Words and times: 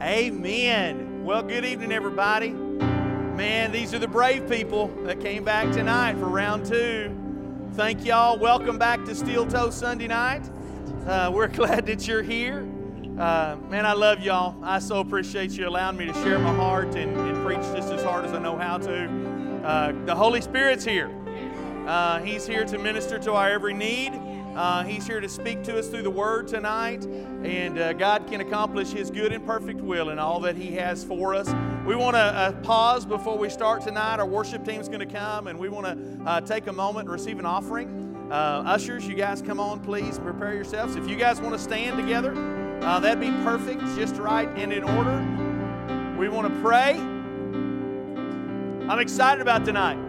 Amen. 0.00 1.24
Well, 1.24 1.42
good 1.42 1.64
evening, 1.64 1.90
everybody. 1.90 2.50
Man, 2.50 3.72
these 3.72 3.92
are 3.92 3.98
the 3.98 4.06
brave 4.06 4.48
people 4.48 4.86
that 5.02 5.20
came 5.20 5.42
back 5.42 5.72
tonight 5.72 6.14
for 6.18 6.26
round 6.26 6.66
two. 6.66 7.12
Thank 7.72 8.04
y'all. 8.04 8.38
Welcome 8.38 8.78
back 8.78 9.04
to 9.06 9.14
Steel 9.16 9.44
Toe 9.44 9.70
Sunday 9.70 10.06
night. 10.06 10.48
Uh, 11.04 11.32
we're 11.34 11.48
glad 11.48 11.86
that 11.86 12.06
you're 12.06 12.22
here. 12.22 12.60
Uh, 13.18 13.56
man, 13.68 13.84
I 13.84 13.92
love 13.94 14.20
y'all. 14.20 14.54
I 14.62 14.78
so 14.78 15.00
appreciate 15.00 15.50
you 15.50 15.66
allowing 15.66 15.96
me 15.96 16.06
to 16.06 16.14
share 16.14 16.38
my 16.38 16.54
heart 16.54 16.94
and, 16.94 17.16
and 17.16 17.44
preach 17.44 17.62
just 17.76 17.92
as 17.92 18.04
hard 18.04 18.24
as 18.24 18.32
I 18.32 18.38
know 18.38 18.56
how 18.56 18.78
to. 18.78 19.62
Uh, 19.64 19.92
the 20.04 20.14
Holy 20.14 20.40
Spirit's 20.40 20.84
here. 20.84 21.10
Uh, 21.88 22.20
he's 22.20 22.46
here 22.46 22.64
to 22.66 22.78
minister 22.78 23.18
to 23.18 23.32
our 23.32 23.50
every 23.50 23.74
need. 23.74 24.12
Uh, 24.58 24.82
he's 24.82 25.06
here 25.06 25.20
to 25.20 25.28
speak 25.28 25.62
to 25.62 25.78
us 25.78 25.86
through 25.86 26.02
the 26.02 26.10
Word 26.10 26.48
tonight, 26.48 27.04
and 27.44 27.78
uh, 27.78 27.92
God 27.92 28.26
can 28.26 28.40
accomplish 28.40 28.90
His 28.90 29.08
good 29.08 29.32
and 29.32 29.46
perfect 29.46 29.80
will 29.80 30.10
in 30.10 30.18
all 30.18 30.40
that 30.40 30.56
He 30.56 30.72
has 30.72 31.04
for 31.04 31.32
us. 31.32 31.46
We 31.86 31.94
want 31.94 32.16
to 32.16 32.20
uh, 32.20 32.50
pause 32.62 33.06
before 33.06 33.38
we 33.38 33.50
start 33.50 33.82
tonight. 33.82 34.18
Our 34.18 34.26
worship 34.26 34.64
team's 34.64 34.88
going 34.88 34.98
to 34.98 35.06
come, 35.06 35.46
and 35.46 35.60
we 35.60 35.68
want 35.68 35.86
to 35.86 36.28
uh, 36.28 36.40
take 36.40 36.66
a 36.66 36.72
moment 36.72 37.08
and 37.08 37.12
receive 37.12 37.38
an 37.38 37.46
offering. 37.46 38.26
Uh, 38.32 38.64
ushers, 38.66 39.06
you 39.06 39.14
guys 39.14 39.40
come 39.40 39.60
on, 39.60 39.78
please. 39.78 40.18
Prepare 40.18 40.54
yourselves. 40.54 40.96
If 40.96 41.08
you 41.08 41.14
guys 41.14 41.40
want 41.40 41.54
to 41.54 41.60
stand 41.60 41.96
together, 41.96 42.32
uh, 42.82 42.98
that'd 42.98 43.20
be 43.20 43.30
perfect, 43.44 43.80
just 43.94 44.16
right 44.16 44.48
and 44.56 44.72
in 44.72 44.82
order. 44.82 46.16
We 46.18 46.28
want 46.28 46.52
to 46.52 46.60
pray. 46.60 46.94
I'm 48.88 48.98
excited 48.98 49.40
about 49.40 49.64
tonight. 49.64 50.07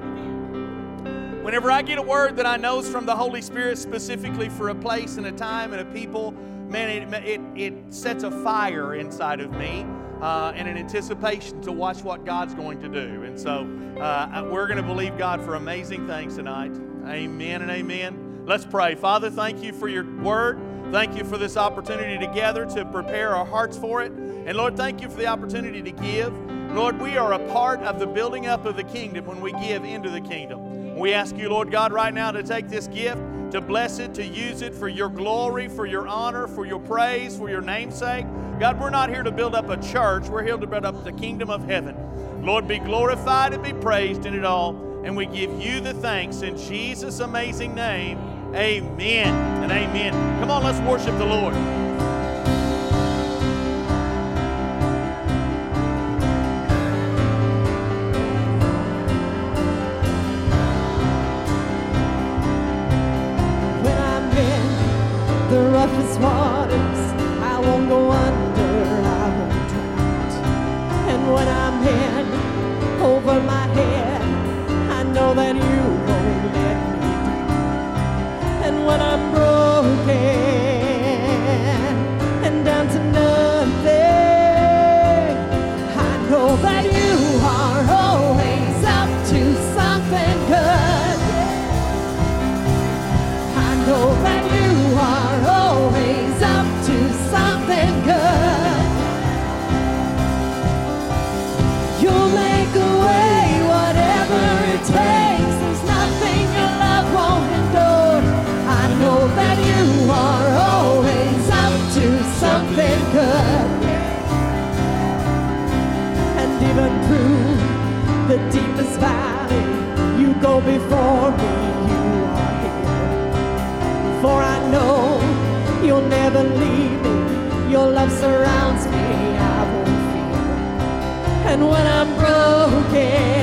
Whenever 1.50 1.72
I 1.72 1.81
get 1.81 1.97
a 1.97 2.03
word 2.03 2.36
that 2.36 2.45
I 2.45 2.58
know 2.58 2.78
is 2.78 2.88
from 2.88 3.08
the 3.08 3.16
Holy 3.16 3.42
Spirit 3.42 3.80
specifically 3.80 4.50
for 4.50 4.69
a 4.69 4.75
place 4.75 5.17
and 5.17 5.25
a 5.25 5.31
time 5.31 5.73
and 5.73 5.81
a 5.81 5.86
people, 6.00 6.31
man, 6.69 7.11
it, 7.11 7.28
it, 7.28 7.41
it 7.56 7.73
sets 7.91 8.23
a 8.23 8.30
fire 8.44 8.94
inside 8.94 9.39
of 9.39 9.52
me 9.53 9.83
uh, 10.22 10.52
and 10.53 10.67
an 10.67 10.78
anticipation 10.78 11.59
to 11.61 11.72
watch 11.72 12.03
what 12.03 12.23
God's 12.23 12.53
going 12.53 12.80
to 12.81 12.88
do. 12.88 13.23
And 13.23 13.39
so 13.39 13.67
uh, 14.00 14.47
we're 14.52 14.67
going 14.67 14.78
to 14.78 14.83
believe 14.83 15.17
God 15.17 15.44
for 15.44 15.56
amazing 15.56 16.06
things 16.06 16.36
tonight. 16.36 16.73
Amen 17.08 17.63
and 17.63 17.72
amen. 17.72 18.44
Let's 18.45 18.66
pray. 18.66 18.94
Father, 18.94 19.31
thank 19.31 19.63
you 19.63 19.74
for 19.74 19.88
your 19.88 20.06
word. 20.22 20.59
Thank 20.91 21.18
you 21.18 21.24
for 21.24 21.40
this 21.40 21.57
opportunity 21.57 22.24
together 22.24 22.68
to 22.68 22.85
prepare 22.85 23.35
our 23.35 23.47
hearts 23.47 23.75
for 23.75 24.03
it. 24.03 24.12
And 24.12 24.56
Lord, 24.56 24.78
thank 24.78 25.01
you 25.01 25.09
for 25.09 25.18
the 25.18 25.25
opportunity 25.25 25.81
to 25.81 25.91
give. 25.91 26.31
Lord, 26.75 27.01
we 27.01 27.18
are 27.18 27.34
a 27.34 27.40
part 27.50 27.79
of 27.79 27.97
the 27.97 28.06
building 28.06 28.45
up 28.45 28.66
of 28.66 28.75
the 28.75 28.84
kingdom 28.84 29.25
when 29.25 29.41
we 29.41 29.51
give 29.53 29.84
into 29.84 30.12
the 30.12 30.22
kingdom. 30.22 30.69
We 31.00 31.14
ask 31.14 31.38
you, 31.38 31.48
Lord 31.48 31.72
God, 31.72 31.94
right 31.94 32.14
now 32.14 32.32
to 32.32 32.44
take 32.44 32.68
this 32.68 32.88
gift, 32.88 33.22
to 33.52 33.62
bless 33.62 34.00
it, 34.00 34.14
to 34.16 34.26
use 34.26 34.62
it 34.62 34.76
for 34.76 34.90
your 34.90 35.08
glory, 35.08 35.70
for 35.70 35.86
your 35.86 36.10
honor, 36.10 36.46
for 36.46 36.66
your 36.66 36.80
praise, 36.80 37.38
for 37.38 37.50
your 37.50 37.62
namesake. 37.62 38.26
God, 38.60 38.78
we're 38.78 38.90
not 38.90 39.10
here 39.10 39.24
to 39.24 39.32
build 39.32 39.56
up 39.56 39.70
a 39.70 39.78
church, 39.78 40.28
we're 40.28 40.44
here 40.44 40.58
to 40.58 40.68
build 40.68 40.84
up 40.84 41.06
the 41.06 41.14
kingdom 41.14 41.50
of 41.50 41.64
heaven. 41.64 41.96
Lord, 42.46 42.68
be 42.68 42.80
glorified 42.80 43.54
and 43.54 43.64
be 43.64 43.72
praised 43.72 44.26
in 44.26 44.34
it 44.34 44.44
all. 44.44 44.76
And 45.06 45.16
we 45.16 45.26
give 45.26 45.62
you 45.62 45.80
the 45.80 45.94
thanks 45.94 46.42
in 46.42 46.58
Jesus' 46.58 47.22
amazing 47.22 47.74
name. 47.74 48.18
Amen 48.54 49.34
and 49.64 49.72
amen. 49.72 50.12
Come 50.42 50.52
on, 50.52 50.66
let's 50.66 50.80
worship 50.81 51.18
the 51.18 51.26
Lord. 51.26 51.78
Before 120.74 121.31
me. 121.41 121.53
You 121.91 122.06
are 122.41 122.56
here. 122.63 124.22
For 124.22 124.38
I 124.56 124.57
know 124.74 125.00
you'll 125.85 126.09
never 126.19 126.44
leave 126.44 127.00
me. 127.07 127.18
Your 127.74 127.88
love 127.97 128.12
surrounds 128.12 128.84
me, 128.94 129.07
I 129.56 129.59
won't 129.72 130.00
fear. 130.12 130.41
And 131.52 131.59
when 131.72 131.85
I'm 131.97 132.09
broken 132.24 133.38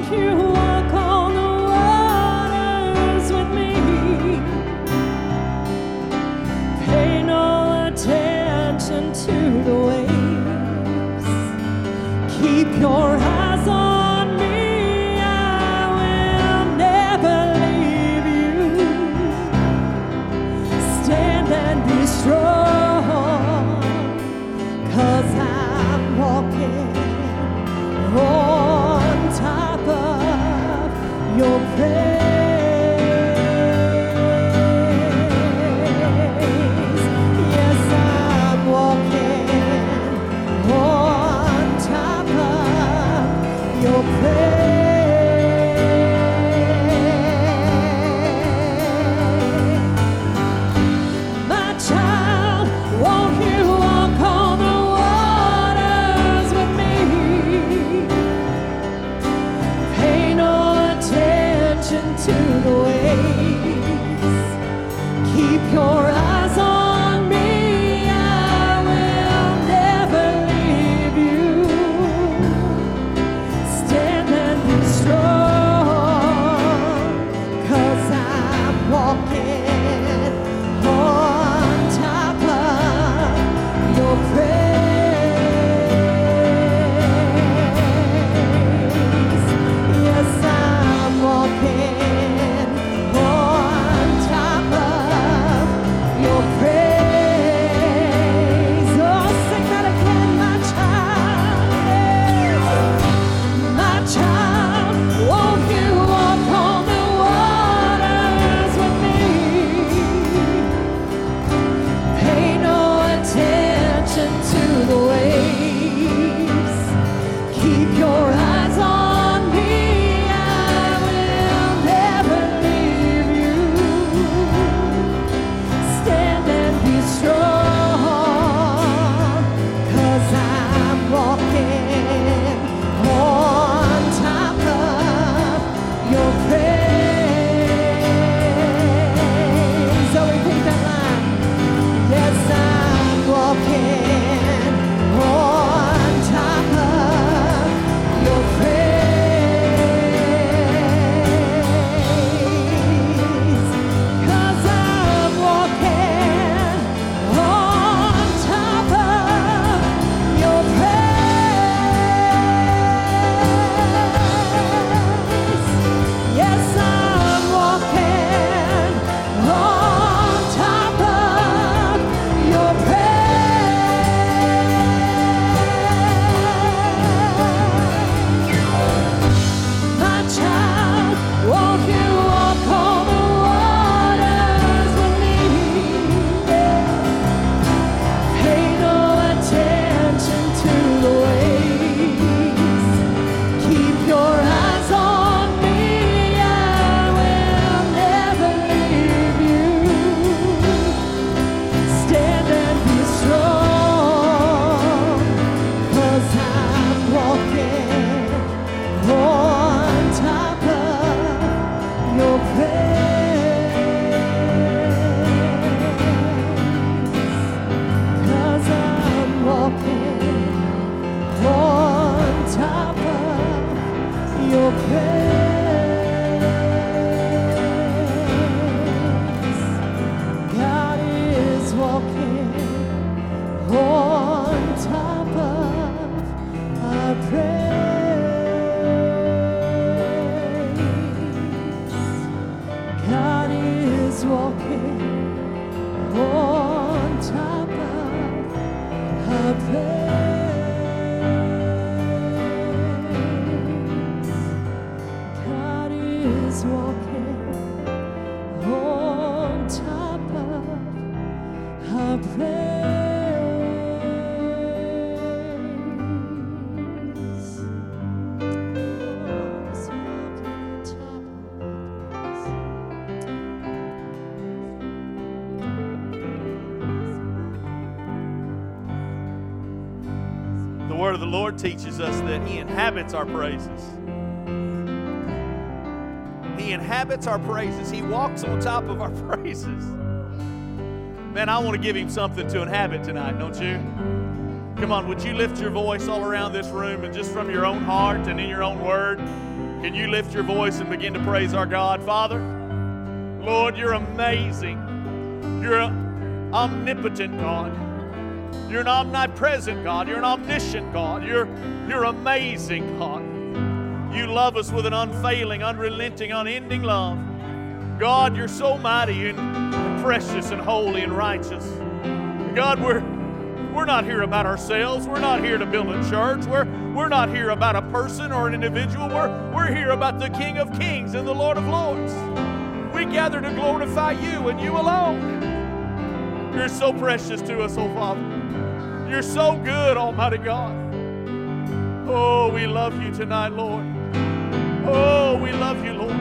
won't 0.00 0.12
you 0.12 0.47
inhabits 282.78 283.12
our 283.12 283.26
praises. 283.26 283.82
He 286.56 286.70
inhabits 286.70 287.26
our 287.26 287.40
praises. 287.40 287.90
He 287.90 288.02
walks 288.02 288.44
on 288.44 288.60
top 288.60 288.84
of 288.84 289.02
our 289.02 289.10
praises. 289.26 289.84
Man, 291.34 291.48
I 291.48 291.58
want 291.58 291.74
to 291.74 291.82
give 291.82 291.96
Him 291.96 292.08
something 292.08 292.46
to 292.46 292.62
inhabit 292.62 293.02
tonight, 293.02 293.36
don't 293.36 293.60
you? 293.60 293.78
Come 294.80 294.92
on, 294.92 295.08
would 295.08 295.20
you 295.24 295.32
lift 295.32 295.60
your 295.60 295.70
voice 295.70 296.06
all 296.06 296.24
around 296.24 296.52
this 296.52 296.68
room 296.68 297.02
and 297.02 297.12
just 297.12 297.32
from 297.32 297.50
your 297.50 297.66
own 297.66 297.82
heart 297.82 298.28
and 298.28 298.38
in 298.38 298.48
your 298.48 298.62
own 298.62 298.80
word? 298.80 299.18
Can 299.82 299.92
you 299.92 300.06
lift 300.06 300.32
your 300.32 300.44
voice 300.44 300.78
and 300.78 300.88
begin 300.88 301.12
to 301.14 301.20
praise 301.24 301.54
our 301.54 301.66
God? 301.66 302.00
Father, 302.04 302.38
Lord, 303.40 303.76
you're 303.76 303.94
amazing. 303.94 304.78
You're 305.60 305.80
an 305.80 306.54
omnipotent 306.54 307.40
God. 307.40 307.72
You're 308.70 308.82
an 308.82 308.88
omnipresent 308.88 309.82
God. 309.82 310.06
You're 310.06 310.18
an 310.18 310.24
omniscient 310.24 310.92
God. 310.92 311.24
You're, 311.24 311.48
you're 311.88 312.04
amazing, 312.04 312.98
God. 312.98 313.22
You 314.14 314.26
love 314.26 314.56
us 314.56 314.70
with 314.70 314.86
an 314.86 314.92
unfailing, 314.92 315.62
unrelenting, 315.62 316.32
unending 316.32 316.82
love. 316.82 317.18
God, 317.98 318.36
you're 318.36 318.48
so 318.48 318.78
mighty 318.78 319.28
and 319.28 320.02
precious 320.02 320.50
and 320.50 320.60
holy 320.60 321.02
and 321.02 321.12
righteous. 321.12 321.64
God, 322.54 322.80
we're, 322.80 323.00
we're 323.74 323.84
not 323.84 324.04
here 324.04 324.22
about 324.22 324.46
ourselves. 324.46 325.06
We're 325.06 325.20
not 325.20 325.42
here 325.42 325.58
to 325.58 325.66
build 325.66 325.88
a 325.88 326.08
church. 326.08 326.44
We're, 326.46 326.64
we're 326.94 327.08
not 327.08 327.28
here 327.28 327.50
about 327.50 327.76
a 327.76 327.82
person 327.82 328.32
or 328.32 328.48
an 328.48 328.54
individual. 328.54 329.08
We're, 329.08 329.52
we're 329.52 329.72
here 329.72 329.90
about 329.90 330.18
the 330.18 330.28
King 330.30 330.58
of 330.58 330.72
Kings 330.78 331.14
and 331.14 331.26
the 331.26 331.34
Lord 331.34 331.56
of 331.56 331.66
Lords. 331.66 332.12
We 332.94 333.04
gather 333.04 333.40
to 333.40 333.50
glorify 333.52 334.12
you 334.12 334.48
and 334.48 334.60
you 334.60 334.72
alone. 334.72 336.54
You're 336.54 336.68
so 336.68 336.92
precious 336.92 337.40
to 337.42 337.62
us, 337.62 337.76
oh 337.76 337.92
Father. 337.94 339.06
You're 339.08 339.22
so 339.22 339.56
good, 339.58 339.96
Almighty 339.96 340.38
God. 340.38 340.87
Oh, 342.10 342.50
we 342.50 342.66
love 342.66 343.02
you 343.02 343.12
tonight, 343.12 343.52
Lord. 343.52 343.84
Oh, 344.86 345.38
we 345.42 345.52
love 345.52 345.84
you, 345.84 345.92
Lord. 345.92 346.16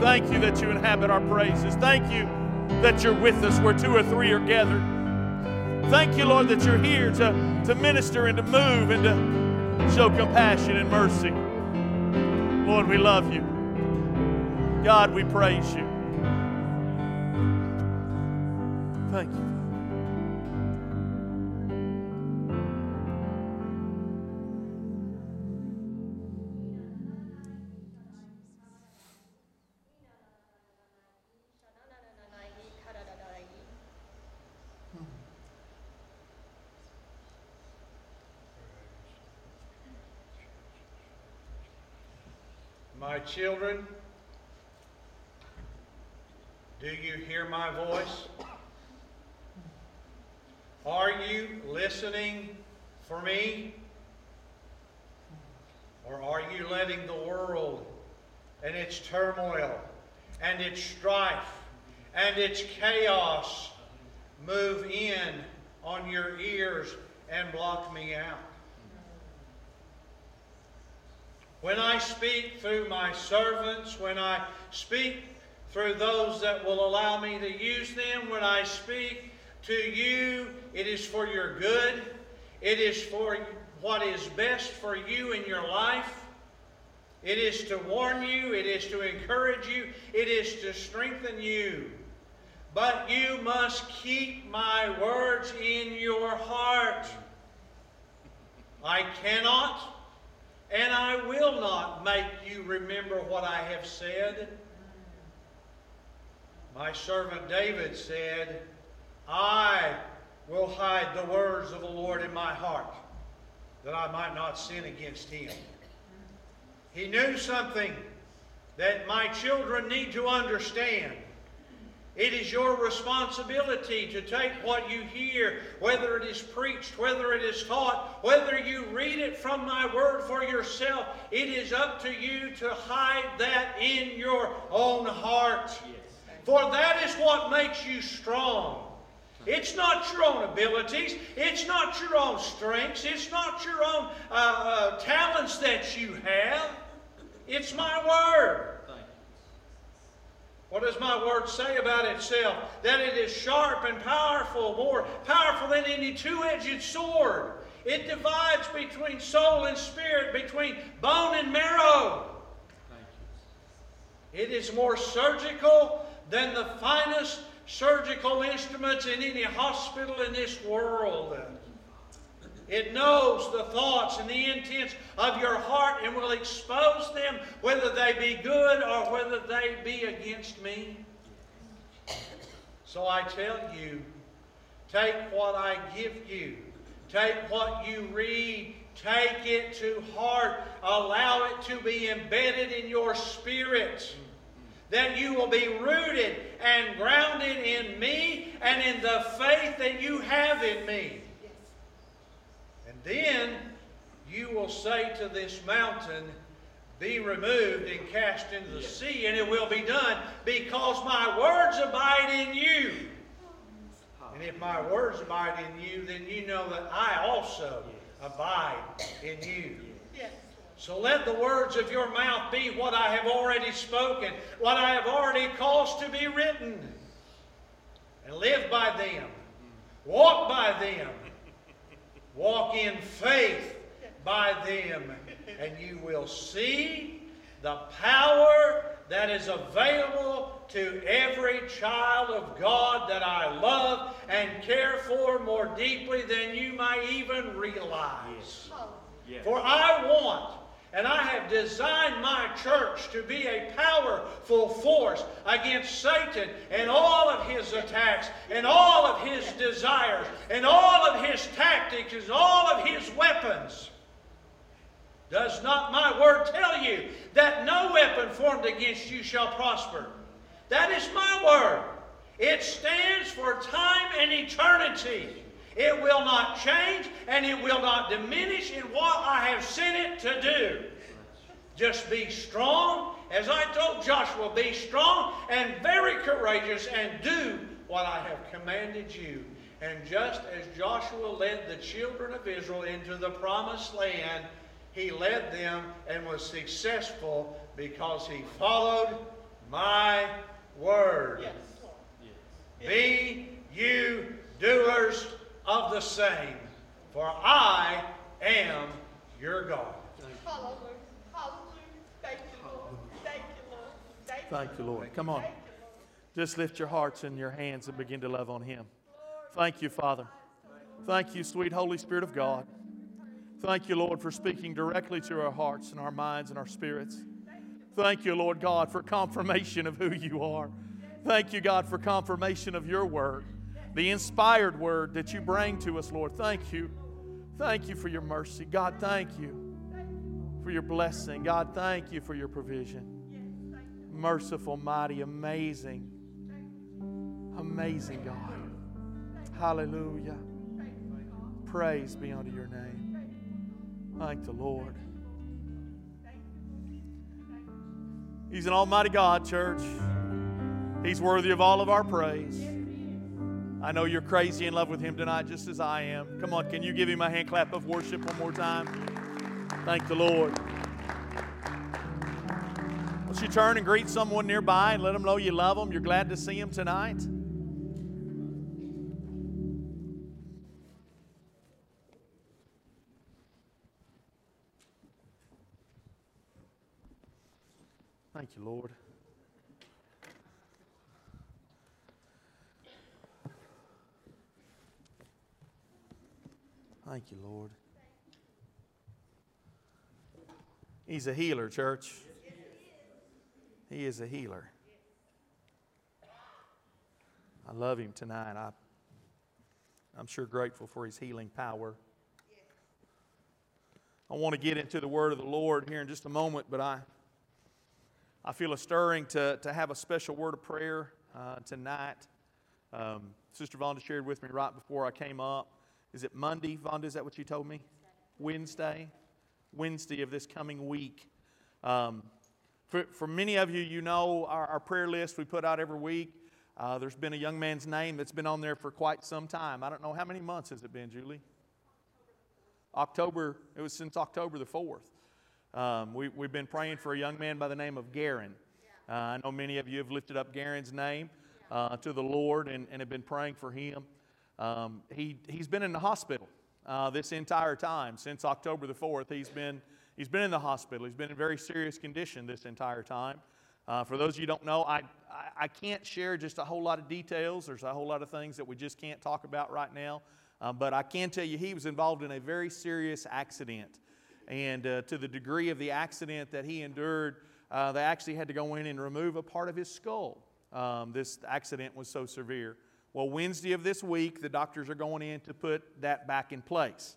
Thank 0.00 0.30
you 0.30 0.38
that 0.38 0.62
you 0.62 0.70
inhabit 0.70 1.10
our 1.10 1.20
praises. 1.22 1.74
Thank 1.74 2.12
you 2.12 2.24
that 2.80 3.02
you're 3.02 3.18
with 3.18 3.42
us 3.42 3.58
where 3.58 3.76
two 3.76 3.96
or 3.96 4.04
three 4.04 4.30
are 4.30 4.38
gathered. 4.38 4.80
Thank 5.90 6.16
you, 6.16 6.24
Lord, 6.24 6.46
that 6.48 6.64
you're 6.64 6.78
here 6.78 7.10
to, 7.14 7.62
to 7.66 7.74
minister 7.74 8.26
and 8.26 8.36
to 8.36 8.44
move 8.44 8.90
and 8.90 9.02
to 9.02 9.94
show 9.96 10.08
compassion 10.08 10.76
and 10.76 10.88
mercy. 10.88 11.30
Lord, 12.70 12.86
we 12.86 12.96
love 12.96 13.32
you. 13.32 13.40
God, 14.84 15.12
we 15.12 15.24
praise 15.24 15.74
you. 15.74 15.84
Thank 19.10 19.34
you. 19.34 19.57
My 43.18 43.24
children, 43.24 43.84
do 46.80 46.86
you 46.86 47.14
hear 47.14 47.48
my 47.48 47.68
voice? 47.72 48.28
Are 50.86 51.10
you 51.10 51.60
listening 51.66 52.50
for 53.02 53.20
me? 53.20 53.74
Or 56.04 56.22
are 56.22 56.42
you 56.52 56.68
letting 56.68 57.08
the 57.08 57.28
world 57.28 57.84
and 58.62 58.76
its 58.76 59.00
turmoil 59.00 59.80
and 60.40 60.60
its 60.60 60.80
strife 60.80 61.52
and 62.14 62.38
its 62.38 62.62
chaos 62.78 63.70
move 64.46 64.88
in 64.88 65.34
on 65.82 66.08
your 66.08 66.38
ears 66.38 66.94
and 67.28 67.50
block 67.50 67.92
me 67.92 68.14
out? 68.14 68.47
When 71.60 71.78
I 71.78 71.98
speak 71.98 72.60
through 72.60 72.88
my 72.88 73.12
servants, 73.12 73.98
when 73.98 74.16
I 74.16 74.46
speak 74.70 75.24
through 75.72 75.94
those 75.94 76.40
that 76.40 76.64
will 76.64 76.86
allow 76.86 77.20
me 77.20 77.38
to 77.38 77.50
use 77.50 77.94
them, 77.94 78.30
when 78.30 78.44
I 78.44 78.62
speak 78.62 79.30
to 79.64 79.72
you, 79.72 80.48
it 80.72 80.86
is 80.86 81.04
for 81.04 81.26
your 81.26 81.58
good. 81.58 82.02
It 82.60 82.78
is 82.78 83.02
for 83.02 83.38
what 83.80 84.02
is 84.02 84.26
best 84.28 84.70
for 84.70 84.96
you 84.96 85.32
in 85.32 85.44
your 85.46 85.66
life. 85.66 86.24
It 87.24 87.38
is 87.38 87.64
to 87.64 87.78
warn 87.78 88.22
you. 88.22 88.54
It 88.54 88.66
is 88.66 88.86
to 88.86 89.00
encourage 89.00 89.66
you. 89.66 89.88
It 90.12 90.28
is 90.28 90.60
to 90.62 90.72
strengthen 90.72 91.42
you. 91.42 91.90
But 92.72 93.10
you 93.10 93.40
must 93.42 93.88
keep 93.88 94.48
my 94.48 94.94
words 95.02 95.52
in 95.60 95.94
your 95.94 96.36
heart. 96.36 97.08
I 98.84 99.02
cannot 99.22 99.97
and 100.70 100.92
I 100.92 101.16
will 101.26 101.60
not 101.60 102.04
make 102.04 102.26
you 102.46 102.62
remember 102.62 103.20
what 103.22 103.44
I 103.44 103.62
have 103.70 103.86
said. 103.86 104.48
My 106.74 106.92
servant 106.92 107.48
David 107.48 107.96
said, 107.96 108.62
I 109.28 109.94
will 110.48 110.68
hide 110.68 111.16
the 111.16 111.30
words 111.30 111.72
of 111.72 111.80
the 111.80 111.90
Lord 111.90 112.22
in 112.22 112.32
my 112.32 112.52
heart, 112.52 112.94
that 113.84 113.94
I 113.94 114.10
might 114.12 114.34
not 114.34 114.58
sin 114.58 114.84
against 114.84 115.30
him. 115.30 115.52
He 116.92 117.08
knew 117.08 117.36
something 117.36 117.92
that 118.76 119.06
my 119.06 119.28
children 119.28 119.88
need 119.88 120.12
to 120.12 120.26
understand. 120.26 121.12
It 122.18 122.34
is 122.34 122.50
your 122.50 122.74
responsibility 122.74 124.08
to 124.08 124.20
take 124.20 124.50
what 124.64 124.90
you 124.90 125.02
hear, 125.02 125.60
whether 125.78 126.16
it 126.16 126.28
is 126.28 126.42
preached, 126.42 126.98
whether 126.98 127.32
it 127.32 127.42
is 127.44 127.62
taught, 127.62 128.18
whether 128.22 128.58
you 128.58 128.86
read 128.86 129.20
it 129.20 129.36
from 129.36 129.64
my 129.64 129.86
word 129.94 130.24
for 130.24 130.42
yourself. 130.42 131.06
It 131.30 131.48
is 131.48 131.72
up 131.72 132.02
to 132.02 132.12
you 132.12 132.50
to 132.56 132.70
hide 132.70 133.38
that 133.38 133.76
in 133.80 134.18
your 134.18 134.52
own 134.72 135.06
heart. 135.06 135.70
For 136.42 136.60
that 136.60 137.08
is 137.08 137.14
what 137.14 137.52
makes 137.52 137.86
you 137.86 138.02
strong. 138.02 138.84
It's 139.46 139.76
not 139.76 140.12
your 140.12 140.24
own 140.24 140.42
abilities. 140.42 141.14
It's 141.36 141.68
not 141.68 142.00
your 142.00 142.16
own 142.16 142.40
strengths. 142.40 143.04
It's 143.04 143.30
not 143.30 143.64
your 143.64 143.84
own 143.84 144.08
uh, 144.28 144.34
uh, 144.34 144.98
talents 144.98 145.58
that 145.58 145.96
you 145.96 146.14
have. 146.24 146.68
It's 147.46 147.72
my 147.72 148.02
word. 148.04 148.77
What 150.70 150.82
does 150.82 151.00
my 151.00 151.24
word 151.24 151.48
say 151.48 151.76
about 151.78 152.04
itself? 152.04 152.82
That 152.82 153.00
it 153.00 153.16
is 153.16 153.34
sharp 153.34 153.84
and 153.84 154.02
powerful, 154.02 154.74
more 154.76 155.06
powerful 155.24 155.68
than 155.68 155.84
any 155.84 156.12
two 156.12 156.44
edged 156.44 156.82
sword. 156.82 157.52
It 157.84 158.06
divides 158.06 158.68
between 158.74 159.18
soul 159.18 159.64
and 159.64 159.78
spirit, 159.78 160.32
between 160.34 160.76
bone 161.00 161.36
and 161.36 161.52
marrow. 161.52 162.26
It 164.34 164.50
is 164.50 164.74
more 164.74 164.96
surgical 164.96 166.06
than 166.28 166.54
the 166.54 166.66
finest 166.80 167.40
surgical 167.66 168.42
instruments 168.42 169.06
in 169.06 169.22
any 169.22 169.42
hospital 169.42 170.20
in 170.20 170.34
this 170.34 170.62
world. 170.64 171.38
It 172.68 172.92
knows 172.92 173.50
the 173.50 173.64
thoughts 173.64 174.18
and 174.18 174.28
the 174.28 174.50
intents 174.50 174.94
of 175.16 175.40
your 175.40 175.56
heart 175.56 176.02
and 176.04 176.14
will 176.14 176.32
expose 176.32 177.12
them, 177.14 177.38
whether 177.62 177.94
they 177.94 178.12
be 178.18 178.42
good 178.42 178.82
or 178.82 179.10
whether 179.10 179.40
they 179.40 179.76
be 179.84 180.04
against 180.04 180.60
me. 180.62 180.96
So 182.84 183.06
I 183.06 183.22
tell 183.22 183.58
you, 183.74 184.02
take 184.92 185.14
what 185.32 185.54
I 185.54 185.78
give 185.96 186.28
you, 186.28 186.58
take 187.10 187.34
what 187.50 187.88
you 187.88 188.08
read, 188.12 188.74
take 188.94 189.46
it 189.46 189.74
to 189.74 190.02
heart, 190.14 190.60
allow 190.82 191.44
it 191.44 191.62
to 191.62 191.80
be 191.82 192.10
embedded 192.10 192.72
in 192.72 192.88
your 192.88 193.14
spirit. 193.14 194.14
That 194.90 195.18
you 195.18 195.34
will 195.34 195.48
be 195.48 195.68
rooted 195.68 196.36
and 196.62 196.96
grounded 196.96 197.58
in 197.58 197.98
me 197.98 198.54
and 198.60 198.82
in 198.82 199.02
the 199.02 199.24
faith 199.38 199.76
that 199.78 200.00
you 200.02 200.20
have 200.20 200.62
in 200.62 200.86
me. 200.86 201.20
Then 203.08 203.54
you 204.30 204.50
will 204.50 204.68
say 204.68 205.14
to 205.18 205.30
this 205.30 205.62
mountain, 205.66 206.24
Be 206.98 207.20
removed 207.20 207.88
and 207.88 208.06
cast 208.10 208.52
into 208.52 208.68
the 208.68 208.82
sea, 208.82 209.24
and 209.26 209.34
it 209.34 209.48
will 209.48 209.66
be 209.66 209.80
done 209.80 210.18
because 210.44 211.02
my 211.06 211.38
words 211.38 211.78
abide 211.78 212.46
in 212.46 212.54
you. 212.54 212.92
And 214.34 214.42
if 214.42 214.58
my 214.58 214.80
words 214.92 215.20
abide 215.20 215.58
in 215.58 215.82
you, 215.82 216.04
then 216.04 216.26
you 216.28 216.46
know 216.46 216.68
that 216.68 216.90
I 216.92 217.24
also 217.26 217.82
abide 218.22 218.76
in 219.22 219.38
you. 219.42 219.76
So 220.76 221.00
let 221.00 221.24
the 221.24 221.32
words 221.32 221.76
of 221.76 221.90
your 221.90 222.12
mouth 222.12 222.52
be 222.52 222.70
what 222.70 222.94
I 222.94 223.16
have 223.16 223.26
already 223.26 223.72
spoken, 223.72 224.32
what 224.60 224.76
I 224.76 224.94
have 224.94 225.06
already 225.06 225.48
caused 225.56 225.98
to 226.00 226.10
be 226.10 226.28
written. 226.28 226.78
And 228.26 228.36
live 228.36 228.70
by 228.70 228.96
them, 228.98 229.28
walk 230.04 230.48
by 230.48 230.78
them, 230.78 231.08
Walk 232.38 232.76
in 232.76 232.96
faith 233.00 233.74
by 234.24 234.54
them, 234.64 235.12
and 235.58 235.72
you 235.76 235.98
will 236.04 236.28
see 236.28 237.24
the 237.62 237.80
power 238.00 238.96
that 239.08 239.28
is 239.28 239.48
available 239.48 240.62
to 240.68 241.02
every 241.04 241.62
child 241.68 242.30
of 242.30 242.56
God 242.60 243.10
that 243.10 243.24
I 243.24 243.60
love 243.60 244.14
and 244.28 244.62
care 244.62 244.98
for 245.08 245.40
more 245.40 245.66
deeply 245.76 246.22
than 246.22 246.54
you 246.54 246.74
may 246.74 247.08
even 247.10 247.56
realize. 247.56 248.70
Yes. 249.28 249.42
For 249.42 249.58
I 249.58 250.06
want 250.06 250.57
and 250.92 251.06
I 251.06 251.22
have 251.22 251.50
designed 251.50 252.22
my 252.22 252.48
church 252.62 253.10
to 253.12 253.22
be 253.22 253.46
a 253.46 253.70
powerful 253.76 254.68
force 254.68 255.22
against 255.44 256.00
Satan 256.00 256.48
and 256.70 256.88
all 256.90 257.28
of 257.28 257.46
his 257.46 257.72
attacks 257.74 258.28
and 258.50 258.66
all 258.66 259.06
of 259.06 259.20
his 259.26 259.44
desires 259.52 260.26
and 260.50 260.64
all 260.64 261.06
of 261.06 261.24
his 261.24 261.46
tactics 261.56 262.14
and 262.14 262.30
all 262.30 262.68
of 262.68 262.86
his 262.86 263.10
weapons. 263.16 263.90
Does 265.30 265.62
not 265.62 265.92
my 265.92 266.18
word 266.18 266.46
tell 266.46 266.82
you 266.82 267.08
that 267.34 267.66
no 267.66 267.90
weapon 267.92 268.30
formed 268.30 268.64
against 268.64 269.10
you 269.10 269.22
shall 269.22 269.48
prosper? 269.48 270.06
That 270.70 270.90
is 270.90 271.08
my 271.14 271.42
word. 271.44 271.84
It 272.38 272.62
stands 272.62 273.30
for 273.30 273.54
time 273.60 274.12
and 274.18 274.32
eternity. 274.32 275.37
It 275.78 276.02
will 276.02 276.24
not 276.24 276.58
change 276.58 277.08
and 277.28 277.46
it 277.46 277.62
will 277.62 277.80
not 277.80 278.10
diminish 278.10 278.72
in 278.72 278.82
what 278.92 279.16
I 279.16 279.46
have 279.46 279.64
sent 279.64 279.96
it 279.96 280.18
to 280.20 280.42
do. 280.42 280.84
Just 281.76 282.10
be 282.10 282.28
strong. 282.30 283.14
As 283.30 283.48
I 283.48 283.62
told 283.72 284.04
Joshua, 284.04 284.52
be 284.52 284.72
strong 284.72 285.34
and 285.48 285.80
very 285.80 286.16
courageous 286.24 286.88
and 286.88 287.22
do 287.22 287.60
what 287.86 288.06
I 288.06 288.26
have 288.28 288.50
commanded 288.50 289.14
you. 289.14 289.44
And 289.80 290.04
just 290.04 290.40
as 290.52 290.66
Joshua 290.76 291.28
led 291.28 291.68
the 291.68 291.76
children 291.76 292.34
of 292.34 292.48
Israel 292.48 292.82
into 292.82 293.14
the 293.14 293.30
promised 293.30 293.94
land, 293.94 294.46
he 294.90 295.12
led 295.12 295.52
them 295.52 295.84
and 296.08 296.26
was 296.26 296.44
successful 296.44 297.56
because 297.76 298.26
he 298.26 298.42
followed 298.58 299.16
my 299.70 300.26
word. 300.80 301.42
Yes. 301.42 301.54
Be 302.80 303.48
you 303.72 304.34
doers 304.58 305.26
of 305.68 305.90
the 305.92 306.00
same, 306.00 306.56
for 307.12 307.26
I 307.26 308.02
am 308.40 308.88
your 309.40 309.68
God. 309.68 309.94
Hallelujah. 310.44 310.78
Hallelujah. 311.32 311.60
Thank 312.22 312.38
you, 312.38 312.66
Lord. 312.66 312.94
Thank 313.22 313.42
you, 313.42 313.70
Lord. 313.70 313.82
Thank, 314.26 314.48
Thank 314.48 314.78
you, 314.78 314.84
Lord. 314.86 315.14
Come 315.14 315.28
on. 315.28 315.44
Just 316.34 316.56
lift 316.56 316.78
your 316.78 316.88
hearts 316.88 317.22
and 317.22 317.36
your 317.36 317.50
hands 317.50 317.86
and 317.86 317.98
begin 317.98 318.22
to 318.22 318.30
love 318.30 318.48
on 318.48 318.62
Him. 318.62 318.86
Thank 319.52 319.82
you, 319.82 319.90
Father. 319.90 320.26
Thank 321.06 321.34
you, 321.34 321.44
sweet 321.44 321.72
Holy 321.72 321.98
Spirit 321.98 322.24
of 322.24 322.34
God. 322.34 322.66
Thank 323.60 323.90
you, 323.90 323.96
Lord, 323.96 324.22
for 324.22 324.30
speaking 324.30 324.72
directly 324.72 325.20
to 325.22 325.40
our 325.42 325.50
hearts 325.50 325.90
and 325.90 326.00
our 326.00 326.10
minds 326.10 326.50
and 326.50 326.58
our 326.58 326.66
spirits. 326.66 327.16
Thank 327.94 328.24
you, 328.24 328.34
Lord 328.34 328.60
God, 328.60 328.90
for 328.90 329.02
confirmation 329.02 329.86
of 329.86 329.98
who 329.98 330.14
you 330.14 330.42
are. 330.42 330.70
Thank 331.26 331.52
you, 331.52 331.60
God, 331.60 331.86
for 331.86 331.98
confirmation 331.98 332.74
of 332.74 332.88
your 332.88 333.04
word 333.04 333.44
the 333.94 334.10
inspired 334.10 334.78
word 334.78 335.14
that 335.14 335.32
you 335.32 335.40
bring 335.40 335.78
to 335.80 335.98
us, 335.98 336.12
Lord. 336.12 336.36
Thank 336.36 336.72
you. 336.72 336.90
Thank 337.58 337.88
you 337.88 337.96
for 337.96 338.08
your 338.08 338.20
mercy. 338.20 338.64
God, 338.64 338.96
thank 339.00 339.38
you 339.38 339.68
for 340.62 340.70
your 340.70 340.82
blessing. 340.82 341.42
God, 341.42 341.74
thank 341.74 342.12
you 342.12 342.20
for 342.20 342.34
your 342.34 342.48
provision. 342.48 343.14
Merciful, 344.12 344.76
mighty, 344.76 345.22
amazing, 345.22 346.10
amazing 347.56 348.24
God. 348.24 348.54
Hallelujah. 349.58 350.36
Praise 351.66 352.16
be 352.16 352.32
unto 352.32 352.54
your 352.54 352.68
name. 352.68 353.16
Thank 354.18 354.44
the 354.44 354.52
Lord. 354.52 354.94
He's 358.50 358.66
an 358.66 358.72
almighty 358.72 359.10
God, 359.10 359.44
church. 359.44 359.82
He's 361.04 361.20
worthy 361.20 361.50
of 361.50 361.60
all 361.60 361.80
of 361.80 361.88
our 361.88 362.02
praise. 362.02 362.58
I 363.80 363.92
know 363.92 364.06
you're 364.06 364.20
crazy 364.20 364.66
in 364.66 364.74
love 364.74 364.88
with 364.88 365.00
Him 365.00 365.16
tonight, 365.16 365.46
just 365.46 365.68
as 365.68 365.78
I 365.78 366.02
am. 366.02 366.40
Come 366.40 366.52
on, 366.52 366.68
can 366.68 366.82
you 366.82 366.92
give 366.92 367.08
Him 367.08 367.20
a 367.20 367.30
hand 367.30 367.48
clap 367.48 367.72
of 367.72 367.86
worship 367.86 368.24
one 368.24 368.36
more 368.36 368.52
time? 368.52 368.86
Thank 369.84 370.08
the 370.08 370.16
Lord. 370.16 370.58
Won't 373.26 373.40
you 373.40 373.48
turn 373.48 373.76
and 373.76 373.86
greet 373.86 374.08
someone 374.08 374.48
nearby 374.48 374.94
and 374.94 375.02
let 375.02 375.12
them 375.12 375.22
know 375.22 375.36
you 375.36 375.52
love 375.52 375.76
them? 375.76 375.92
You're 375.92 376.00
glad 376.00 376.28
to 376.30 376.36
see 376.36 376.58
them 376.58 376.70
tonight? 376.70 377.22
Thank 388.34 388.50
you, 388.56 388.64
Lord. 388.64 388.90
Thank 397.10 397.30
you, 397.30 397.38
Lord. 397.42 397.70
He's 401.06 401.26
a 401.26 401.32
healer, 401.32 401.70
church. 401.70 402.12
He 403.88 404.04
is 404.04 404.20
a 404.20 404.26
healer. 404.26 404.70
I 407.66 407.72
love 407.72 407.98
him 407.98 408.12
tonight. 408.12 408.56
I, 408.56 408.72
I'm 410.18 410.26
sure 410.26 410.44
grateful 410.44 410.86
for 410.86 411.06
his 411.06 411.16
healing 411.16 411.48
power. 411.48 411.94
I 414.30 414.34
want 414.34 414.52
to 414.52 414.60
get 414.60 414.76
into 414.76 415.00
the 415.00 415.08
word 415.08 415.32
of 415.32 415.38
the 415.38 415.46
Lord 415.46 415.88
here 415.88 416.02
in 416.02 416.08
just 416.08 416.26
a 416.26 416.28
moment, 416.28 416.66
but 416.68 416.82
I, 416.82 416.98
I 418.44 418.52
feel 418.52 418.74
a 418.74 418.78
stirring 418.78 419.24
to, 419.26 419.58
to 419.62 419.72
have 419.72 419.90
a 419.90 419.94
special 419.94 420.36
word 420.36 420.52
of 420.52 420.62
prayer 420.62 421.14
uh, 421.34 421.56
tonight. 421.64 422.18
Um, 422.92 423.30
Sister 423.52 423.78
Vonda 423.78 424.04
shared 424.04 424.26
with 424.26 424.42
me 424.42 424.50
right 424.52 424.74
before 424.74 425.06
I 425.06 425.10
came 425.10 425.40
up 425.40 425.77
is 426.12 426.24
it 426.24 426.34
Monday, 426.34 426.76
Vonda? 426.76 427.04
Is 427.04 427.14
that 427.14 427.24
what 427.24 427.38
you 427.38 427.44
told 427.44 427.66
me? 427.66 427.80
Wednesday? 428.38 429.08
Wednesday 429.74 430.22
of 430.22 430.30
this 430.30 430.46
coming 430.46 430.88
week. 430.88 431.28
Um, 431.84 432.22
for, 432.88 433.04
for 433.12 433.26
many 433.26 433.56
of 433.56 433.70
you, 433.70 433.82
you 433.82 434.00
know 434.00 434.46
our, 434.46 434.66
our 434.66 434.80
prayer 434.80 435.08
list 435.08 435.36
we 435.36 435.44
put 435.44 435.64
out 435.64 435.78
every 435.78 435.98
week. 435.98 436.32
Uh, 436.76 436.96
there's 436.96 437.16
been 437.16 437.32
a 437.32 437.36
young 437.36 437.58
man's 437.58 437.86
name 437.86 438.16
that's 438.16 438.32
been 438.32 438.46
on 438.46 438.60
there 438.60 438.76
for 438.76 438.90
quite 438.90 439.24
some 439.24 439.46
time. 439.46 439.82
I 439.82 439.90
don't 439.90 440.02
know 440.02 440.12
how 440.12 440.24
many 440.24 440.40
months 440.40 440.70
has 440.70 440.82
it 440.82 440.92
been, 440.92 441.10
Julie? 441.10 441.40
October. 442.94 443.56
It 443.76 443.82
was 443.82 443.92
since 443.92 444.16
October 444.16 444.58
the 444.58 444.64
4th. 444.64 445.00
Um, 445.74 446.14
we, 446.14 446.28
we've 446.28 446.52
been 446.52 446.66
praying 446.66 446.96
for 446.96 447.12
a 447.12 447.18
young 447.18 447.38
man 447.38 447.58
by 447.58 447.68
the 447.68 447.76
name 447.76 447.98
of 447.98 448.12
Garen. 448.12 448.54
Uh, 449.08 449.12
I 449.12 449.40
know 449.44 449.52
many 449.52 449.78
of 449.78 449.88
you 449.88 449.98
have 449.98 450.10
lifted 450.10 450.36
up 450.36 450.52
Garen's 450.52 450.92
name 450.92 451.28
uh, 451.70 451.96
to 451.98 452.12
the 452.12 452.22
Lord 452.22 452.68
and, 452.68 452.86
and 452.90 453.00
have 453.00 453.08
been 453.08 453.22
praying 453.22 453.54
for 453.54 453.70
him. 453.70 454.04
Um, 454.58 455.02
he, 455.14 455.38
he's 455.48 455.68
been 455.68 455.82
in 455.82 455.92
the 455.92 455.98
hospital 455.98 456.48
uh, 456.86 457.10
this 457.10 457.32
entire 457.32 457.76
time 457.76 458.16
since 458.16 458.44
October 458.44 458.86
the 458.86 458.94
4th. 458.94 459.32
He's 459.32 459.48
been, 459.48 459.80
he's 460.16 460.28
been 460.28 460.42
in 460.42 460.50
the 460.50 460.58
hospital. 460.58 461.06
He's 461.06 461.14
been 461.14 461.30
in 461.30 461.36
very 461.36 461.58
serious 461.58 461.98
condition 461.98 462.46
this 462.46 462.64
entire 462.64 463.02
time. 463.02 463.40
Uh, 463.86 464.04
for 464.04 464.16
those 464.16 464.34
of 464.34 464.40
you 464.40 464.46
don't 464.46 464.64
know, 464.64 464.82
I, 464.82 465.02
I, 465.30 465.62
I, 465.62 465.68
can't 465.68 466.04
share 466.04 466.36
just 466.36 466.58
a 466.58 466.64
whole 466.64 466.82
lot 466.82 466.98
of 466.98 467.08
details. 467.08 467.64
There's 467.64 467.84
a 467.84 467.94
whole 467.94 468.06
lot 468.06 468.20
of 468.20 468.28
things 468.28 468.58
that 468.58 468.68
we 468.68 468.76
just 468.76 468.98
can't 468.98 469.18
talk 469.22 469.44
about 469.44 469.72
right 469.72 469.94
now. 469.94 470.20
Um, 470.60 470.76
but 470.76 470.92
I 470.92 471.02
can 471.02 471.30
tell 471.30 471.44
you 471.44 471.56
he 471.56 471.72
was 471.72 471.86
involved 471.86 472.22
in 472.22 472.32
a 472.32 472.40
very 472.40 472.68
serious 472.68 473.26
accident. 473.30 474.00
And 474.46 474.86
uh, 474.86 475.02
to 475.02 475.16
the 475.16 475.28
degree 475.28 475.70
of 475.70 475.78
the 475.78 475.90
accident 475.90 476.50
that 476.50 476.66
he 476.66 476.82
endured, 476.82 477.36
uh, 477.70 477.92
they 477.92 478.02
actually 478.02 478.34
had 478.34 478.48
to 478.48 478.54
go 478.54 478.74
in 478.74 478.86
and 478.86 479.00
remove 479.00 479.36
a 479.36 479.42
part 479.42 479.68
of 479.68 479.76
his 479.76 479.90
skull. 479.90 480.44
Um, 480.72 481.12
this 481.12 481.38
accident 481.48 481.96
was 481.96 482.08
so 482.08 482.26
severe. 482.26 482.76
Well, 483.18 483.30
Wednesday 483.30 483.72
of 483.72 483.82
this 483.82 484.04
week, 484.04 484.40
the 484.40 484.48
doctors 484.48 484.88
are 484.88 484.94
going 484.94 485.22
in 485.22 485.40
to 485.40 485.52
put 485.52 485.82
that 486.02 486.28
back 486.28 486.52
in 486.52 486.62
place. 486.62 487.16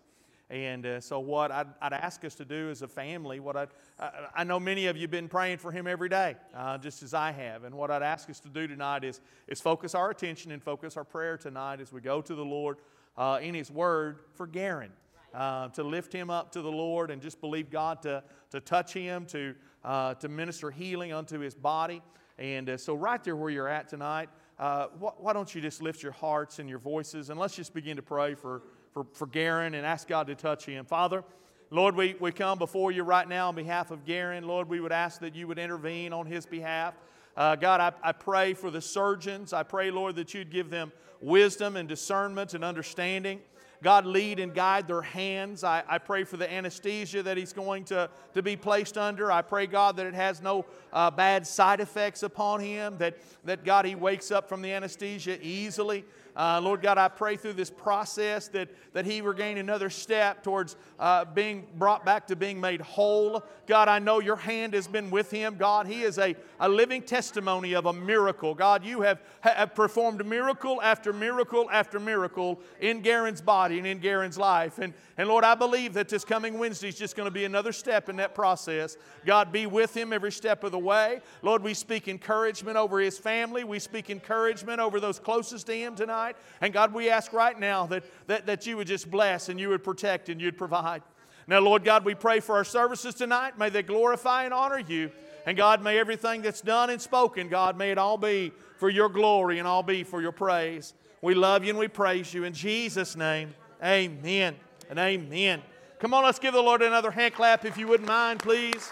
And 0.50 0.84
uh, 0.84 1.00
so, 1.00 1.20
what 1.20 1.52
I'd, 1.52 1.68
I'd, 1.80 1.92
ask 1.92 2.24
us 2.24 2.34
to 2.34 2.44
do 2.44 2.70
as 2.70 2.82
a 2.82 2.88
family, 2.88 3.38
what 3.38 3.56
I'd, 3.56 3.68
I, 4.00 4.10
I 4.38 4.42
know 4.42 4.58
many 4.58 4.88
of 4.88 4.96
you 4.96 5.02
have 5.02 5.12
been 5.12 5.28
praying 5.28 5.58
for 5.58 5.70
him 5.70 5.86
every 5.86 6.08
day, 6.08 6.34
uh, 6.56 6.76
just 6.78 7.04
as 7.04 7.14
I 7.14 7.30
have. 7.30 7.62
And 7.62 7.76
what 7.76 7.92
I'd 7.92 8.02
ask 8.02 8.28
us 8.28 8.40
to 8.40 8.48
do 8.48 8.66
tonight 8.66 9.04
is, 9.04 9.20
is 9.46 9.60
focus 9.60 9.94
our 9.94 10.10
attention 10.10 10.50
and 10.50 10.60
focus 10.60 10.96
our 10.96 11.04
prayer 11.04 11.36
tonight 11.36 11.80
as 11.80 11.92
we 11.92 12.00
go 12.00 12.20
to 12.20 12.34
the 12.34 12.44
Lord 12.44 12.78
uh, 13.16 13.38
in 13.40 13.54
His 13.54 13.70
Word 13.70 14.18
for 14.34 14.48
Garen. 14.48 14.90
Uh, 15.32 15.68
to 15.68 15.84
lift 15.84 16.12
him 16.12 16.30
up 16.30 16.50
to 16.50 16.62
the 16.62 16.72
Lord 16.72 17.12
and 17.12 17.22
just 17.22 17.40
believe 17.40 17.70
God 17.70 18.02
to, 18.02 18.24
to 18.50 18.60
touch 18.60 18.92
him, 18.92 19.24
to, 19.26 19.54
uh, 19.84 20.14
to 20.14 20.28
minister 20.28 20.72
healing 20.72 21.12
unto 21.12 21.38
his 21.38 21.54
body. 21.54 22.02
And 22.38 22.70
uh, 22.70 22.76
so, 22.76 22.94
right 22.94 23.22
there 23.22 23.36
where 23.36 23.50
you're 23.50 23.68
at 23.68 23.88
tonight, 23.88 24.28
uh, 24.62 24.86
why 25.18 25.32
don't 25.32 25.52
you 25.56 25.60
just 25.60 25.82
lift 25.82 26.04
your 26.04 26.12
hearts 26.12 26.60
and 26.60 26.68
your 26.68 26.78
voices 26.78 27.30
and 27.30 27.40
let's 27.40 27.56
just 27.56 27.74
begin 27.74 27.96
to 27.96 28.02
pray 28.02 28.36
for, 28.36 28.62
for, 28.92 29.04
for 29.12 29.26
Garen 29.26 29.74
and 29.74 29.84
ask 29.84 30.06
God 30.06 30.28
to 30.28 30.36
touch 30.36 30.64
him. 30.64 30.84
Father, 30.84 31.24
Lord, 31.70 31.96
we, 31.96 32.14
we 32.20 32.30
come 32.30 32.58
before 32.58 32.92
you 32.92 33.02
right 33.02 33.28
now 33.28 33.48
on 33.48 33.56
behalf 33.56 33.90
of 33.90 34.04
Garen. 34.04 34.46
Lord, 34.46 34.68
we 34.68 34.78
would 34.78 34.92
ask 34.92 35.20
that 35.22 35.34
you 35.34 35.48
would 35.48 35.58
intervene 35.58 36.12
on 36.12 36.26
his 36.26 36.46
behalf. 36.46 36.94
Uh, 37.36 37.56
God, 37.56 37.80
I, 37.80 38.10
I 38.10 38.12
pray 38.12 38.54
for 38.54 38.70
the 38.70 38.80
surgeons. 38.80 39.52
I 39.52 39.64
pray, 39.64 39.90
Lord, 39.90 40.14
that 40.14 40.32
you'd 40.32 40.52
give 40.52 40.70
them 40.70 40.92
wisdom 41.20 41.76
and 41.76 41.88
discernment 41.88 42.54
and 42.54 42.62
understanding. 42.62 43.40
God, 43.82 44.06
lead 44.06 44.38
and 44.38 44.54
guide 44.54 44.86
their 44.86 45.02
hands. 45.02 45.64
I, 45.64 45.82
I 45.88 45.98
pray 45.98 46.22
for 46.24 46.36
the 46.36 46.50
anesthesia 46.50 47.22
that 47.24 47.36
he's 47.36 47.52
going 47.52 47.84
to, 47.86 48.08
to 48.34 48.42
be 48.42 48.54
placed 48.56 48.96
under. 48.96 49.32
I 49.32 49.42
pray, 49.42 49.66
God, 49.66 49.96
that 49.96 50.06
it 50.06 50.14
has 50.14 50.40
no 50.40 50.64
uh, 50.92 51.10
bad 51.10 51.46
side 51.46 51.80
effects 51.80 52.22
upon 52.22 52.60
him, 52.60 52.96
that, 52.98 53.16
that, 53.44 53.64
God, 53.64 53.84
he 53.84 53.96
wakes 53.96 54.30
up 54.30 54.48
from 54.48 54.62
the 54.62 54.72
anesthesia 54.72 55.38
easily. 55.44 56.04
Uh, 56.34 56.60
Lord 56.62 56.80
God, 56.80 56.96
I 56.96 57.08
pray 57.08 57.36
through 57.36 57.52
this 57.54 57.68
process 57.68 58.48
that, 58.48 58.68
that 58.94 59.04
he 59.04 59.20
regain 59.20 59.58
another 59.58 59.90
step 59.90 60.42
towards 60.42 60.76
uh, 60.98 61.26
being 61.26 61.66
brought 61.76 62.06
back 62.06 62.26
to 62.28 62.36
being 62.36 62.58
made 62.58 62.80
whole. 62.80 63.44
God, 63.66 63.88
I 63.88 63.98
know 63.98 64.20
your 64.20 64.36
hand 64.36 64.72
has 64.72 64.88
been 64.88 65.10
with 65.10 65.30
him. 65.30 65.56
God, 65.58 65.86
he 65.86 66.02
is 66.02 66.18
a, 66.18 66.34
a 66.58 66.68
living 66.68 67.02
testimony 67.02 67.74
of 67.74 67.84
a 67.84 67.92
miracle. 67.92 68.54
God, 68.54 68.82
you 68.82 69.02
have, 69.02 69.20
have 69.40 69.74
performed 69.74 70.24
miracle 70.24 70.80
after 70.80 71.12
miracle 71.12 71.68
after 71.70 72.00
miracle 72.00 72.60
in 72.80 73.02
Garen's 73.02 73.42
body 73.42 73.76
and 73.76 73.86
in 73.86 73.98
Garen's 73.98 74.38
life. 74.38 74.78
And, 74.78 74.94
and 75.18 75.28
Lord, 75.28 75.44
I 75.44 75.54
believe 75.54 75.92
that 75.94 76.08
this 76.08 76.24
coming 76.24 76.58
Wednesday 76.58 76.88
is 76.88 76.96
just 76.96 77.14
going 77.14 77.26
to 77.26 77.30
be 77.32 77.44
another 77.44 77.72
step 77.72 78.08
in 78.08 78.16
that 78.16 78.34
process. 78.34 78.96
God, 79.26 79.52
be 79.52 79.66
with 79.66 79.94
him 79.94 80.14
every 80.14 80.32
step 80.32 80.64
of 80.64 80.72
the 80.72 80.78
way. 80.78 81.20
Lord, 81.42 81.62
we 81.62 81.74
speak 81.74 82.08
encouragement 82.08 82.78
over 82.78 83.00
his 83.00 83.18
family. 83.18 83.64
We 83.64 83.78
speak 83.78 84.08
encouragement 84.08 84.80
over 84.80 84.98
those 84.98 85.18
closest 85.18 85.66
to 85.66 85.74
him 85.74 85.94
tonight 85.94 86.21
tonight. 86.22 86.36
And 86.60 86.72
God, 86.72 86.94
we 86.94 87.10
ask 87.10 87.32
right 87.32 87.58
now 87.58 87.86
that, 87.86 88.04
that, 88.26 88.46
that 88.46 88.66
you 88.66 88.76
would 88.76 88.86
just 88.86 89.10
bless 89.10 89.48
and 89.48 89.58
you 89.58 89.68
would 89.70 89.84
protect 89.84 90.28
and 90.28 90.40
you'd 90.40 90.56
provide. 90.56 91.02
Now, 91.46 91.58
Lord 91.60 91.84
God, 91.84 92.04
we 92.04 92.14
pray 92.14 92.40
for 92.40 92.54
our 92.54 92.64
services 92.64 93.14
tonight. 93.14 93.58
May 93.58 93.68
they 93.68 93.82
glorify 93.82 94.44
and 94.44 94.54
honor 94.54 94.78
you. 94.78 95.10
And 95.44 95.56
God, 95.56 95.82
may 95.82 95.98
everything 95.98 96.42
that's 96.42 96.60
done 96.60 96.90
and 96.90 97.02
spoken, 97.02 97.48
God, 97.48 97.76
may 97.76 97.90
it 97.90 97.98
all 97.98 98.16
be 98.16 98.52
for 98.78 98.88
your 98.88 99.08
glory 99.08 99.58
and 99.58 99.66
all 99.66 99.82
be 99.82 100.04
for 100.04 100.22
your 100.22 100.32
praise. 100.32 100.94
We 101.20 101.34
love 101.34 101.64
you 101.64 101.70
and 101.70 101.78
we 101.78 101.88
praise 101.88 102.32
you. 102.32 102.44
In 102.44 102.52
Jesus' 102.52 103.16
name, 103.16 103.54
amen 103.82 104.54
and 104.88 104.98
amen. 104.98 105.62
Come 105.98 106.14
on, 106.14 106.24
let's 106.24 106.38
give 106.38 106.54
the 106.54 106.60
Lord 106.60 106.82
another 106.82 107.10
hand 107.10 107.34
clap 107.34 107.64
if 107.64 107.76
you 107.76 107.88
wouldn't 107.88 108.08
mind, 108.08 108.38
please. 108.38 108.90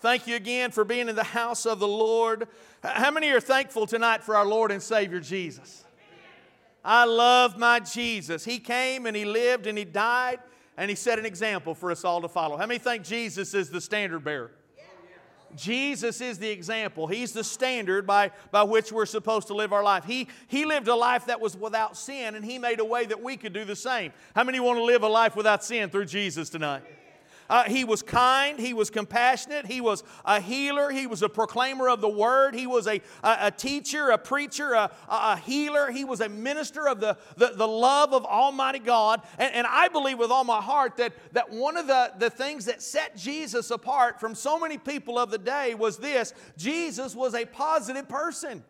Thank 0.00 0.26
you 0.26 0.34
again 0.34 0.72
for 0.72 0.84
being 0.84 1.08
in 1.08 1.14
the 1.14 1.22
house 1.22 1.64
of 1.64 1.78
the 1.78 1.86
Lord. 1.86 2.48
How 2.82 3.12
many 3.12 3.30
are 3.30 3.40
thankful 3.40 3.86
tonight 3.86 4.24
for 4.24 4.36
our 4.36 4.44
Lord 4.44 4.72
and 4.72 4.82
Savior 4.82 5.20
Jesus? 5.20 5.84
I 6.84 7.04
love 7.04 7.56
my 7.56 7.78
Jesus. 7.78 8.44
He 8.44 8.58
came 8.58 9.06
and 9.06 9.16
He 9.16 9.24
lived 9.24 9.68
and 9.68 9.78
He 9.78 9.84
died 9.84 10.40
and 10.76 10.90
He 10.90 10.96
set 10.96 11.18
an 11.18 11.24
example 11.24 11.74
for 11.74 11.92
us 11.92 12.04
all 12.04 12.20
to 12.22 12.28
follow. 12.28 12.56
How 12.56 12.66
many 12.66 12.78
think 12.78 13.04
Jesus 13.04 13.54
is 13.54 13.70
the 13.70 13.80
standard 13.80 14.24
bearer? 14.24 14.50
Jesus 15.54 16.20
is 16.20 16.38
the 16.38 16.48
example. 16.48 17.06
He's 17.06 17.32
the 17.32 17.44
standard 17.44 18.06
by, 18.06 18.30
by 18.50 18.62
which 18.62 18.90
we're 18.90 19.06
supposed 19.06 19.48
to 19.48 19.54
live 19.54 19.72
our 19.72 19.82
life. 19.82 20.04
He, 20.04 20.28
he 20.48 20.64
lived 20.64 20.88
a 20.88 20.94
life 20.94 21.26
that 21.26 21.40
was 21.40 21.56
without 21.56 21.94
sin, 21.94 22.34
and 22.34 22.42
He 22.42 22.58
made 22.58 22.80
a 22.80 22.84
way 22.86 23.04
that 23.04 23.22
we 23.22 23.36
could 23.36 23.52
do 23.52 23.66
the 23.66 23.76
same. 23.76 24.12
How 24.34 24.44
many 24.44 24.60
want 24.60 24.78
to 24.78 24.82
live 24.82 25.02
a 25.02 25.08
life 25.08 25.36
without 25.36 25.62
sin 25.62 25.90
through 25.90 26.06
Jesus 26.06 26.48
tonight? 26.48 26.82
Uh, 27.48 27.64
he 27.64 27.84
was 27.84 28.02
kind, 28.02 28.58
he 28.58 28.74
was 28.74 28.90
compassionate, 28.90 29.66
he 29.66 29.80
was 29.80 30.02
a 30.24 30.40
healer, 30.40 30.90
he 30.90 31.06
was 31.06 31.22
a 31.22 31.28
proclaimer 31.28 31.88
of 31.88 32.00
the 32.00 32.08
word, 32.08 32.54
he 32.54 32.66
was 32.66 32.86
a, 32.86 33.00
a, 33.22 33.36
a 33.40 33.50
teacher, 33.50 34.10
a 34.10 34.18
preacher, 34.18 34.72
a, 34.72 34.90
a, 35.08 35.36
healer, 35.36 35.90
he 35.90 36.04
was 36.04 36.20
a 36.20 36.28
minister 36.28 36.88
of 36.88 37.00
the, 37.00 37.16
the, 37.36 37.52
the 37.54 37.68
love 37.68 38.12
of 38.12 38.24
Almighty 38.24 38.78
God. 38.78 39.22
And, 39.38 39.54
and 39.54 39.66
I 39.68 39.88
believe 39.88 40.18
with 40.18 40.30
all 40.30 40.44
my 40.44 40.60
heart 40.60 40.96
that, 40.96 41.12
that 41.32 41.50
one 41.50 41.76
of 41.76 41.86
the, 41.86 42.12
the 42.18 42.30
things 42.30 42.64
that 42.66 42.82
set 42.82 43.16
Jesus 43.16 43.70
apart 43.70 44.20
from 44.20 44.34
so 44.34 44.58
many 44.58 44.78
people 44.78 45.18
of 45.18 45.30
the 45.30 45.38
day 45.38 45.74
was 45.74 45.98
this 45.98 46.32
Jesus 46.56 47.14
was 47.14 47.34
a 47.34 47.44
positive 47.44 48.08
person 48.08 48.64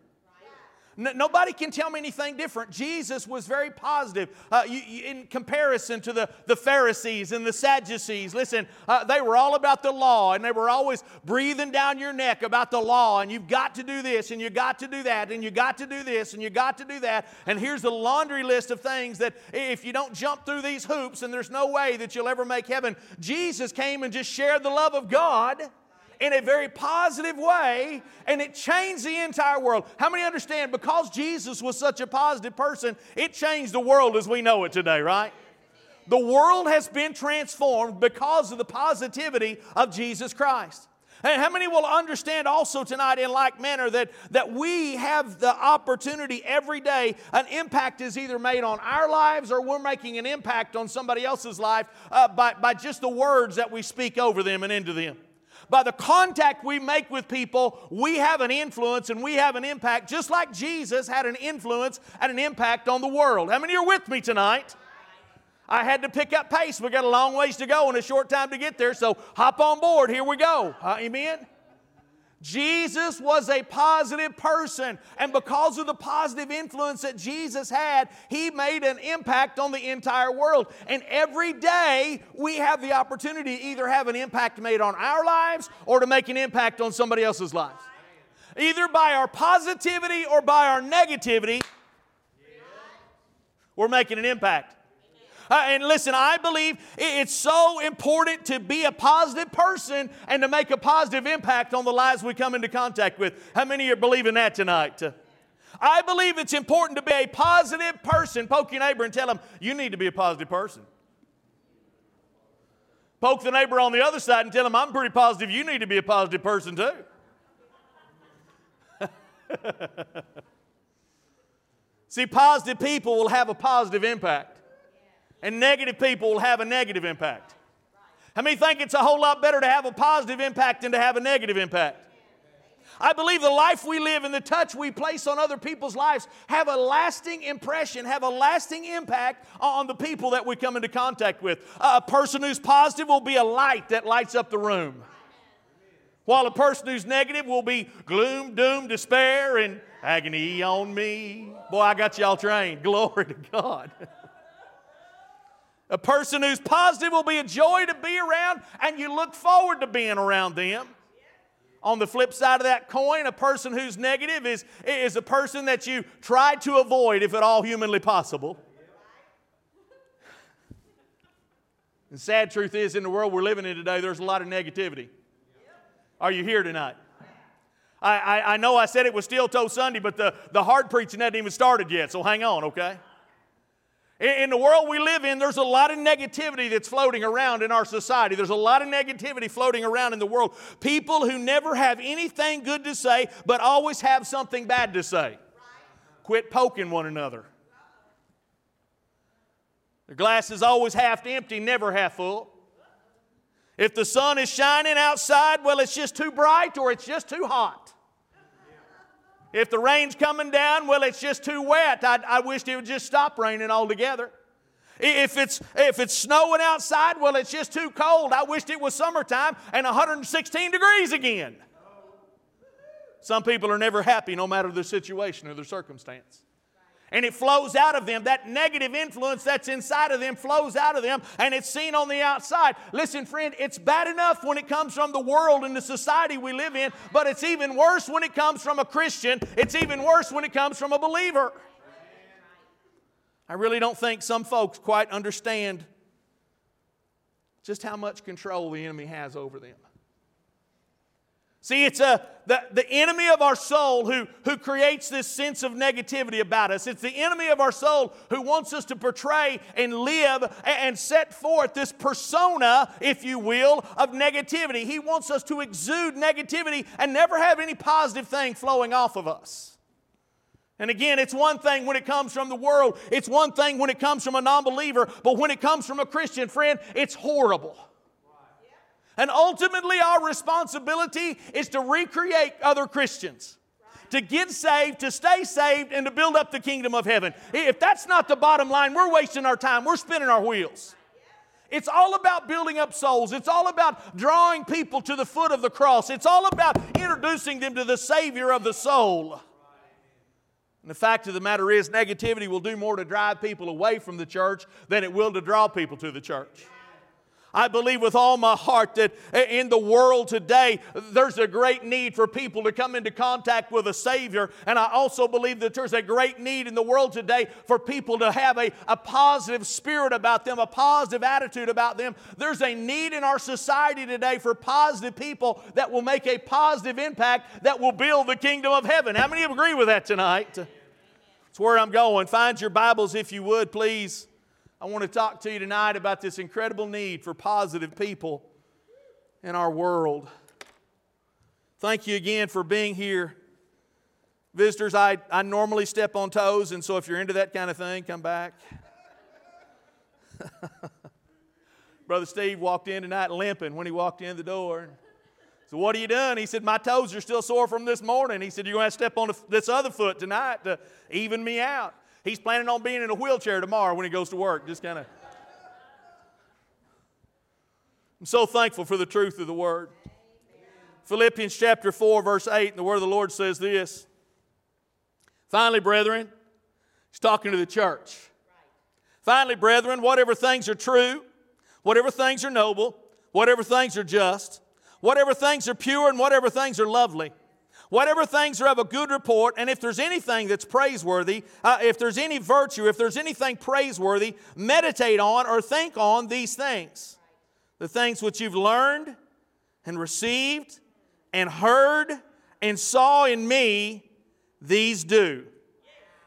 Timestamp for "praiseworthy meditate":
393.55-395.19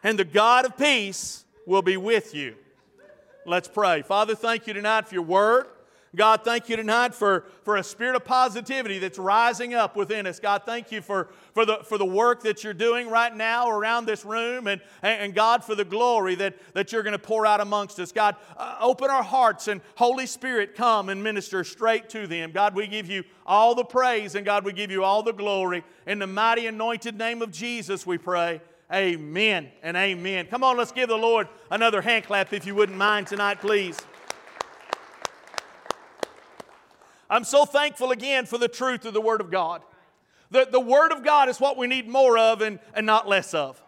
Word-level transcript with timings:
And 0.04 0.16
the 0.16 0.24
God 0.24 0.66
of 0.66 0.78
peace 0.78 1.44
will 1.66 1.82
be 1.82 1.96
with 1.96 2.32
you. 2.32 2.54
Let's 3.44 3.66
pray. 3.66 4.02
Father, 4.02 4.36
thank 4.36 4.68
you 4.68 4.72
tonight 4.72 5.08
for 5.08 5.14
your 5.14 5.24
word. 5.24 5.66
God, 6.14 6.44
thank 6.44 6.68
you 6.68 6.76
tonight 6.76 7.14
for, 7.14 7.44
for 7.62 7.76
a 7.76 7.82
spirit 7.82 8.16
of 8.16 8.24
positivity 8.24 8.98
that's 8.98 9.18
rising 9.18 9.74
up 9.74 9.96
within 9.96 10.26
us. 10.26 10.38
God, 10.40 10.62
thank 10.64 10.92
you 10.92 11.02
for, 11.02 11.28
for, 11.52 11.66
the, 11.66 11.78
for 11.84 11.98
the 11.98 12.06
work 12.06 12.42
that 12.44 12.62
you're 12.64 12.72
doing 12.72 13.10
right 13.10 13.34
now 13.34 13.68
around 13.68 14.06
this 14.06 14.24
room, 14.24 14.66
and, 14.66 14.80
and 15.02 15.34
God, 15.34 15.64
for 15.64 15.74
the 15.74 15.84
glory 15.84 16.34
that, 16.36 16.54
that 16.74 16.92
you're 16.92 17.02
going 17.02 17.12
to 17.12 17.18
pour 17.18 17.44
out 17.44 17.60
amongst 17.60 17.98
us. 17.98 18.12
God, 18.12 18.36
uh, 18.56 18.76
open 18.80 19.10
our 19.10 19.22
hearts, 19.22 19.68
and 19.68 19.80
Holy 19.96 20.26
Spirit, 20.26 20.74
come 20.74 21.08
and 21.08 21.22
minister 21.22 21.64
straight 21.64 22.08
to 22.10 22.26
them. 22.26 22.52
God, 22.52 22.74
we 22.74 22.86
give 22.86 23.10
you 23.10 23.24
all 23.44 23.74
the 23.74 23.84
praise, 23.84 24.36
and 24.36 24.46
God, 24.46 24.64
we 24.64 24.72
give 24.72 24.90
you 24.90 25.04
all 25.04 25.22
the 25.22 25.32
glory. 25.32 25.84
In 26.06 26.18
the 26.18 26.26
mighty 26.26 26.66
anointed 26.66 27.18
name 27.18 27.42
of 27.42 27.50
Jesus, 27.50 28.06
we 28.06 28.16
pray. 28.16 28.60
Amen 28.92 29.68
and 29.82 29.96
amen. 29.96 30.46
Come 30.46 30.62
on, 30.62 30.76
let's 30.76 30.92
give 30.92 31.08
the 31.08 31.16
Lord 31.16 31.48
another 31.70 32.00
hand 32.00 32.24
clap 32.24 32.52
if 32.52 32.64
you 32.64 32.74
wouldn't 32.74 32.96
mind 32.96 33.26
tonight, 33.26 33.60
please. 33.60 33.98
I'm 37.28 37.44
so 37.44 37.64
thankful 37.64 38.10
again 38.12 38.46
for 38.46 38.58
the 38.58 38.68
truth 38.68 39.04
of 39.04 39.14
the 39.14 39.20
Word 39.20 39.40
of 39.40 39.50
God. 39.50 39.82
The, 40.50 40.68
the 40.70 40.80
Word 40.80 41.12
of 41.12 41.24
God 41.24 41.48
is 41.48 41.60
what 41.60 41.76
we 41.76 41.86
need 41.86 42.08
more 42.08 42.38
of 42.38 42.62
and, 42.62 42.78
and 42.94 43.04
not 43.04 43.28
less 43.28 43.54
of. 43.54 43.82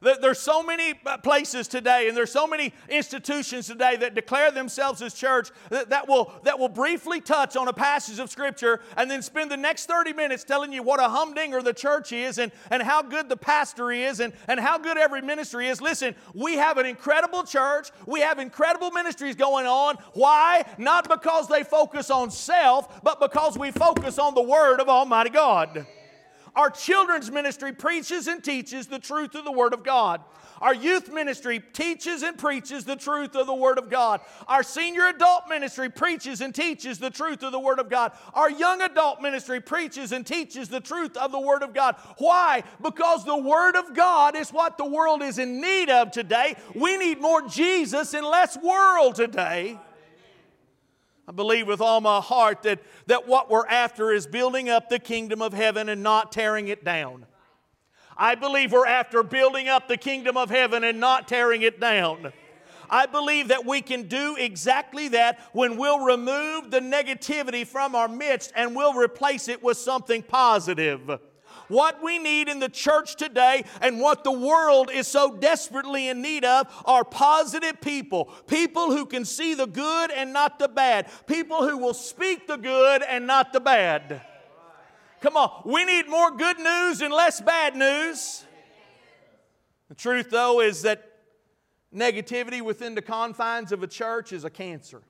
There's 0.00 0.38
so 0.38 0.62
many 0.62 0.94
uh, 1.04 1.18
places 1.18 1.66
today, 1.66 2.08
and 2.08 2.16
there's 2.16 2.30
so 2.30 2.46
many 2.46 2.72
institutions 2.88 3.66
today 3.66 3.96
that 3.96 4.14
declare 4.14 4.50
themselves 4.50 5.02
as 5.02 5.14
church 5.14 5.50
that, 5.70 6.08
will, 6.08 6.32
that 6.44 6.58
will 6.58 6.68
briefly 6.68 7.20
touch 7.20 7.56
on 7.56 7.68
a 7.68 7.72
passage 7.72 8.18
of 8.18 8.30
Scripture 8.30 8.80
and 8.96 9.10
then 9.10 9.22
spend 9.22 9.50
the 9.50 9.56
next 9.56 9.86
30 9.86 10.12
minutes 10.12 10.44
telling 10.44 10.72
you 10.72 10.82
what 10.82 11.00
a 11.00 11.08
humdinger 11.08 11.62
the 11.62 11.72
church 11.72 12.12
is 12.12 12.38
and, 12.38 12.52
and 12.70 12.82
how 12.82 13.02
good 13.02 13.28
the 13.28 13.36
pastor 13.36 13.90
is 13.90 14.20
and, 14.20 14.32
and 14.46 14.60
how 14.60 14.78
good 14.78 14.98
every 14.98 15.22
ministry 15.22 15.68
is. 15.68 15.80
Listen, 15.80 16.14
we 16.34 16.54
have 16.54 16.78
an 16.78 16.86
incredible 16.86 17.42
church. 17.42 17.90
We 18.06 18.20
have 18.20 18.38
incredible 18.38 18.90
ministries 18.90 19.34
going 19.34 19.66
on. 19.66 19.96
Why? 20.14 20.64
Not 20.78 21.08
because 21.08 21.48
they 21.48 21.64
focus 21.64 22.10
on 22.10 22.30
self, 22.30 23.02
but 23.02 23.20
because 23.20 23.58
we 23.58 23.72
focus 23.72 24.18
on 24.18 24.34
the 24.34 24.42
Word 24.42 24.80
of 24.80 24.88
Almighty 24.88 25.30
God. 25.30 25.86
Our 26.56 26.70
children's 26.70 27.30
ministry 27.30 27.72
preaches 27.72 28.26
and 28.26 28.42
teaches 28.42 28.86
the 28.86 28.98
truth 28.98 29.34
of 29.34 29.44
the 29.44 29.52
Word 29.52 29.74
of 29.74 29.84
God. 29.84 30.22
Our 30.60 30.74
youth 30.74 31.12
ministry 31.12 31.62
teaches 31.72 32.22
and 32.22 32.36
preaches 32.36 32.84
the 32.84 32.96
truth 32.96 33.36
of 33.36 33.46
the 33.46 33.54
Word 33.54 33.78
of 33.78 33.88
God. 33.88 34.20
Our 34.48 34.62
senior 34.62 35.06
adult 35.06 35.44
ministry 35.48 35.88
preaches 35.88 36.40
and 36.40 36.54
teaches 36.54 36.98
the 36.98 37.10
truth 37.10 37.42
of 37.42 37.52
the 37.52 37.60
Word 37.60 37.78
of 37.78 37.88
God. 37.88 38.12
Our 38.34 38.50
young 38.50 38.82
adult 38.82 39.22
ministry 39.22 39.60
preaches 39.60 40.10
and 40.10 40.26
teaches 40.26 40.68
the 40.68 40.80
truth 40.80 41.16
of 41.16 41.30
the 41.30 41.40
Word 41.40 41.62
of 41.62 41.74
God. 41.74 41.96
Why? 42.18 42.64
Because 42.82 43.24
the 43.24 43.38
Word 43.38 43.76
of 43.76 43.94
God 43.94 44.34
is 44.36 44.50
what 44.50 44.78
the 44.78 44.84
world 44.84 45.22
is 45.22 45.38
in 45.38 45.60
need 45.60 45.90
of 45.90 46.10
today. 46.10 46.56
We 46.74 46.96
need 46.96 47.20
more 47.20 47.42
Jesus 47.42 48.14
and 48.14 48.26
less 48.26 48.56
world 48.56 49.14
today. 49.14 49.78
I 51.28 51.32
believe 51.32 51.66
with 51.66 51.82
all 51.82 52.00
my 52.00 52.20
heart 52.22 52.62
that, 52.62 52.80
that 53.06 53.28
what 53.28 53.50
we're 53.50 53.66
after 53.66 54.12
is 54.12 54.26
building 54.26 54.70
up 54.70 54.88
the 54.88 54.98
kingdom 54.98 55.42
of 55.42 55.52
heaven 55.52 55.90
and 55.90 56.02
not 56.02 56.32
tearing 56.32 56.68
it 56.68 56.84
down. 56.86 57.26
I 58.16 58.34
believe 58.34 58.72
we're 58.72 58.86
after 58.86 59.22
building 59.22 59.68
up 59.68 59.88
the 59.88 59.98
kingdom 59.98 60.38
of 60.38 60.48
heaven 60.48 60.84
and 60.84 60.98
not 60.98 61.28
tearing 61.28 61.60
it 61.60 61.78
down. 61.78 62.32
I 62.88 63.04
believe 63.04 63.48
that 63.48 63.66
we 63.66 63.82
can 63.82 64.08
do 64.08 64.36
exactly 64.38 65.08
that 65.08 65.38
when 65.52 65.76
we'll 65.76 66.00
remove 66.00 66.70
the 66.70 66.80
negativity 66.80 67.66
from 67.66 67.94
our 67.94 68.08
midst 68.08 68.50
and 68.56 68.74
we'll 68.74 68.94
replace 68.94 69.48
it 69.48 69.62
with 69.62 69.76
something 69.76 70.22
positive. 70.22 71.20
What 71.68 72.02
we 72.02 72.18
need 72.18 72.48
in 72.48 72.58
the 72.58 72.68
church 72.68 73.16
today 73.16 73.64
and 73.80 74.00
what 74.00 74.24
the 74.24 74.32
world 74.32 74.90
is 74.90 75.06
so 75.06 75.36
desperately 75.36 76.08
in 76.08 76.22
need 76.22 76.44
of 76.44 76.66
are 76.84 77.04
positive 77.04 77.80
people. 77.80 78.26
People 78.46 78.90
who 78.90 79.06
can 79.06 79.24
see 79.24 79.54
the 79.54 79.66
good 79.66 80.10
and 80.10 80.32
not 80.32 80.58
the 80.58 80.68
bad. 80.68 81.10
People 81.26 81.68
who 81.68 81.78
will 81.78 81.94
speak 81.94 82.46
the 82.46 82.56
good 82.56 83.02
and 83.02 83.26
not 83.26 83.52
the 83.52 83.60
bad. 83.60 84.22
Come 85.20 85.36
on, 85.36 85.62
we 85.64 85.84
need 85.84 86.08
more 86.08 86.30
good 86.30 86.58
news 86.58 87.00
and 87.00 87.12
less 87.12 87.40
bad 87.40 87.74
news. 87.76 88.44
The 89.88 89.94
truth, 89.94 90.30
though, 90.30 90.60
is 90.60 90.82
that 90.82 91.04
negativity 91.94 92.60
within 92.60 92.94
the 92.94 93.02
confines 93.02 93.72
of 93.72 93.82
a 93.82 93.86
church 93.86 94.32
is 94.32 94.44
a 94.44 94.50
cancer. 94.50 95.02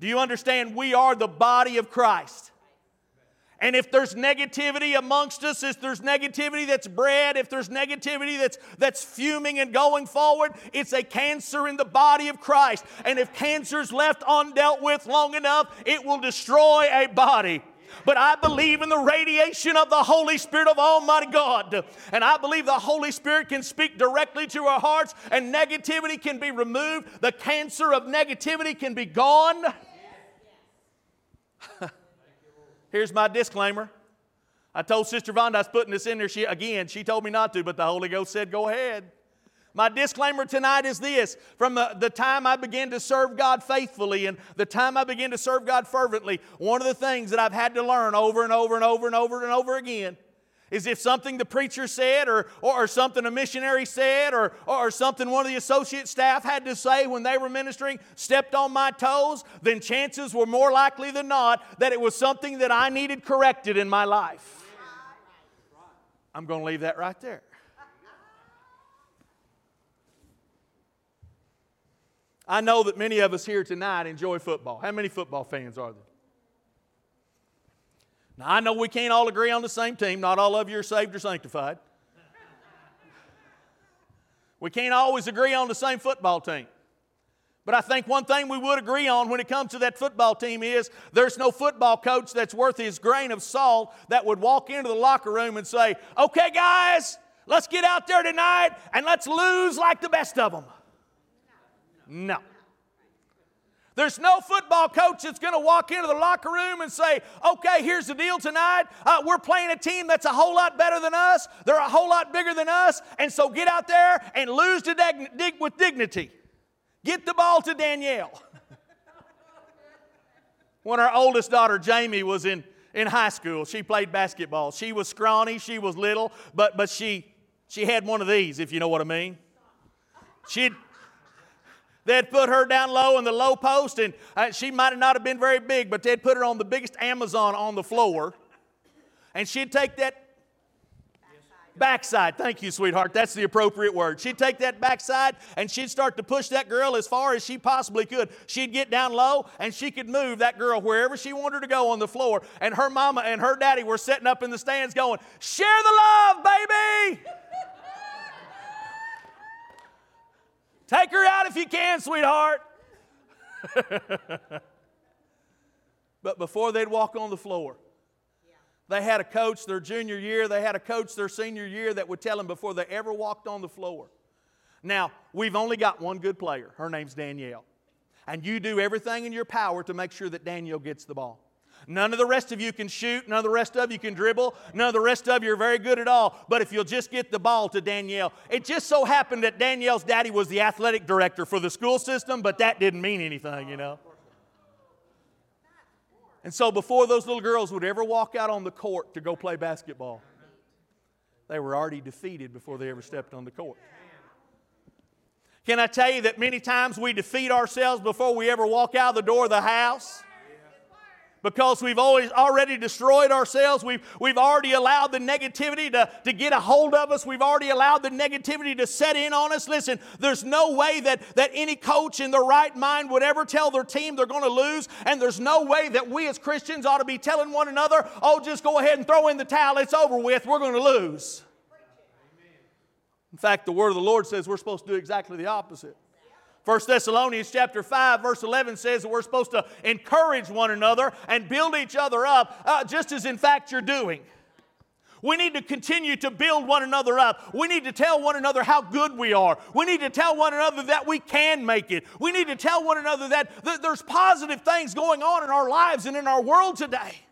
Do 0.00 0.08
you 0.08 0.18
understand? 0.18 0.74
We 0.74 0.94
are 0.94 1.14
the 1.14 1.28
body 1.28 1.76
of 1.76 1.90
Christ. 1.90 2.50
And 3.64 3.74
if 3.74 3.90
there's 3.90 4.14
negativity 4.14 4.94
amongst 4.94 5.42
us, 5.42 5.62
if 5.62 5.80
there's 5.80 6.00
negativity 6.00 6.66
that's 6.66 6.86
bred, 6.86 7.38
if 7.38 7.48
there's 7.48 7.70
negativity 7.70 8.38
that's, 8.38 8.58
that's 8.76 9.02
fuming 9.02 9.58
and 9.58 9.72
going 9.72 10.04
forward, 10.04 10.52
it's 10.74 10.92
a 10.92 11.02
cancer 11.02 11.66
in 11.66 11.78
the 11.78 11.84
body 11.86 12.28
of 12.28 12.38
Christ. 12.42 12.84
And 13.06 13.18
if 13.18 13.32
cancer's 13.32 13.90
left 13.90 14.20
undealt 14.20 14.82
with 14.82 15.06
long 15.06 15.34
enough, 15.34 15.74
it 15.86 16.04
will 16.04 16.20
destroy 16.20 16.88
a 16.92 17.06
body 17.06 17.62
but 18.04 18.16
I 18.16 18.34
believe 18.34 18.82
in 18.82 18.88
the 18.88 18.98
radiation 18.98 19.76
of 19.76 19.88
the 19.88 20.02
Holy 20.02 20.36
Spirit 20.36 20.66
of 20.66 20.78
Almighty 20.78 21.30
God. 21.30 21.84
And 22.10 22.24
I 22.24 22.36
believe 22.38 22.66
the 22.66 22.72
Holy 22.72 23.12
Spirit 23.12 23.48
can 23.48 23.62
speak 23.62 23.98
directly 23.98 24.48
to 24.48 24.64
our 24.64 24.80
hearts 24.80 25.14
and 25.30 25.54
negativity 25.54 26.20
can 26.20 26.40
be 26.40 26.50
removed. 26.50 27.06
The 27.20 27.30
cancer 27.30 27.94
of 27.94 28.02
negativity 28.02 28.76
can 28.76 28.94
be 28.94 29.06
gone. 29.06 29.72
Here's 32.94 33.12
my 33.12 33.26
disclaimer. 33.26 33.90
I 34.72 34.82
told 34.82 35.08
Sister 35.08 35.32
Vonda 35.32 35.56
I 35.56 35.58
was 35.58 35.66
putting 35.66 35.90
this 35.90 36.06
in 36.06 36.16
there. 36.16 36.28
She, 36.28 36.44
again, 36.44 36.86
she 36.86 37.02
told 37.02 37.24
me 37.24 37.30
not 37.32 37.52
to, 37.54 37.64
but 37.64 37.76
the 37.76 37.84
Holy 37.84 38.08
Ghost 38.08 38.30
said, 38.30 38.52
go 38.52 38.68
ahead. 38.68 39.10
My 39.74 39.88
disclaimer 39.88 40.46
tonight 40.46 40.84
is 40.84 41.00
this 41.00 41.36
from 41.58 41.74
the, 41.74 41.96
the, 41.98 42.08
time 42.08 42.46
I 42.46 42.54
began 42.54 42.92
to 42.92 43.00
serve 43.00 43.36
God 43.36 43.64
faithfully 43.64 44.26
and 44.26 44.38
the 44.54 44.64
time 44.64 44.96
I 44.96 45.02
began 45.02 45.32
to 45.32 45.38
serve 45.38 45.66
God 45.66 45.88
fervently, 45.88 46.40
one 46.58 46.80
of 46.80 46.86
the 46.86 46.94
things 46.94 47.30
that 47.30 47.40
I've 47.40 47.52
had 47.52 47.74
to 47.74 47.82
learn 47.82 48.14
over 48.14 48.44
and 48.44 48.52
over 48.52 48.76
and 48.76 48.84
over 48.84 49.06
and 49.06 49.16
over 49.16 49.42
and 49.42 49.50
over 49.50 49.76
again 49.76 50.16
is 50.74 50.88
if 50.88 50.98
something 50.98 51.38
the 51.38 51.44
preacher 51.44 51.86
said 51.86 52.28
or, 52.28 52.48
or, 52.60 52.88
something 52.88 53.24
a 53.24 53.30
missionary 53.30 53.86
said 53.86 54.34
or, 54.34 54.52
or 54.66 54.90
something 54.90 55.30
one 55.30 55.46
of 55.46 55.50
the 55.50 55.56
associate 55.56 56.08
staff 56.08 56.42
had 56.42 56.64
to 56.64 56.74
say 56.74 57.06
when 57.06 57.22
they 57.22 57.38
were 57.38 57.48
ministering 57.48 58.00
stepped 58.16 58.56
on 58.56 58.72
my 58.72 58.90
toes, 58.90 59.44
then 59.62 59.78
chances 59.78 60.34
were 60.34 60.46
more 60.46 60.72
likely 60.72 61.12
than 61.12 61.28
not 61.28 61.62
that 61.78 61.92
it 61.92 62.00
was 62.00 62.16
something 62.16 62.58
that 62.58 62.72
I 62.72 62.88
needed 62.88 63.24
corrected 63.24 63.76
in 63.76 63.88
my 63.88 64.04
life. 64.04 64.62
I'm 66.34 66.44
going 66.44 66.60
to 66.60 66.66
leave 66.66 66.80
that 66.80 66.98
right 66.98 67.18
there. 67.20 67.42
I 72.48 72.60
know 72.60 72.82
that 72.82 72.98
many 72.98 73.20
of 73.20 73.32
us 73.32 73.46
here 73.46 73.62
tonight 73.62 74.06
enjoy 74.06 74.40
football. 74.40 74.78
How 74.78 74.90
many 74.90 75.08
football 75.08 75.44
fans 75.44 75.78
are 75.78 75.92
there? 75.92 76.02
Now, 78.36 78.46
I 78.48 78.60
know 78.60 78.72
we 78.72 78.88
can't 78.88 79.12
all 79.12 79.28
agree 79.28 79.50
on 79.50 79.62
the 79.62 79.68
same 79.68 79.96
team. 79.96 80.20
Not 80.20 80.38
all 80.38 80.56
of 80.56 80.68
you 80.68 80.78
are 80.78 80.82
saved 80.82 81.14
or 81.14 81.18
sanctified. 81.18 81.78
We 84.60 84.70
can't 84.70 84.94
always 84.94 85.26
agree 85.26 85.52
on 85.54 85.68
the 85.68 85.74
same 85.74 85.98
football 85.98 86.40
team. 86.40 86.66
But 87.66 87.74
I 87.74 87.80
think 87.80 88.06
one 88.06 88.24
thing 88.24 88.48
we 88.48 88.58
would 88.58 88.78
agree 88.78 89.08
on 89.08 89.28
when 89.28 89.40
it 89.40 89.48
comes 89.48 89.70
to 89.70 89.78
that 89.80 89.96
football 89.96 90.34
team 90.34 90.62
is 90.62 90.90
there's 91.12 91.38
no 91.38 91.50
football 91.50 91.96
coach 91.96 92.32
that's 92.32 92.54
worth 92.54 92.76
his 92.76 92.98
grain 92.98 93.32
of 93.32 93.42
salt 93.42 93.94
that 94.08 94.24
would 94.24 94.40
walk 94.40 94.68
into 94.70 94.88
the 94.88 94.94
locker 94.94 95.32
room 95.32 95.56
and 95.56 95.66
say, 95.66 95.94
okay, 96.18 96.50
guys, 96.50 97.18
let's 97.46 97.66
get 97.66 97.84
out 97.84 98.06
there 98.06 98.22
tonight 98.22 98.70
and 98.92 99.06
let's 99.06 99.26
lose 99.26 99.78
like 99.78 100.00
the 100.02 100.10
best 100.10 100.38
of 100.38 100.52
them. 100.52 100.64
No. 102.06 102.38
There's 103.96 104.18
no 104.18 104.40
football 104.40 104.88
coach 104.88 105.22
that's 105.22 105.38
going 105.38 105.52
to 105.52 105.60
walk 105.60 105.92
into 105.92 106.08
the 106.08 106.14
locker 106.14 106.50
room 106.50 106.80
and 106.80 106.90
say, 106.90 107.20
okay, 107.46 107.82
here's 107.82 108.08
the 108.08 108.14
deal 108.14 108.38
tonight. 108.38 108.84
Uh, 109.06 109.22
we're 109.24 109.38
playing 109.38 109.70
a 109.70 109.76
team 109.76 110.08
that's 110.08 110.26
a 110.26 110.32
whole 110.32 110.54
lot 110.54 110.76
better 110.76 110.98
than 110.98 111.14
us. 111.14 111.46
They're 111.64 111.78
a 111.78 111.88
whole 111.88 112.08
lot 112.08 112.32
bigger 112.32 112.54
than 112.54 112.68
us. 112.68 113.00
And 113.20 113.32
so 113.32 113.48
get 113.48 113.68
out 113.68 113.86
there 113.86 114.20
and 114.34 114.50
lose 114.50 114.82
dig- 114.82 115.60
with 115.60 115.76
dignity. 115.76 116.32
Get 117.04 117.24
the 117.24 117.34
ball 117.34 117.62
to 117.62 117.74
Danielle. 117.74 118.42
when 120.82 120.98
our 120.98 121.14
oldest 121.14 121.52
daughter, 121.52 121.78
Jamie, 121.78 122.24
was 122.24 122.46
in, 122.46 122.64
in 122.94 123.06
high 123.06 123.28
school, 123.28 123.64
she 123.64 123.84
played 123.84 124.10
basketball. 124.10 124.72
She 124.72 124.92
was 124.92 125.06
scrawny, 125.06 125.58
she 125.58 125.78
was 125.78 125.96
little, 125.96 126.32
but, 126.52 126.76
but 126.76 126.90
she, 126.90 127.32
she 127.68 127.84
had 127.84 128.04
one 128.04 128.20
of 128.20 128.26
these, 128.26 128.58
if 128.58 128.72
you 128.72 128.80
know 128.80 128.88
what 128.88 129.00
I 129.00 129.04
mean. 129.04 129.38
She'd, 130.48 130.72
They'd 132.04 132.30
put 132.30 132.48
her 132.48 132.66
down 132.66 132.90
low 132.90 133.18
in 133.18 133.24
the 133.24 133.32
low 133.32 133.56
post, 133.56 133.98
and 133.98 134.12
uh, 134.36 134.50
she 134.50 134.70
might 134.70 134.96
not 134.98 135.16
have 135.16 135.24
been 135.24 135.40
very 135.40 135.58
big, 135.58 135.90
but 135.90 136.02
they'd 136.02 136.22
put 136.22 136.36
her 136.36 136.44
on 136.44 136.58
the 136.58 136.64
biggest 136.64 136.96
Amazon 137.00 137.54
on 137.54 137.74
the 137.74 137.82
floor. 137.82 138.34
And 139.34 139.48
she'd 139.48 139.72
take 139.72 139.96
that 139.96 140.24
backside. 141.76 142.36
Thank 142.38 142.62
you, 142.62 142.70
sweetheart. 142.70 143.12
That's 143.12 143.34
the 143.34 143.42
appropriate 143.42 143.94
word. 143.94 144.20
She'd 144.20 144.38
take 144.38 144.58
that 144.58 144.80
backside 144.80 145.36
and 145.56 145.70
she'd 145.70 145.90
start 145.90 146.16
to 146.16 146.22
push 146.22 146.48
that 146.48 146.68
girl 146.68 146.96
as 146.96 147.06
far 147.06 147.34
as 147.34 147.44
she 147.44 147.58
possibly 147.58 148.06
could. 148.06 148.28
She'd 148.46 148.72
get 148.72 148.90
down 148.90 149.12
low 149.12 149.46
and 149.58 149.74
she 149.74 149.90
could 149.90 150.08
move 150.08 150.38
that 150.38 150.58
girl 150.58 150.80
wherever 150.80 151.16
she 151.16 151.32
wanted 151.32 151.60
to 151.60 151.66
go 151.66 151.90
on 151.90 151.98
the 151.98 152.08
floor. 152.08 152.42
And 152.60 152.74
her 152.74 152.90
mama 152.90 153.22
and 153.22 153.40
her 153.40 153.56
daddy 153.56 153.82
were 153.82 153.98
sitting 153.98 154.26
up 154.26 154.42
in 154.42 154.50
the 154.50 154.58
stands 154.58 154.94
going, 154.94 155.18
Share 155.40 155.82
the 155.82 155.92
love, 155.96 156.44
baby! 156.44 157.20
Take 160.86 161.10
her 161.10 161.26
out 161.26 161.46
if 161.46 161.56
you 161.56 161.66
can, 161.66 162.00
sweetheart. 162.00 162.60
but 166.22 166.38
before 166.38 166.72
they'd 166.72 166.88
walk 166.88 167.16
on 167.16 167.30
the 167.30 167.36
floor, 167.36 167.76
they 168.88 169.02
had 169.02 169.20
a 169.20 169.24
coach 169.24 169.64
their 169.64 169.80
junior 169.80 170.18
year, 170.18 170.46
they 170.46 170.60
had 170.60 170.76
a 170.76 170.80
coach 170.80 171.14
their 171.14 171.28
senior 171.28 171.66
year 171.66 171.94
that 171.94 172.08
would 172.08 172.20
tell 172.20 172.36
them 172.36 172.46
before 172.46 172.74
they 172.74 172.84
ever 172.84 173.12
walked 173.12 173.48
on 173.48 173.62
the 173.62 173.68
floor. 173.68 174.10
Now, 174.82 175.10
we've 175.32 175.56
only 175.56 175.78
got 175.78 176.00
one 176.00 176.18
good 176.18 176.38
player. 176.38 176.72
Her 176.76 176.90
name's 176.90 177.14
Danielle. 177.14 177.64
And 178.26 178.44
you 178.44 178.60
do 178.60 178.80
everything 178.80 179.24
in 179.24 179.32
your 179.32 179.46
power 179.46 179.82
to 179.82 179.94
make 179.94 180.12
sure 180.12 180.28
that 180.28 180.44
Danielle 180.44 180.78
gets 180.78 181.04
the 181.06 181.14
ball. 181.14 181.40
None 181.86 182.12
of 182.12 182.18
the 182.18 182.26
rest 182.26 182.52
of 182.52 182.60
you 182.60 182.72
can 182.72 182.88
shoot. 182.88 183.28
None 183.28 183.38
of 183.38 183.44
the 183.44 183.50
rest 183.50 183.76
of 183.76 183.92
you 183.92 183.98
can 183.98 184.14
dribble. 184.14 184.54
None 184.72 184.88
of 184.88 184.92
the 184.94 185.00
rest 185.00 185.28
of 185.28 185.42
you 185.42 185.52
are 185.52 185.56
very 185.56 185.78
good 185.78 185.98
at 185.98 186.08
all. 186.08 186.44
But 186.48 186.62
if 186.62 186.72
you'll 186.72 186.84
just 186.84 187.10
get 187.10 187.30
the 187.30 187.38
ball 187.38 187.68
to 187.70 187.80
Danielle, 187.80 188.32
it 188.50 188.64
just 188.64 188.86
so 188.86 189.04
happened 189.04 189.44
that 189.44 189.58
Danielle's 189.58 190.04
daddy 190.04 190.30
was 190.30 190.48
the 190.48 190.60
athletic 190.60 191.06
director 191.06 191.44
for 191.44 191.60
the 191.60 191.70
school 191.70 191.98
system, 191.98 192.42
but 192.42 192.58
that 192.58 192.80
didn't 192.80 193.00
mean 193.00 193.20
anything, 193.20 193.68
you 193.68 193.76
know. 193.76 193.98
And 196.44 196.52
so 196.52 196.70
before 196.70 197.06
those 197.06 197.26
little 197.26 197.40
girls 197.40 197.72
would 197.72 197.84
ever 197.84 198.04
walk 198.04 198.34
out 198.34 198.50
on 198.50 198.64
the 198.64 198.70
court 198.70 199.14
to 199.14 199.20
go 199.20 199.34
play 199.34 199.56
basketball, 199.56 200.20
they 201.48 201.58
were 201.58 201.74
already 201.74 202.00
defeated 202.00 202.52
before 202.52 202.78
they 202.78 202.90
ever 202.90 203.02
stepped 203.02 203.34
on 203.34 203.44
the 203.44 203.50
court. 203.50 203.78
Can 205.66 205.80
I 205.80 205.86
tell 205.86 206.10
you 206.10 206.20
that 206.22 206.38
many 206.38 206.60
times 206.60 206.98
we 206.98 207.14
defeat 207.14 207.50
ourselves 207.50 208.02
before 208.02 208.34
we 208.34 208.50
ever 208.50 208.66
walk 208.66 208.94
out 208.94 209.10
of 209.10 209.14
the 209.14 209.22
door 209.22 209.44
of 209.44 209.50
the 209.50 209.62
house? 209.62 210.22
Because 211.44 211.82
we've 211.82 211.98
always 211.98 212.32
already 212.32 212.78
destroyed 212.78 213.30
ourselves. 213.30 213.84
We've, 213.84 214.00
we've 214.18 214.38
already 214.38 214.72
allowed 214.72 215.12
the 215.12 215.18
negativity 215.18 215.92
to, 215.92 216.10
to 216.24 216.32
get 216.32 216.54
a 216.54 216.58
hold 216.58 216.94
of 216.94 217.12
us. 217.12 217.26
We've 217.26 217.42
already 217.42 217.68
allowed 217.68 218.02
the 218.02 218.08
negativity 218.08 218.76
to 218.78 218.86
set 218.86 219.14
in 219.14 219.34
on 219.34 219.52
us. 219.52 219.68
Listen, 219.68 220.00
there's 220.18 220.42
no 220.42 220.72
way 220.72 221.00
that, 221.00 221.20
that 221.36 221.50
any 221.52 221.76
coach 221.76 222.18
in 222.18 222.30
their 222.30 222.42
right 222.42 222.74
mind 222.74 223.10
would 223.10 223.22
ever 223.22 223.44
tell 223.44 223.70
their 223.70 223.84
team 223.84 224.16
they're 224.16 224.24
going 224.24 224.42
to 224.42 224.48
lose. 224.48 224.88
And 225.04 225.20
there's 225.20 225.38
no 225.38 225.64
way 225.64 225.90
that 225.90 226.08
we 226.08 226.26
as 226.28 226.38
Christians 226.38 226.86
ought 226.86 226.98
to 226.98 227.04
be 227.04 227.18
telling 227.18 227.52
one 227.52 227.68
another, 227.68 228.08
oh, 228.22 228.40
just 228.40 228.64
go 228.64 228.78
ahead 228.78 228.96
and 228.96 229.06
throw 229.06 229.28
in 229.28 229.36
the 229.36 229.44
towel. 229.44 229.76
It's 229.76 229.92
over 229.94 230.16
with. 230.16 230.46
We're 230.46 230.58
going 230.58 230.72
to 230.72 230.82
lose. 230.82 231.42
In 233.32 233.38
fact, 233.38 233.66
the 233.66 233.72
word 233.72 233.88
of 233.88 233.96
the 233.96 234.00
Lord 234.00 234.26
says 234.26 234.48
we're 234.48 234.56
supposed 234.56 234.86
to 234.86 234.92
do 234.92 234.96
exactly 234.96 235.36
the 235.36 235.46
opposite. 235.46 235.96
1 236.64 236.80
Thessalonians 236.86 237.50
chapter 237.50 237.82
5 237.82 238.22
verse 238.22 238.42
11 238.42 238.76
says 238.76 239.02
that 239.02 239.08
we're 239.08 239.22
supposed 239.22 239.50
to 239.50 239.64
encourage 239.82 240.48
one 240.48 240.70
another 240.70 241.12
and 241.28 241.48
build 241.48 241.74
each 241.74 241.94
other 241.96 242.26
up 242.26 242.62
uh, 242.64 242.84
just 242.84 243.12
as 243.12 243.24
in 243.24 243.36
fact 243.36 243.70
you're 243.70 243.80
doing. 243.80 244.20
We 245.24 245.38
need 245.38 245.54
to 245.54 245.62
continue 245.62 246.16
to 246.16 246.30
build 246.30 246.68
one 246.68 246.82
another 246.82 247.18
up. 247.18 247.54
We 247.54 247.66
need 247.66 247.84
to 247.84 247.92
tell 247.92 248.20
one 248.20 248.36
another 248.36 248.62
how 248.62 248.82
good 248.82 249.16
we 249.16 249.32
are. 249.32 249.56
We 249.72 249.86
need 249.86 250.00
to 250.00 250.10
tell 250.10 250.36
one 250.36 250.52
another 250.52 250.82
that 250.82 251.06
we 251.06 251.18
can 251.18 251.64
make 251.64 251.90
it. 251.90 252.04
We 252.20 252.30
need 252.30 252.48
to 252.48 252.56
tell 252.56 252.84
one 252.84 252.98
another 252.98 253.30
that, 253.30 253.64
that 253.64 253.80
there's 253.80 254.02
positive 254.02 254.60
things 254.60 254.92
going 254.92 255.22
on 255.22 255.42
in 255.42 255.48
our 255.48 255.66
lives 255.66 256.04
and 256.04 256.14
in 256.14 256.26
our 256.26 256.42
world 256.42 256.76
today. 256.76 257.22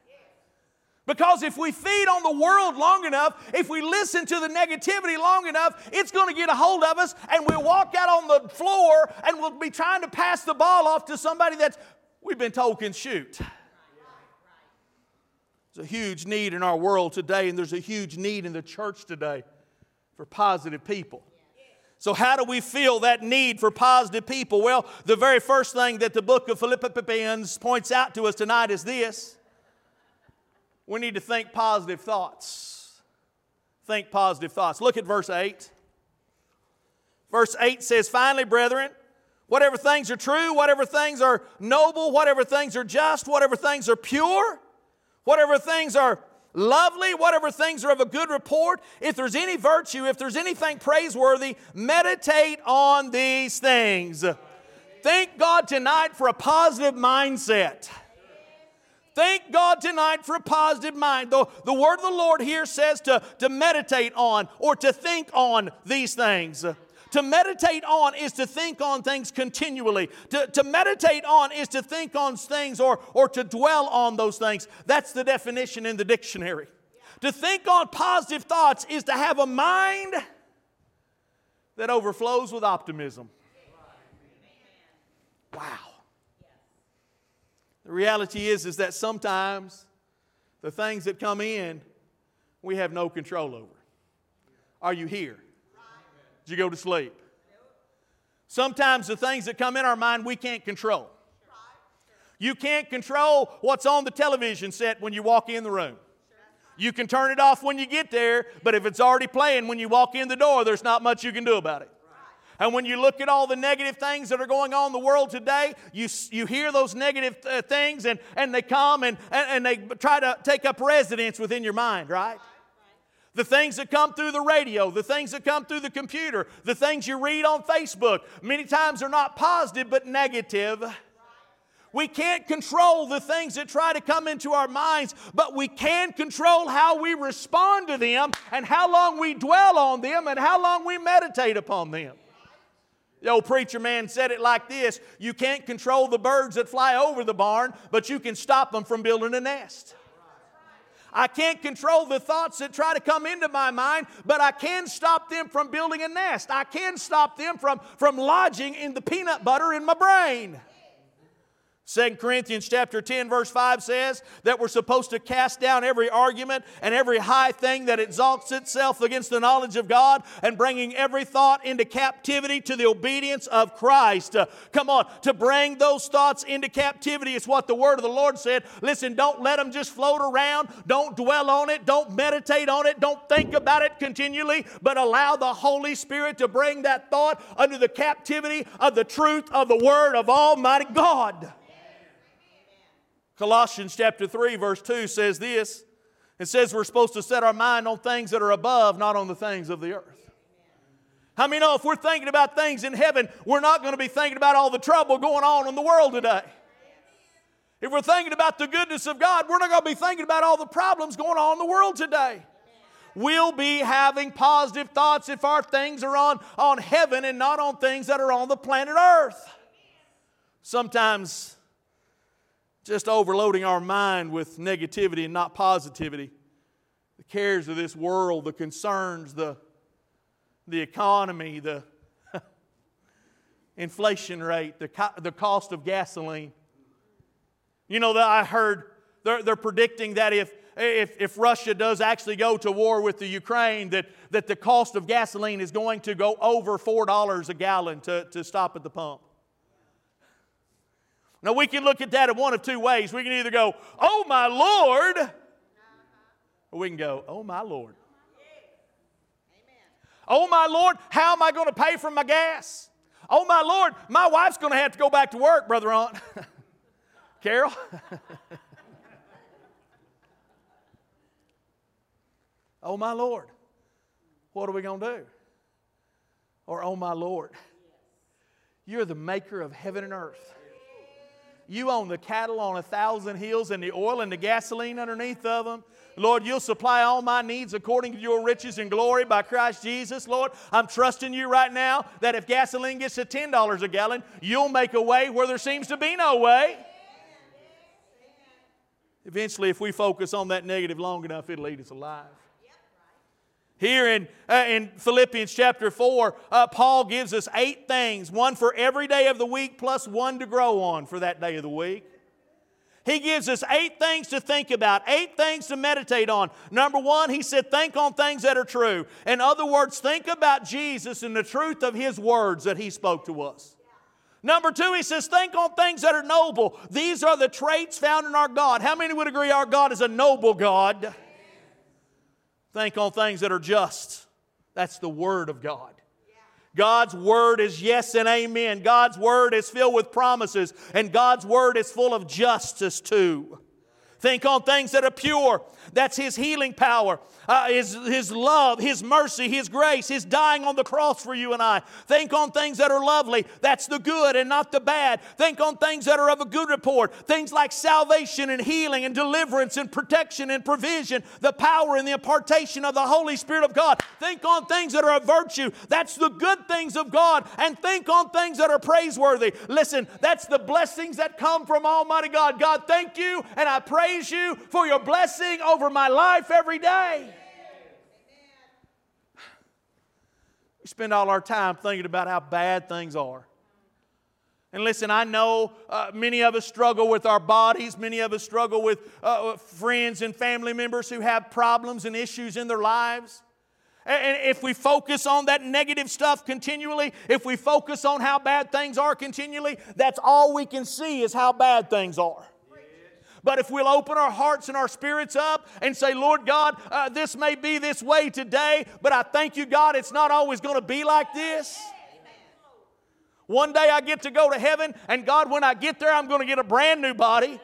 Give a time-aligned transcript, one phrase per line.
[1.05, 5.19] Because if we feed on the world long enough, if we listen to the negativity
[5.19, 8.29] long enough, it's going to get a hold of us and we'll walk out on
[8.29, 11.77] the floor and we'll be trying to pass the ball off to somebody that's
[12.23, 13.41] we've been told can shoot.
[15.75, 18.61] There's a huge need in our world today, and there's a huge need in the
[18.61, 19.43] church today
[20.17, 21.23] for positive people.
[21.99, 24.61] So, how do we feel that need for positive people?
[24.61, 28.71] Well, the very first thing that the book of Philippians points out to us tonight
[28.71, 29.37] is this
[30.87, 33.01] we need to think positive thoughts.
[33.87, 34.81] Think positive thoughts.
[34.81, 35.71] Look at verse 8.
[37.31, 38.91] Verse 8 says, Finally, brethren,
[39.47, 43.97] whatever things are true, whatever things are noble, whatever things are just, whatever things are
[43.97, 44.61] pure,
[45.25, 46.19] whatever things are
[46.55, 50.79] lovely, whatever things are of a good report, if there's any virtue, if there's anything
[50.79, 54.25] praiseworthy, meditate on these things.
[55.03, 57.89] Thank God tonight for a positive mindset.
[59.15, 61.31] Thank God tonight for a positive mind.
[61.31, 65.29] The, the word of the Lord here says to, to meditate on or to think
[65.35, 66.65] on these things.
[67.13, 70.09] To meditate on is to think on things continually.
[70.31, 74.39] To, to meditate on is to think on things or, or to dwell on those
[74.39, 74.67] things.
[74.87, 76.69] That's the definition in the dictionary.
[77.21, 80.15] To think on positive thoughts is to have a mind
[81.77, 83.29] that overflows with optimism.
[85.55, 85.92] Wow.
[87.85, 89.87] The reality is, is that sometimes
[90.61, 91.81] the things that come in,
[92.63, 93.75] we have no control over.
[94.81, 95.39] Are you here?
[96.45, 97.13] Did you go to sleep?
[98.47, 101.09] Sometimes the things that come in our mind we can't control.
[102.39, 105.97] You can't control what's on the television set when you walk in the room.
[106.77, 109.79] You can turn it off when you get there, but if it's already playing when
[109.79, 111.91] you walk in the door, there's not much you can do about it.
[112.63, 115.01] And when you look at all the negative things that are going on in the
[115.01, 119.67] world today, you, you hear those negative uh, things and, and they come and, and,
[119.67, 122.39] and they try to take up residence within your mind, right?
[123.35, 126.77] The things that come through the radio, the things that come through the computer, the
[126.77, 130.85] things you read on Facebook, many times are not positive but negative.
[131.93, 136.13] We can't control the things that try to come into our minds, but we can
[136.13, 140.63] control how we respond to them and how long we dwell on them and how
[140.63, 142.15] long we meditate upon them.
[143.23, 146.97] The old preacher man said it like this You can't control the birds that fly
[146.97, 149.95] over the barn, but you can stop them from building a nest.
[151.15, 154.87] I can't control the thoughts that try to come into my mind, but I can
[154.87, 156.51] stop them from building a nest.
[156.51, 160.59] I can stop them from, from lodging in the peanut butter in my brain.
[161.93, 166.65] 2 Corinthians chapter 10 verse 5 says that we're supposed to cast down every argument
[166.81, 171.27] and every high thing that exalts itself against the knowledge of God and bringing every
[171.27, 174.35] thought into captivity to the obedience of Christ.
[174.35, 178.09] Uh, come on, to bring those thoughts into captivity is what the word of the
[178.09, 178.65] Lord said.
[178.81, 180.69] Listen, don't let them just float around.
[180.87, 181.85] Don't dwell on it.
[181.85, 183.01] Don't meditate on it.
[183.01, 187.77] Don't think about it continually, but allow the Holy Spirit to bring that thought under
[187.77, 191.53] the captivity of the truth of the word of Almighty God.
[193.37, 195.85] Colossians chapter 3, verse 2 says this
[196.39, 199.29] it says we're supposed to set our mind on things that are above, not on
[199.29, 200.31] the things of the earth.
[201.37, 204.09] How many know if we're thinking about things in heaven, we're not going to be
[204.09, 206.43] thinking about all the trouble going on in the world today?
[207.81, 210.43] If we're thinking about the goodness of God, we're not going to be thinking about
[210.43, 212.43] all the problems going on in the world today.
[213.15, 217.77] We'll be having positive thoughts if our things are on, on heaven and not on
[217.77, 219.49] things that are on the planet Earth.
[220.63, 221.57] Sometimes
[222.85, 226.31] just overloading our mind with negativity and not positivity.
[227.19, 229.57] The cares of this world, the concerns, the,
[230.67, 231.85] the economy, the
[233.77, 236.53] inflation rate, the, co- the cost of gasoline.
[237.89, 238.85] You know, that I heard
[239.23, 243.27] they're, they're predicting that if, if, if Russia does actually go to war with the
[243.27, 248.01] Ukraine, that, that the cost of gasoline is going to go over $4 a gallon
[248.01, 249.21] to, to stop at the pump.
[251.43, 253.13] Now, we can look at that in one of two ways.
[253.13, 255.17] We can either go, Oh, my Lord,
[256.71, 257.97] or we can go, Oh, my Lord.
[260.29, 262.89] Oh, my Lord, how am I going to pay for my gas?
[263.29, 266.17] Oh, my Lord, my wife's going to have to go back to work, Brother Aunt.
[267.43, 267.73] Carol?
[272.83, 273.49] oh, my Lord,
[274.53, 275.25] what are we going to do?
[276.67, 277.51] Or, oh, my Lord,
[278.87, 280.55] you're the maker of heaven and earth.
[281.73, 285.47] You own the cattle on a thousand hills and the oil and the gasoline underneath
[285.47, 285.83] of them.
[286.19, 290.29] Lord, you'll supply all my needs according to your riches and glory by Christ Jesus.
[290.29, 294.69] Lord, I'm trusting you right now that if gasoline gets to $10 a gallon, you'll
[294.69, 296.77] make a way where there seems to be no way.
[299.25, 302.27] Eventually, if we focus on that negative long enough, it'll eat us alive.
[303.83, 308.73] Here in, uh, in Philippians chapter 4, uh, Paul gives us eight things, one for
[308.75, 311.69] every day of the week, plus one to grow on for that day of the
[311.69, 312.05] week.
[313.05, 316.53] He gives us eight things to think about, eight things to meditate on.
[316.71, 319.05] Number one, he said, think on things that are true.
[319.27, 323.27] In other words, think about Jesus and the truth of his words that he spoke
[323.27, 323.75] to us.
[324.45, 326.79] Number two, he says, think on things that are noble.
[326.89, 328.81] These are the traits found in our God.
[328.81, 331.13] How many would agree our God is a noble God?
[332.73, 334.27] Think on things that are just.
[334.75, 335.95] That's the Word of God.
[336.75, 338.83] God's word is yes and amen.
[338.83, 343.59] God's word is filled with promises, and God's word is full of justice too.
[344.23, 345.63] Think on things that are pure.
[345.93, 347.19] That's His healing power,
[347.49, 351.53] uh, his, his love, His mercy, His grace, His dying on the cross for you
[351.53, 351.83] and I.
[352.07, 353.45] Think on things that are lovely.
[353.61, 355.21] That's the good and not the bad.
[355.37, 357.13] Think on things that are of a good report.
[357.27, 362.13] Things like salvation and healing and deliverance and protection and provision, the power and the
[362.13, 364.01] impartation of the Holy Spirit of God.
[364.21, 365.73] Think on things that are of virtue.
[365.89, 367.45] That's the good things of God.
[367.59, 369.53] And think on things that are praiseworthy.
[369.67, 372.61] Listen, that's the blessings that come from Almighty God.
[372.61, 377.33] God, thank you and I praise you for your blessing over my life every day.
[380.83, 383.47] We spend all our time thinking about how bad things are.
[384.73, 387.99] And listen, I know uh, many of us struggle with our bodies.
[387.99, 392.57] Many of us struggle with uh, friends and family members who have problems and issues
[392.57, 393.43] in their lives.
[394.05, 398.73] And if we focus on that negative stuff continually, if we focus on how bad
[398.73, 402.45] things are continually, that's all we can see is how bad things are.
[403.45, 407.09] But if we'll open our hearts and our spirits up and say, Lord God, uh,
[407.09, 410.77] this may be this way today, but I thank you, God, it's not always going
[410.77, 411.77] to be like this.
[413.47, 416.29] One day I get to go to heaven, and God, when I get there, I'm
[416.29, 417.61] going to get a brand new body.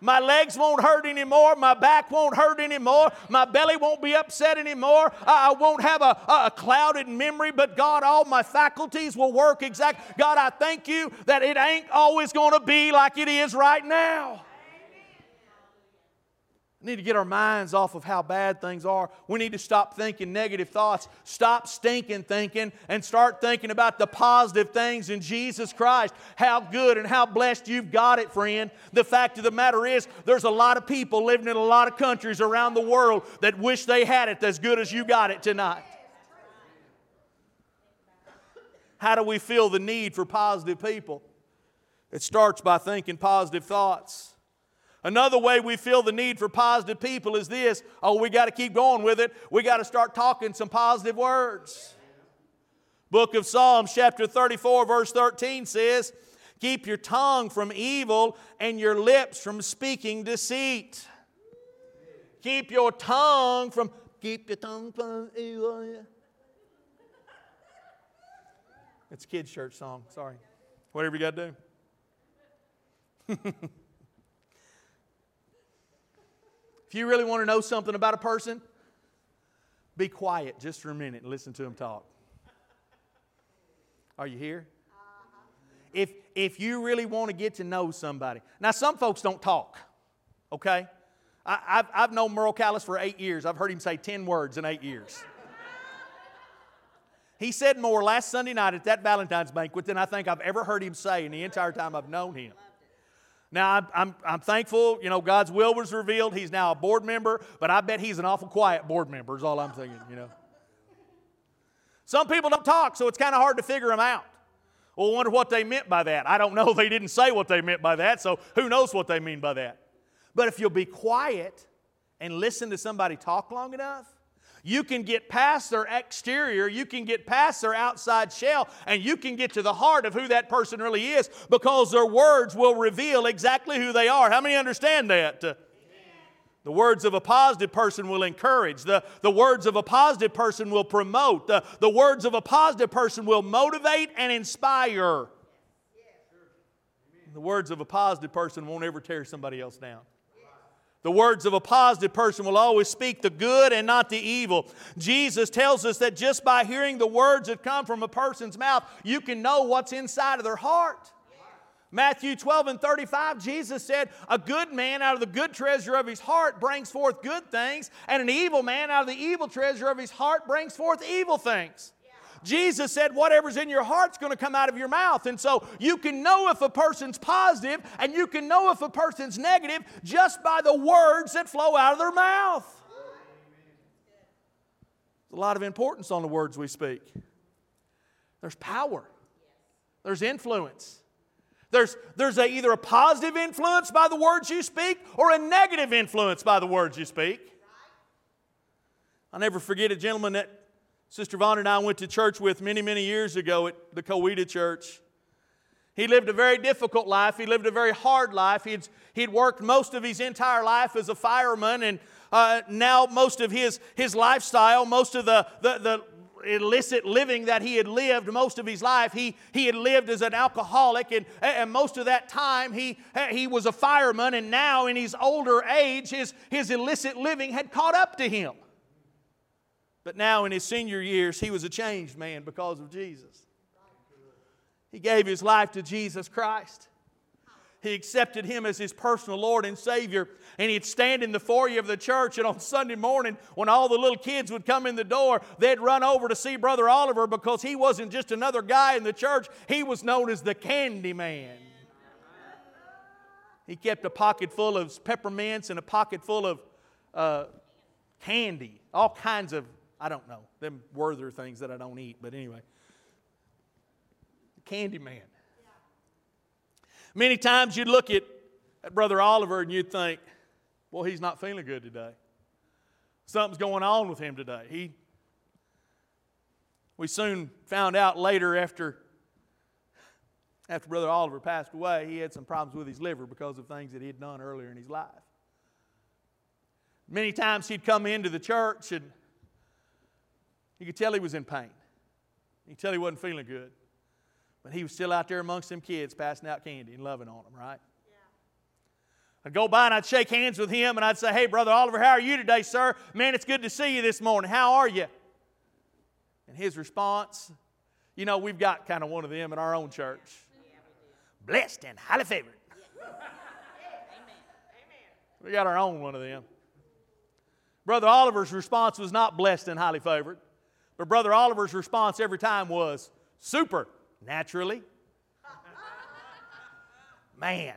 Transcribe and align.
My 0.00 0.18
legs 0.18 0.58
won't 0.58 0.82
hurt 0.82 1.06
anymore. 1.06 1.56
My 1.56 1.74
back 1.74 2.10
won't 2.10 2.36
hurt 2.36 2.58
anymore. 2.58 3.10
My 3.28 3.44
belly 3.44 3.76
won't 3.76 4.02
be 4.02 4.14
upset 4.14 4.58
anymore. 4.58 5.12
I 5.26 5.52
won't 5.52 5.82
have 5.82 6.02
a, 6.02 6.18
a 6.28 6.52
clouded 6.54 7.08
memory, 7.08 7.52
but 7.52 7.76
God, 7.76 8.02
all 8.02 8.24
my 8.24 8.42
faculties 8.42 9.16
will 9.16 9.32
work 9.32 9.62
exact. 9.62 10.18
God, 10.18 10.36
I 10.36 10.50
thank 10.50 10.88
you 10.88 11.12
that 11.26 11.42
it 11.42 11.56
ain't 11.56 11.88
always 11.90 12.32
going 12.32 12.52
to 12.52 12.60
be 12.60 12.92
like 12.92 13.16
it 13.16 13.28
is 13.28 13.54
right 13.54 13.84
now 13.84 14.44
need 16.84 16.96
to 16.96 17.02
get 17.02 17.16
our 17.16 17.24
minds 17.24 17.74
off 17.74 17.94
of 17.94 18.04
how 18.04 18.22
bad 18.22 18.60
things 18.60 18.84
are. 18.84 19.10
We 19.28 19.38
need 19.38 19.52
to 19.52 19.58
stop 19.58 19.96
thinking 19.96 20.32
negative 20.32 20.68
thoughts, 20.68 21.08
stop 21.24 21.66
stinking 21.66 22.24
thinking, 22.24 22.72
and 22.88 23.04
start 23.04 23.40
thinking 23.40 23.70
about 23.70 23.98
the 23.98 24.06
positive 24.06 24.70
things 24.70 25.10
in 25.10 25.20
Jesus 25.20 25.72
Christ. 25.72 26.14
How 26.36 26.60
good 26.60 26.98
and 26.98 27.06
how 27.06 27.26
blessed 27.26 27.68
you've 27.68 27.90
got 27.90 28.18
it, 28.18 28.32
friend. 28.32 28.70
The 28.92 29.04
fact 29.04 29.38
of 29.38 29.44
the 29.44 29.50
matter 29.50 29.86
is, 29.86 30.06
there's 30.24 30.44
a 30.44 30.50
lot 30.50 30.76
of 30.76 30.86
people 30.86 31.24
living 31.24 31.48
in 31.48 31.56
a 31.56 31.62
lot 31.62 31.88
of 31.88 31.96
countries 31.96 32.40
around 32.40 32.74
the 32.74 32.80
world 32.80 33.24
that 33.40 33.58
wish 33.58 33.84
they 33.84 34.04
had 34.04 34.28
it 34.28 34.42
as 34.42 34.58
good 34.58 34.78
as 34.78 34.92
you 34.92 35.04
got 35.04 35.30
it 35.30 35.42
tonight. 35.42 35.84
How 38.98 39.14
do 39.14 39.22
we 39.22 39.38
feel 39.38 39.68
the 39.68 39.78
need 39.78 40.14
for 40.14 40.24
positive 40.24 40.82
people? 40.82 41.22
It 42.10 42.22
starts 42.22 42.60
by 42.60 42.78
thinking 42.78 43.16
positive 43.16 43.64
thoughts. 43.64 44.33
Another 45.04 45.36
way 45.36 45.60
we 45.60 45.76
feel 45.76 46.02
the 46.02 46.12
need 46.12 46.38
for 46.38 46.48
positive 46.48 46.98
people 46.98 47.36
is 47.36 47.46
this 47.46 47.82
oh, 48.02 48.18
we 48.18 48.30
got 48.30 48.46
to 48.46 48.50
keep 48.50 48.72
going 48.72 49.02
with 49.02 49.20
it. 49.20 49.32
We 49.50 49.62
got 49.62 49.76
to 49.76 49.84
start 49.84 50.14
talking 50.14 50.54
some 50.54 50.70
positive 50.70 51.16
words. 51.16 51.94
Book 53.10 53.34
of 53.34 53.46
Psalms, 53.46 53.92
chapter 53.94 54.26
34, 54.26 54.86
verse 54.86 55.12
13 55.12 55.66
says, 55.66 56.12
Keep 56.58 56.86
your 56.86 56.96
tongue 56.96 57.50
from 57.50 57.70
evil 57.72 58.36
and 58.58 58.80
your 58.80 58.98
lips 58.98 59.40
from 59.40 59.60
speaking 59.60 60.24
deceit. 60.24 61.06
Keep 62.42 62.70
your 62.70 62.90
tongue 62.90 63.70
from, 63.70 63.90
keep 64.20 64.48
your 64.48 64.56
tongue 64.56 64.90
from 64.90 65.30
evil. 65.36 66.04
It's 69.10 69.24
a 69.24 69.28
kid's 69.28 69.50
church 69.50 69.74
song, 69.74 70.04
sorry. 70.08 70.36
Whatever 70.92 71.16
you 71.16 71.20
got 71.20 71.36
to 71.36 71.54
do. 73.28 73.54
If 76.94 76.98
you 76.98 77.08
really 77.08 77.24
want 77.24 77.42
to 77.42 77.44
know 77.44 77.60
something 77.60 77.96
about 77.96 78.14
a 78.14 78.18
person, 78.18 78.62
be 79.96 80.08
quiet 80.08 80.60
just 80.60 80.80
for 80.80 80.92
a 80.92 80.94
minute 80.94 81.22
and 81.22 81.28
listen 81.28 81.52
to 81.54 81.62
them 81.64 81.74
talk. 81.74 82.04
Are 84.16 84.28
you 84.28 84.38
here? 84.38 84.68
Uh-huh. 84.92 85.40
If, 85.92 86.12
if 86.36 86.60
you 86.60 86.84
really 86.84 87.04
want 87.04 87.30
to 87.30 87.36
get 87.36 87.56
to 87.56 87.64
know 87.64 87.90
somebody. 87.90 88.42
Now, 88.60 88.70
some 88.70 88.96
folks 88.96 89.22
don't 89.22 89.42
talk, 89.42 89.76
okay? 90.52 90.86
I, 91.44 91.58
have 91.66 91.88
I've 91.92 92.12
known 92.12 92.32
Merle 92.32 92.52
Callis 92.52 92.84
for 92.84 92.96
eight 92.96 93.18
years. 93.18 93.44
I've 93.44 93.56
heard 93.56 93.72
him 93.72 93.80
say 93.80 93.96
10 93.96 94.24
words 94.24 94.56
in 94.56 94.64
eight 94.64 94.84
years. 94.84 95.20
he 97.40 97.50
said 97.50 97.76
more 97.76 98.04
last 98.04 98.30
Sunday 98.30 98.52
night 98.52 98.74
at 98.74 98.84
that 98.84 99.02
Valentine's 99.02 99.50
banquet 99.50 99.84
than 99.84 99.98
I 99.98 100.06
think 100.06 100.28
I've 100.28 100.38
ever 100.42 100.62
heard 100.62 100.84
him 100.84 100.94
say 100.94 101.24
in 101.24 101.32
the 101.32 101.42
entire 101.42 101.72
time 101.72 101.96
I've 101.96 102.08
known 102.08 102.36
him. 102.36 102.52
Now, 103.54 103.70
I'm, 103.70 103.86
I'm, 103.94 104.14
I'm, 104.26 104.40
thankful, 104.40 104.98
you 105.00 105.08
know, 105.08 105.20
God's 105.20 105.52
will 105.52 105.76
was 105.76 105.92
revealed. 105.92 106.34
He's 106.34 106.50
now 106.50 106.72
a 106.72 106.74
board 106.74 107.04
member, 107.04 107.40
but 107.60 107.70
I 107.70 107.80
bet 107.82 108.00
he's 108.00 108.18
an 108.18 108.24
awful 108.24 108.48
quiet 108.48 108.88
board 108.88 109.08
member, 109.08 109.36
is 109.36 109.44
all 109.44 109.60
I'm 109.60 109.70
thinking, 109.70 110.00
you 110.10 110.16
know. 110.16 110.28
Some 112.04 112.26
people 112.26 112.50
don't 112.50 112.64
talk, 112.64 112.96
so 112.96 113.06
it's 113.06 113.16
kind 113.16 113.32
of 113.32 113.40
hard 113.40 113.56
to 113.58 113.62
figure 113.62 113.86
them 113.86 114.00
out. 114.00 114.24
Well, 114.96 115.12
I 115.12 115.14
wonder 115.14 115.30
what 115.30 115.50
they 115.50 115.62
meant 115.62 115.88
by 115.88 116.02
that. 116.02 116.28
I 116.28 116.36
don't 116.36 116.54
know. 116.54 116.74
They 116.74 116.88
didn't 116.88 117.08
say 117.08 117.30
what 117.30 117.46
they 117.46 117.60
meant 117.60 117.80
by 117.80 117.94
that, 117.94 118.20
so 118.20 118.40
who 118.56 118.68
knows 118.68 118.92
what 118.92 119.06
they 119.06 119.20
mean 119.20 119.38
by 119.38 119.52
that. 119.54 119.78
But 120.34 120.48
if 120.48 120.58
you'll 120.58 120.70
be 120.70 120.84
quiet 120.84 121.64
and 122.20 122.34
listen 122.34 122.70
to 122.70 122.78
somebody 122.78 123.14
talk 123.14 123.52
long 123.52 123.72
enough, 123.72 124.06
You 124.66 124.82
can 124.82 125.02
get 125.02 125.28
past 125.28 125.70
their 125.70 125.84
exterior, 125.84 126.66
you 126.66 126.86
can 126.86 127.04
get 127.04 127.26
past 127.26 127.60
their 127.60 127.74
outside 127.74 128.32
shell, 128.32 128.66
and 128.86 129.04
you 129.04 129.18
can 129.18 129.36
get 129.36 129.52
to 129.52 129.62
the 129.62 129.74
heart 129.74 130.06
of 130.06 130.14
who 130.14 130.26
that 130.28 130.48
person 130.48 130.80
really 130.80 131.08
is 131.08 131.28
because 131.50 131.92
their 131.92 132.06
words 132.06 132.56
will 132.56 132.74
reveal 132.74 133.26
exactly 133.26 133.76
who 133.76 133.92
they 133.92 134.08
are. 134.08 134.30
How 134.30 134.40
many 134.40 134.54
understand 134.54 135.10
that? 135.10 135.42
The 135.42 136.72
words 136.72 137.04
of 137.04 137.12
a 137.12 137.20
positive 137.20 137.72
person 137.72 138.08
will 138.08 138.22
encourage. 138.22 138.84
The, 138.84 139.04
the 139.20 139.30
words 139.30 139.66
of 139.66 139.76
a 139.76 139.82
positive 139.82 140.32
person 140.32 140.70
will 140.70 140.84
promote. 140.84 141.46
The, 141.46 141.62
the 141.80 141.90
words 141.90 142.24
of 142.24 142.32
a 142.32 142.40
positive 142.40 142.90
person 142.90 143.26
will 143.26 143.42
motivate 143.42 144.08
and 144.16 144.32
inspire. 144.32 145.26
The 147.34 147.40
words 147.40 147.70
of 147.70 147.80
a 147.80 147.84
positive 147.84 148.32
person 148.32 148.66
won't 148.66 148.82
ever 148.82 149.02
tear 149.02 149.26
somebody 149.26 149.60
else 149.60 149.76
down. 149.76 150.00
The 151.04 151.10
words 151.10 151.44
of 151.44 151.52
a 151.52 151.60
positive 151.60 152.14
person 152.14 152.46
will 152.46 152.56
always 152.56 152.88
speak 152.88 153.20
the 153.20 153.28
good 153.28 153.74
and 153.74 153.86
not 153.86 154.08
the 154.08 154.18
evil. 154.18 154.66
Jesus 154.96 155.50
tells 155.50 155.84
us 155.84 155.98
that 155.98 156.16
just 156.16 156.42
by 156.42 156.64
hearing 156.64 156.96
the 156.96 157.06
words 157.06 157.48
that 157.48 157.62
come 157.62 157.84
from 157.84 158.02
a 158.02 158.08
person's 158.08 158.56
mouth, 158.56 158.84
you 159.04 159.20
can 159.20 159.42
know 159.42 159.64
what's 159.64 159.92
inside 159.92 160.38
of 160.38 160.44
their 160.44 160.56
heart. 160.56 161.12
Matthew 161.92 162.34
12 162.34 162.66
and 162.68 162.80
35, 162.80 163.44
Jesus 163.44 163.84
said, 163.84 164.08
A 164.28 164.38
good 164.38 164.72
man 164.72 165.02
out 165.02 165.14
of 165.14 165.20
the 165.20 165.26
good 165.26 165.52
treasure 165.52 165.94
of 165.94 166.06
his 166.06 166.20
heart 166.20 166.58
brings 166.58 166.90
forth 166.90 167.22
good 167.22 167.50
things, 167.50 167.90
and 168.08 168.22
an 168.22 168.30
evil 168.30 168.62
man 168.62 168.90
out 168.90 169.02
of 169.02 169.06
the 169.06 169.22
evil 169.22 169.46
treasure 169.46 169.88
of 169.88 169.98
his 169.98 170.10
heart 170.10 170.46
brings 170.46 170.74
forth 170.74 171.08
evil 171.08 171.36
things. 171.38 171.92
Jesus 172.44 172.92
said, 172.92 173.14
whatever's 173.14 173.56
in 173.56 173.68
your 173.68 173.82
heart's 173.82 174.18
going 174.18 174.30
to 174.30 174.36
come 174.36 174.54
out 174.54 174.68
of 174.68 174.78
your 174.78 174.88
mouth. 174.88 175.26
And 175.26 175.40
so 175.40 175.66
you 175.78 175.96
can 175.96 176.22
know 176.22 176.50
if 176.50 176.60
a 176.62 176.68
person's 176.68 177.18
positive 177.18 177.80
and 177.98 178.12
you 178.12 178.26
can 178.26 178.46
know 178.46 178.70
if 178.70 178.82
a 178.82 178.88
person's 178.88 179.38
negative 179.38 179.82
just 180.04 180.42
by 180.42 180.60
the 180.62 180.74
words 180.74 181.32
that 181.32 181.48
flow 181.48 181.76
out 181.76 181.94
of 181.94 181.98
their 181.98 182.12
mouth. 182.12 182.64
There's 185.30 185.38
a 185.38 185.40
lot 185.40 185.56
of 185.56 185.62
importance 185.62 186.10
on 186.10 186.22
the 186.22 186.28
words 186.28 186.56
we 186.56 186.68
speak. 186.68 187.02
There's 188.40 188.54
power, 188.56 189.04
there's 190.04 190.22
influence. 190.22 191.00
There's, 191.70 191.96
there's 192.14 192.38
a, 192.38 192.46
either 192.46 192.70
a 192.70 192.76
positive 192.76 193.36
influence 193.36 193.90
by 193.90 194.06
the 194.06 194.14
words 194.14 194.48
you 194.48 194.62
speak 194.62 194.96
or 195.16 195.32
a 195.32 195.38
negative 195.38 195.92
influence 195.92 196.44
by 196.44 196.60
the 196.60 196.68
words 196.68 196.96
you 196.96 197.04
speak. 197.04 197.40
I'll 199.32 199.40
never 199.40 199.58
forget 199.58 199.90
a 199.90 199.96
gentleman 199.96 200.34
that 200.34 200.63
Sister 201.14 201.36
Vaughn 201.36 201.60
and 201.60 201.68
I 201.68 201.78
went 201.78 201.98
to 201.98 202.08
church 202.08 202.40
with 202.40 202.60
many, 202.60 202.82
many 202.82 203.04
years 203.04 203.36
ago 203.36 203.68
at 203.68 203.76
the 203.92 204.02
Coweta 204.02 204.48
Church. 204.48 205.00
He 205.94 206.08
lived 206.08 206.28
a 206.28 206.32
very 206.32 206.58
difficult 206.58 207.06
life. 207.06 207.36
He 207.36 207.46
lived 207.46 207.66
a 207.66 207.70
very 207.70 207.92
hard 207.92 208.34
life. 208.34 208.64
He'd, 208.64 208.88
he'd 209.12 209.28
worked 209.28 209.60
most 209.60 209.94
of 209.94 210.02
his 210.02 210.18
entire 210.18 210.64
life 210.64 210.96
as 210.96 211.08
a 211.08 211.14
fireman, 211.14 211.84
and 211.84 212.00
uh, 212.32 212.62
now 212.68 213.06
most 213.08 213.40
of 213.40 213.52
his, 213.52 213.78
his 213.94 214.16
lifestyle, 214.16 214.84
most 214.86 215.14
of 215.14 215.24
the, 215.24 215.46
the, 215.62 215.78
the 215.78 216.02
illicit 216.52 217.04
living 217.04 217.44
that 217.44 217.62
he 217.62 217.76
had 217.76 217.86
lived 217.86 218.26
most 218.32 218.58
of 218.58 218.66
his 218.66 218.82
life. 218.82 219.12
He, 219.12 219.36
he 219.52 219.66
had 219.66 219.76
lived 219.76 220.10
as 220.10 220.20
an 220.20 220.34
alcoholic, 220.34 221.12
and, 221.12 221.26
and 221.40 221.70
most 221.70 221.96
of 221.96 222.06
that 222.06 222.28
time 222.28 222.72
he, 222.72 222.98
he 223.30 223.46
was 223.46 223.66
a 223.66 223.72
fireman, 223.72 224.34
and 224.34 224.50
now 224.50 224.88
in 224.88 224.96
his 224.96 225.14
older 225.20 225.62
age, 225.62 226.10
his, 226.10 226.34
his 226.50 226.72
illicit 226.72 227.16
living 227.16 227.52
had 227.52 227.70
caught 227.70 227.94
up 227.94 228.16
to 228.16 228.28
him. 228.28 228.54
But 230.04 230.16
now 230.16 230.44
in 230.44 230.52
his 230.52 230.62
senior 230.64 231.00
years, 231.00 231.40
he 231.40 231.50
was 231.50 231.64
a 231.64 231.68
changed 231.68 232.16
man 232.16 232.42
because 232.44 232.78
of 232.78 232.90
Jesus. 232.90 233.46
He 234.92 235.00
gave 235.00 235.26
his 235.26 235.42
life 235.42 235.72
to 235.72 235.82
Jesus 235.82 236.28
Christ. 236.28 236.88
He 237.80 237.94
accepted 237.94 238.46
him 238.46 238.64
as 238.64 238.78
his 238.78 238.92
personal 238.92 239.38
Lord 239.38 239.66
and 239.66 239.76
Savior. 239.76 240.28
And 240.58 240.70
he'd 240.70 240.84
stand 240.84 241.22
in 241.22 241.32
the 241.32 241.40
foyer 241.40 241.78
of 241.78 241.86
the 241.86 241.96
church, 241.96 242.38
and 242.38 242.46
on 242.46 242.60
Sunday 242.60 242.94
morning, 242.94 243.36
when 243.56 243.68
all 243.68 243.88
the 243.88 243.98
little 243.98 244.16
kids 244.16 244.50
would 244.52 244.64
come 244.64 244.86
in 244.86 244.96
the 244.96 245.04
door, 245.04 245.42
they'd 245.58 245.80
run 245.80 246.02
over 246.02 246.28
to 246.28 246.36
see 246.36 246.56
Brother 246.56 246.88
Oliver 246.88 247.26
because 247.26 247.60
he 247.60 247.76
wasn't 247.76 248.10
just 248.10 248.30
another 248.30 248.62
guy 248.62 248.96
in 248.96 249.02
the 249.02 249.12
church, 249.12 249.48
he 249.68 249.82
was 249.82 250.02
known 250.02 250.30
as 250.30 250.42
the 250.42 250.54
Candy 250.54 251.12
Man. 251.12 251.56
He 253.66 253.76
kept 253.76 254.04
a 254.04 254.10
pocket 254.10 254.52
full 254.52 254.76
of 254.76 255.02
peppermints 255.04 255.70
and 255.70 255.78
a 255.78 255.82
pocket 255.82 256.22
full 256.22 256.46
of 256.46 256.60
uh, 257.14 257.44
candy, 258.20 258.80
all 258.92 259.10
kinds 259.10 259.52
of 259.52 259.66
I 260.00 260.08
don't 260.08 260.28
know. 260.28 260.40
Them 260.60 260.80
Werther 260.94 261.30
things 261.30 261.60
that 261.60 261.70
I 261.70 261.76
don't 261.76 261.98
eat, 261.98 262.16
but 262.20 262.34
anyway. 262.34 262.60
Candy 264.64 264.98
man. 264.98 265.22
Many 267.14 267.36
times 267.36 267.76
you'd 267.76 267.88
look 267.88 268.10
at, 268.10 268.24
at 268.82 268.94
Brother 268.94 269.20
Oliver 269.20 269.60
and 269.60 269.70
you'd 269.70 269.90
think, 269.90 270.20
well, 270.90 271.04
he's 271.04 271.20
not 271.20 271.40
feeling 271.40 271.64
good 271.64 271.82
today. 271.82 272.10
Something's 273.26 273.58
going 273.58 273.82
on 273.82 274.08
with 274.08 274.18
him 274.18 274.36
today. 274.36 274.64
He, 274.68 274.92
we 276.96 277.06
soon 277.06 277.50
found 277.66 277.96
out 277.96 278.18
later 278.18 278.56
after, 278.56 278.98
after 280.68 280.88
Brother 280.88 281.08
Oliver 281.08 281.40
passed 281.40 281.72
away, 281.72 282.06
he 282.08 282.18
had 282.18 282.32
some 282.32 282.44
problems 282.44 282.76
with 282.76 282.86
his 282.86 283.00
liver 283.00 283.26
because 283.26 283.58
of 283.58 283.66
things 283.66 283.92
that 283.92 284.00
he 284.00 284.08
had 284.08 284.20
done 284.20 284.40
earlier 284.40 284.70
in 284.70 284.76
his 284.76 284.88
life. 284.88 285.08
Many 287.08 287.32
times 287.32 287.68
he'd 287.68 287.84
come 287.84 288.06
into 288.06 288.28
the 288.28 288.38
church 288.38 288.92
and 288.92 289.04
you 290.84 290.92
could 290.92 290.96
tell 290.96 291.14
he 291.14 291.20
was 291.20 291.32
in 291.32 291.44
pain. 291.44 291.70
You 292.66 292.74
could 292.74 292.78
tell 292.78 292.92
he 292.92 292.98
wasn't 292.98 293.18
feeling 293.18 293.46
good. 293.46 293.70
But 294.62 294.74
he 294.74 294.82
was 294.82 294.92
still 294.92 295.14
out 295.14 295.28
there 295.28 295.40
amongst 295.40 295.70
them 295.70 295.80
kids 295.80 296.12
passing 296.12 296.46
out 296.46 296.62
candy 296.62 296.92
and 296.92 297.02
loving 297.02 297.26
on 297.26 297.42
them, 297.42 297.54
right? 297.58 297.78
Yeah. 298.06 298.12
I'd 299.46 299.54
go 299.54 299.66
by 299.66 299.86
and 299.86 299.94
I'd 299.94 300.04
shake 300.04 300.28
hands 300.28 300.58
with 300.58 300.68
him 300.68 300.96
and 300.96 301.04
I'd 301.04 301.16
say, 301.16 301.32
Hey, 301.32 301.46
Brother 301.46 301.70
Oliver, 301.70 301.98
how 301.98 302.10
are 302.10 302.20
you 302.20 302.36
today, 302.36 302.60
sir? 302.60 302.94
Man, 303.14 303.34
it's 303.34 303.46
good 303.46 303.62
to 303.62 303.70
see 303.70 303.96
you 303.96 304.02
this 304.02 304.20
morning. 304.20 304.50
How 304.50 304.74
are 304.74 304.88
you? 304.88 305.06
And 306.48 306.54
his 306.54 306.76
response, 306.76 307.50
you 308.14 308.26
know, 308.26 308.36
we've 308.36 308.58
got 308.58 308.86
kind 308.86 309.02
of 309.02 309.08
one 309.08 309.24
of 309.24 309.30
them 309.30 309.54
in 309.54 309.58
our 309.58 309.74
own 309.74 309.88
church. 309.88 310.20
Yeah, 310.70 310.80
Blessed 311.46 311.86
and 311.86 311.98
highly 311.98 312.24
favored. 312.24 312.56
Yeah. 312.98 313.06
we 315.42 315.50
got 315.50 315.66
our 315.66 315.78
own 315.78 316.02
one 316.02 316.14
of 316.14 316.20
them. 316.20 316.44
Brother 317.86 318.06
Oliver's 318.06 318.52
response 318.52 318.98
was 318.98 319.12
not 319.12 319.38
blessed 319.38 319.68
and 319.68 319.80
highly 319.80 320.00
favored. 320.00 320.36
But 320.96 321.08
Brother 321.08 321.32
Oliver's 321.32 321.74
response 321.74 322.20
every 322.20 322.38
time 322.38 322.68
was 322.68 323.10
super, 323.40 323.88
naturally. 324.24 324.82
Man. 327.38 327.74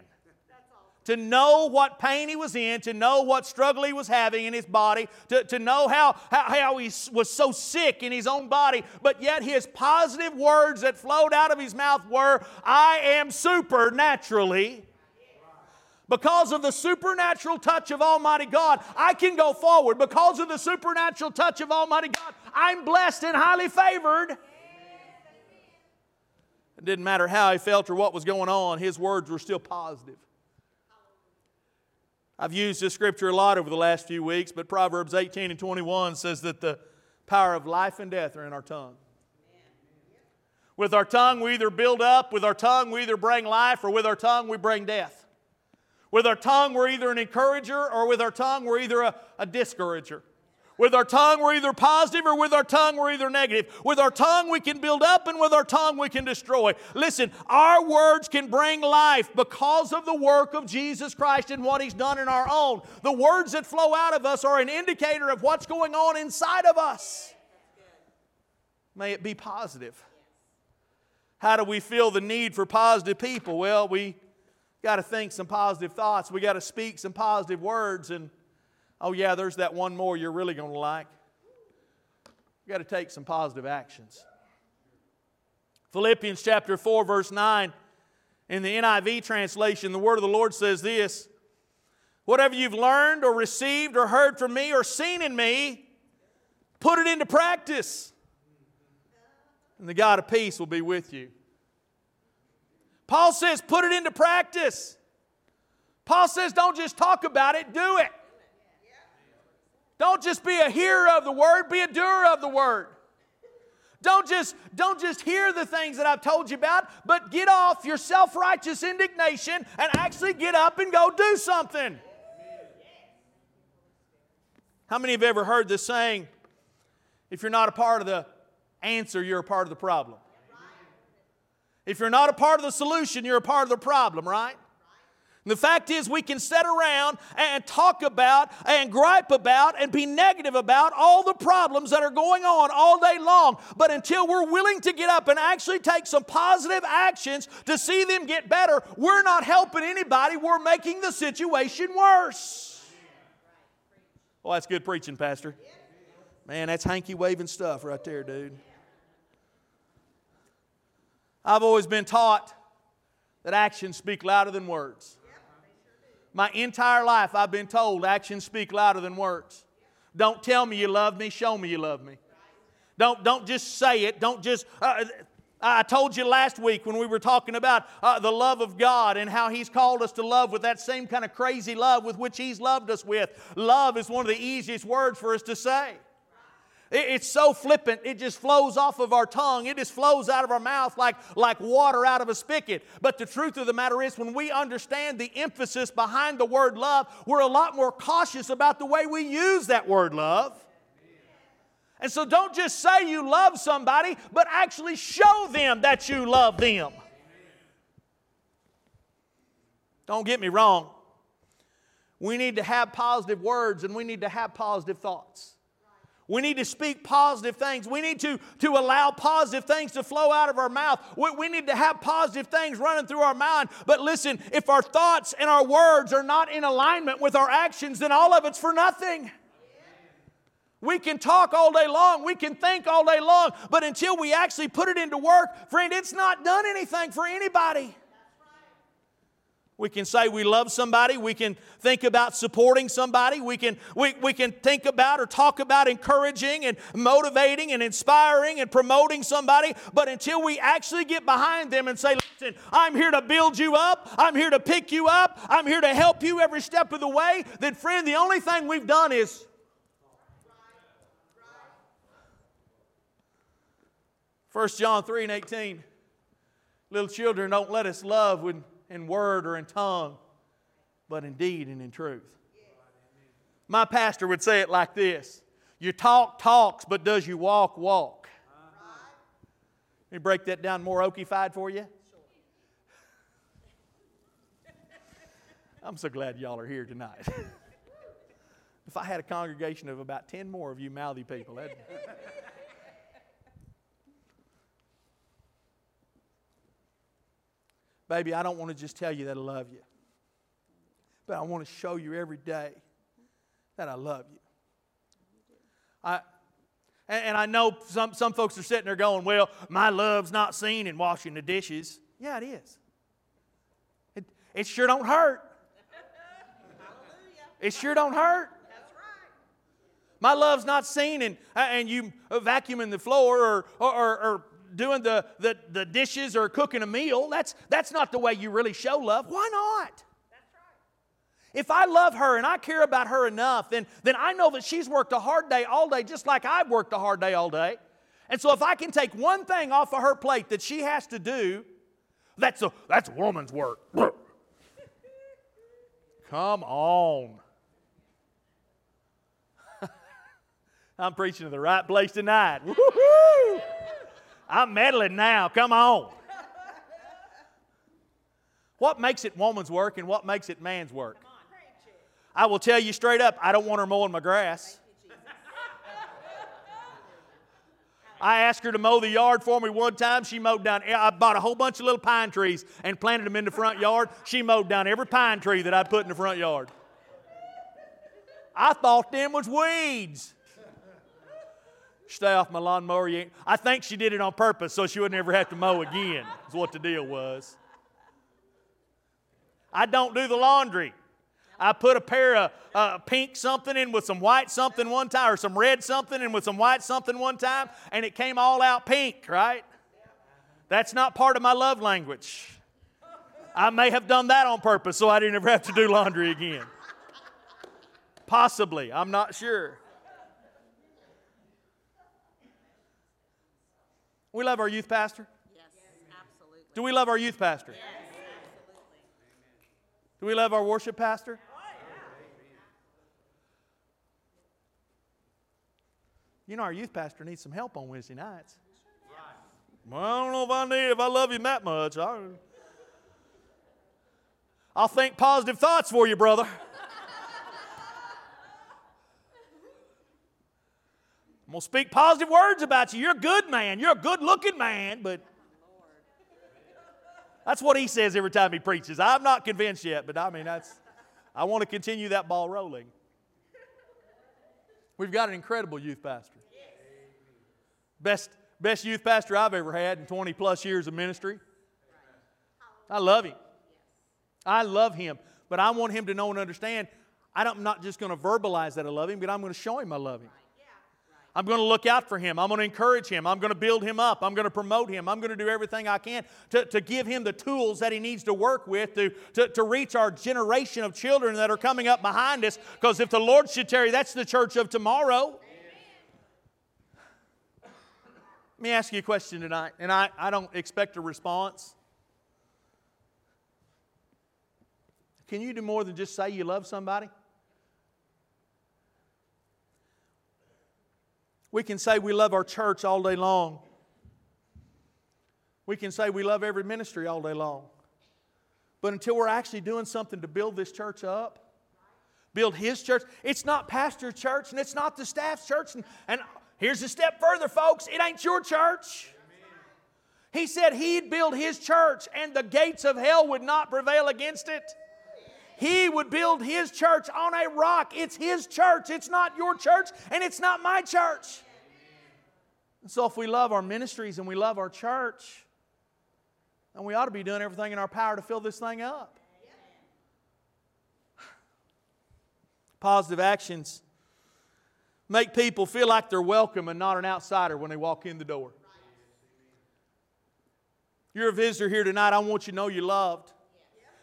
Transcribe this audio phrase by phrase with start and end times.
[1.05, 4.53] To know what pain he was in, to know what struggle he was having in
[4.53, 8.49] his body, to, to know how, how, how he was so sick in his own
[8.49, 13.32] body, but yet his positive words that flowed out of his mouth were, I am
[13.32, 14.84] supernaturally
[16.09, 19.97] because of the supernatural touch of Almighty God, I can go forward.
[19.97, 24.37] Because of the supernatural touch of Almighty God, I'm blessed and highly favored.
[26.77, 29.59] It didn't matter how he felt or what was going on, his words were still
[29.59, 30.17] positive.
[32.39, 35.59] I've used this scripture a lot over the last few weeks, but Proverbs 18 and
[35.59, 36.77] 21 says that the
[37.25, 38.95] power of life and death are in our tongue.
[40.75, 43.89] With our tongue, we either build up, with our tongue, we either bring life, or
[43.89, 45.25] with our tongue, we bring death.
[46.11, 49.47] With our tongue, we're either an encourager, or with our tongue, we're either a, a
[49.47, 50.21] discourager.
[50.78, 53.73] With our tongue, we're either positive, or with our tongue, we're either negative.
[53.84, 56.73] With our tongue, we can build up, and with our tongue, we can destroy.
[56.93, 61.82] Listen, our words can bring life because of the work of Jesus Christ and what
[61.82, 62.82] He's done in our own.
[63.01, 66.65] The words that flow out of us are an indicator of what's going on inside
[66.65, 67.34] of us.
[68.95, 70.03] May it be positive.
[71.39, 73.57] How do we feel the need for positive people?
[73.59, 74.15] Well, we
[74.84, 76.32] got to think some positive thoughts.
[76.32, 78.09] We got to speak some positive words.
[78.09, 78.30] And
[79.01, 81.07] oh, yeah, there's that one more you're really going to like.
[82.65, 84.23] You got to take some positive actions.
[85.93, 87.71] Philippians chapter 4, verse 9,
[88.49, 91.27] in the NIV translation, the word of the Lord says this
[92.25, 95.87] Whatever you've learned or received or heard from me or seen in me,
[96.79, 98.13] Put it into practice.
[99.79, 101.29] And the God of peace will be with you.
[103.05, 104.97] Paul says, put it into practice.
[106.05, 108.09] Paul says, don't just talk about it, do it.
[109.99, 112.87] Don't just be a hearer of the word, be a doer of the word.
[114.01, 117.83] Don't just, don't just hear the things that I've told you about, but get off
[117.83, 121.97] your self righteous indignation and actually get up and go do something.
[124.85, 126.27] How many have ever heard the saying,
[127.29, 128.25] if you're not a part of the
[128.81, 130.19] answer, you're a part of the problem?
[131.85, 134.55] If you're not a part of the solution, you're a part of the problem, right?
[135.47, 139.93] And the fact is, we can sit around and talk about and gripe about and
[139.93, 143.55] be negative about all the problems that are going on all day long.
[143.77, 148.03] But until we're willing to get up and actually take some positive actions to see
[148.03, 150.35] them get better, we're not helping anybody.
[150.35, 152.85] We're making the situation worse.
[154.43, 155.55] Well, that's good preaching, Pastor.
[156.45, 158.59] Man, that's hanky waving stuff right there, dude.
[161.45, 162.53] I've always been taught
[163.45, 165.17] that actions speak louder than words.
[166.38, 169.65] My entire life, I've been told actions speak louder than words.
[170.15, 172.17] Don't tell me you love me, show me you love me.
[172.99, 174.19] Don't, don't just say it.
[174.19, 174.67] Don't just.
[174.79, 175.05] Uh,
[175.59, 179.17] I told you last week when we were talking about uh, the love of God
[179.17, 182.19] and how He's called us to love with that same kind of crazy love with
[182.19, 183.31] which He's loved us with.
[183.55, 185.95] Love is one of the easiest words for us to say.
[186.89, 189.65] It's so flippant, it just flows off of our tongue.
[189.65, 192.83] It just flows out of our mouth like, like water out of a spigot.
[193.01, 196.77] But the truth of the matter is, when we understand the emphasis behind the word
[196.77, 200.57] love, we're a lot more cautious about the way we use that word love.
[201.99, 206.57] And so don't just say you love somebody, but actually show them that you love
[206.57, 206.91] them.
[210.05, 210.89] Don't get me wrong.
[212.19, 215.57] We need to have positive words and we need to have positive thoughts.
[216.28, 217.88] We need to speak positive things.
[217.88, 220.99] We need to, to allow positive things to flow out of our mouth.
[221.15, 223.69] We, we need to have positive things running through our mind.
[223.86, 227.99] But listen, if our thoughts and our words are not in alignment with our actions,
[227.99, 229.32] then all of it's for nothing.
[230.82, 234.32] We can talk all day long, we can think all day long, but until we
[234.32, 237.95] actually put it into work, friend, it's not done anything for anybody.
[239.80, 241.17] We can say we love somebody.
[241.17, 243.39] We can think about supporting somebody.
[243.39, 248.59] We can, we, we can think about or talk about encouraging and motivating and inspiring
[248.59, 249.75] and promoting somebody.
[249.93, 253.75] But until we actually get behind them and say, listen, I'm here to build you
[253.75, 256.99] up, I'm here to pick you up, I'm here to help you every step of
[256.99, 259.45] the way, then, friend, the only thing we've done is.
[264.49, 265.84] First John 3 and 18.
[266.89, 270.17] Little children, don't let us love when in word or in tongue,
[271.09, 272.38] but in deed and in truth.
[273.67, 275.41] My pastor would say it like this
[275.79, 278.29] You talk talks, but does you walk walk?
[280.11, 281.85] Let me break that down more oakified for you.
[285.83, 287.19] I'm so glad y'all are here tonight.
[288.88, 291.77] if I had a congregation of about 10 more of you mouthy people, that'd.
[298.08, 299.80] Baby, I don't want to just tell you that I love you,
[301.26, 302.72] but I want to show you every day
[303.76, 304.39] that I love you.
[306.03, 306.22] I,
[307.10, 310.88] and, I know some, some folks are sitting there going, Well, my love's not seen
[310.88, 311.99] in washing the dishes.
[312.20, 312.78] Yeah, it is.
[314.16, 315.41] It, it sure don't hurt.
[317.60, 318.49] It sure don't hurt.
[320.20, 324.45] My love's not seen in uh, and you vacuuming the floor or, or, or
[324.78, 327.30] doing the, the, the dishes or cooking a meal.
[327.30, 329.25] That's, that's not the way you really show love.
[329.28, 330.03] Why not?
[331.53, 334.63] If I love her and I care about her enough, then, then I know that
[334.63, 337.49] she's worked a hard day all day, just like I've worked a hard day all
[337.49, 337.78] day.
[338.30, 341.07] And so if I can take one thing off of her plate that she has
[341.07, 341.65] to do,
[342.38, 343.80] that's a, that's a woman's work.
[346.30, 347.39] Come on.
[350.99, 352.65] I'm preaching to the right place tonight.
[352.65, 353.61] Woo-hoo!
[354.49, 355.49] I'm meddling now.
[355.49, 356.11] Come on.
[358.77, 361.17] What makes it woman's work and what makes it man's work?
[362.35, 364.79] I will tell you straight up, I don't want her mowing my grass.
[368.19, 370.23] I asked her to mow the yard for me one time.
[370.23, 373.35] She mowed down, I bought a whole bunch of little pine trees and planted them
[373.35, 374.09] in the front yard.
[374.23, 376.69] She mowed down every pine tree that I put in the front yard.
[378.55, 380.33] I thought them was weeds.
[382.08, 383.26] Stay off my lawnmower.
[383.45, 386.26] I think she did it on purpose so she would never have to mow again,
[386.47, 387.58] is what the deal was.
[389.74, 390.93] I don't do the laundry.
[391.60, 395.34] I put a pair of uh, pink something in with some white something one time,
[395.34, 398.62] or some red something in with some white something one time, and it came all
[398.62, 399.64] out pink, right?
[400.70, 402.49] That's not part of my love language.
[403.55, 406.30] I may have done that on purpose so I didn't ever have to do laundry
[406.30, 406.64] again.
[408.28, 409.80] Possibly, I'm not sure.
[414.38, 415.25] We love our youth pastor.
[415.55, 415.65] Yes,
[416.11, 416.59] absolutely.
[416.75, 417.71] Do we love our youth pastor?
[417.71, 417.81] Yes,
[418.59, 418.99] absolutely.
[420.19, 421.39] Do we love our worship pastor?
[426.45, 428.57] You know, our youth pastor needs some help on Wednesday nights.
[429.89, 431.97] Well, I don't know if I need, if I love you that much.
[431.97, 432.19] I,
[434.75, 436.47] I'll think positive thoughts for you, brother.
[441.47, 442.99] I'm going to speak positive words about you.
[442.99, 443.79] You're a good man.
[443.79, 445.21] You're a good looking man, but
[447.45, 448.99] that's what he says every time he preaches.
[448.99, 450.69] I'm not convinced yet, but I mean, that's,
[451.33, 452.87] I want to continue that ball rolling.
[454.97, 456.39] We've got an incredible youth pastor.
[458.01, 458.29] Best,
[458.59, 461.39] best youth pastor I've ever had in 20 plus years of ministry.
[462.89, 463.35] I love him.
[464.45, 465.17] I love him.
[465.47, 466.89] But I want him to know and understand
[467.33, 469.59] I am not just going to verbalize that I love him, but I'm going to
[469.59, 470.29] show him I love him.
[471.38, 472.39] I'm going to look out for him.
[472.39, 473.27] I'm going to encourage him.
[473.27, 474.23] I'm going to build him up.
[474.23, 475.07] I'm going to promote him.
[475.07, 477.99] I'm going to do everything I can to, to give him the tools that he
[477.99, 481.88] needs to work with to, to, to reach our generation of children that are coming
[481.88, 482.57] up behind us.
[482.73, 485.39] Because if the Lord should tarry, that's the church of tomorrow.
[488.57, 491.75] Let me ask you a question tonight, and I, I don't expect a response.
[495.27, 497.09] Can you do more than just say you love somebody?
[501.58, 503.58] We can say we love our church all day long.
[505.66, 507.64] We can say we love every ministry all day long.
[508.80, 511.55] But until we're actually doing something to build this church up,
[512.36, 515.74] build His church, it's not pastor's church and it's not the staff's church.
[515.74, 516.22] And, and
[516.60, 519.12] here's a step further, folks it ain't your church.
[520.32, 524.47] He said he'd build his church and the gates of hell would not prevail against
[524.47, 524.62] it.
[525.58, 527.93] He would build his church on a rock.
[527.95, 528.91] It's his church.
[528.91, 531.41] It's not your church and it's not my church.
[532.88, 535.45] And so, if we love our ministries and we love our church,
[536.73, 539.19] then we ought to be doing everything in our power to fill this thing up.
[542.79, 543.81] Positive actions
[545.09, 548.23] make people feel like they're welcome and not an outsider when they walk in the
[548.23, 548.53] door.
[551.13, 552.13] You're a visitor here tonight.
[552.13, 553.33] I want you to know you're loved.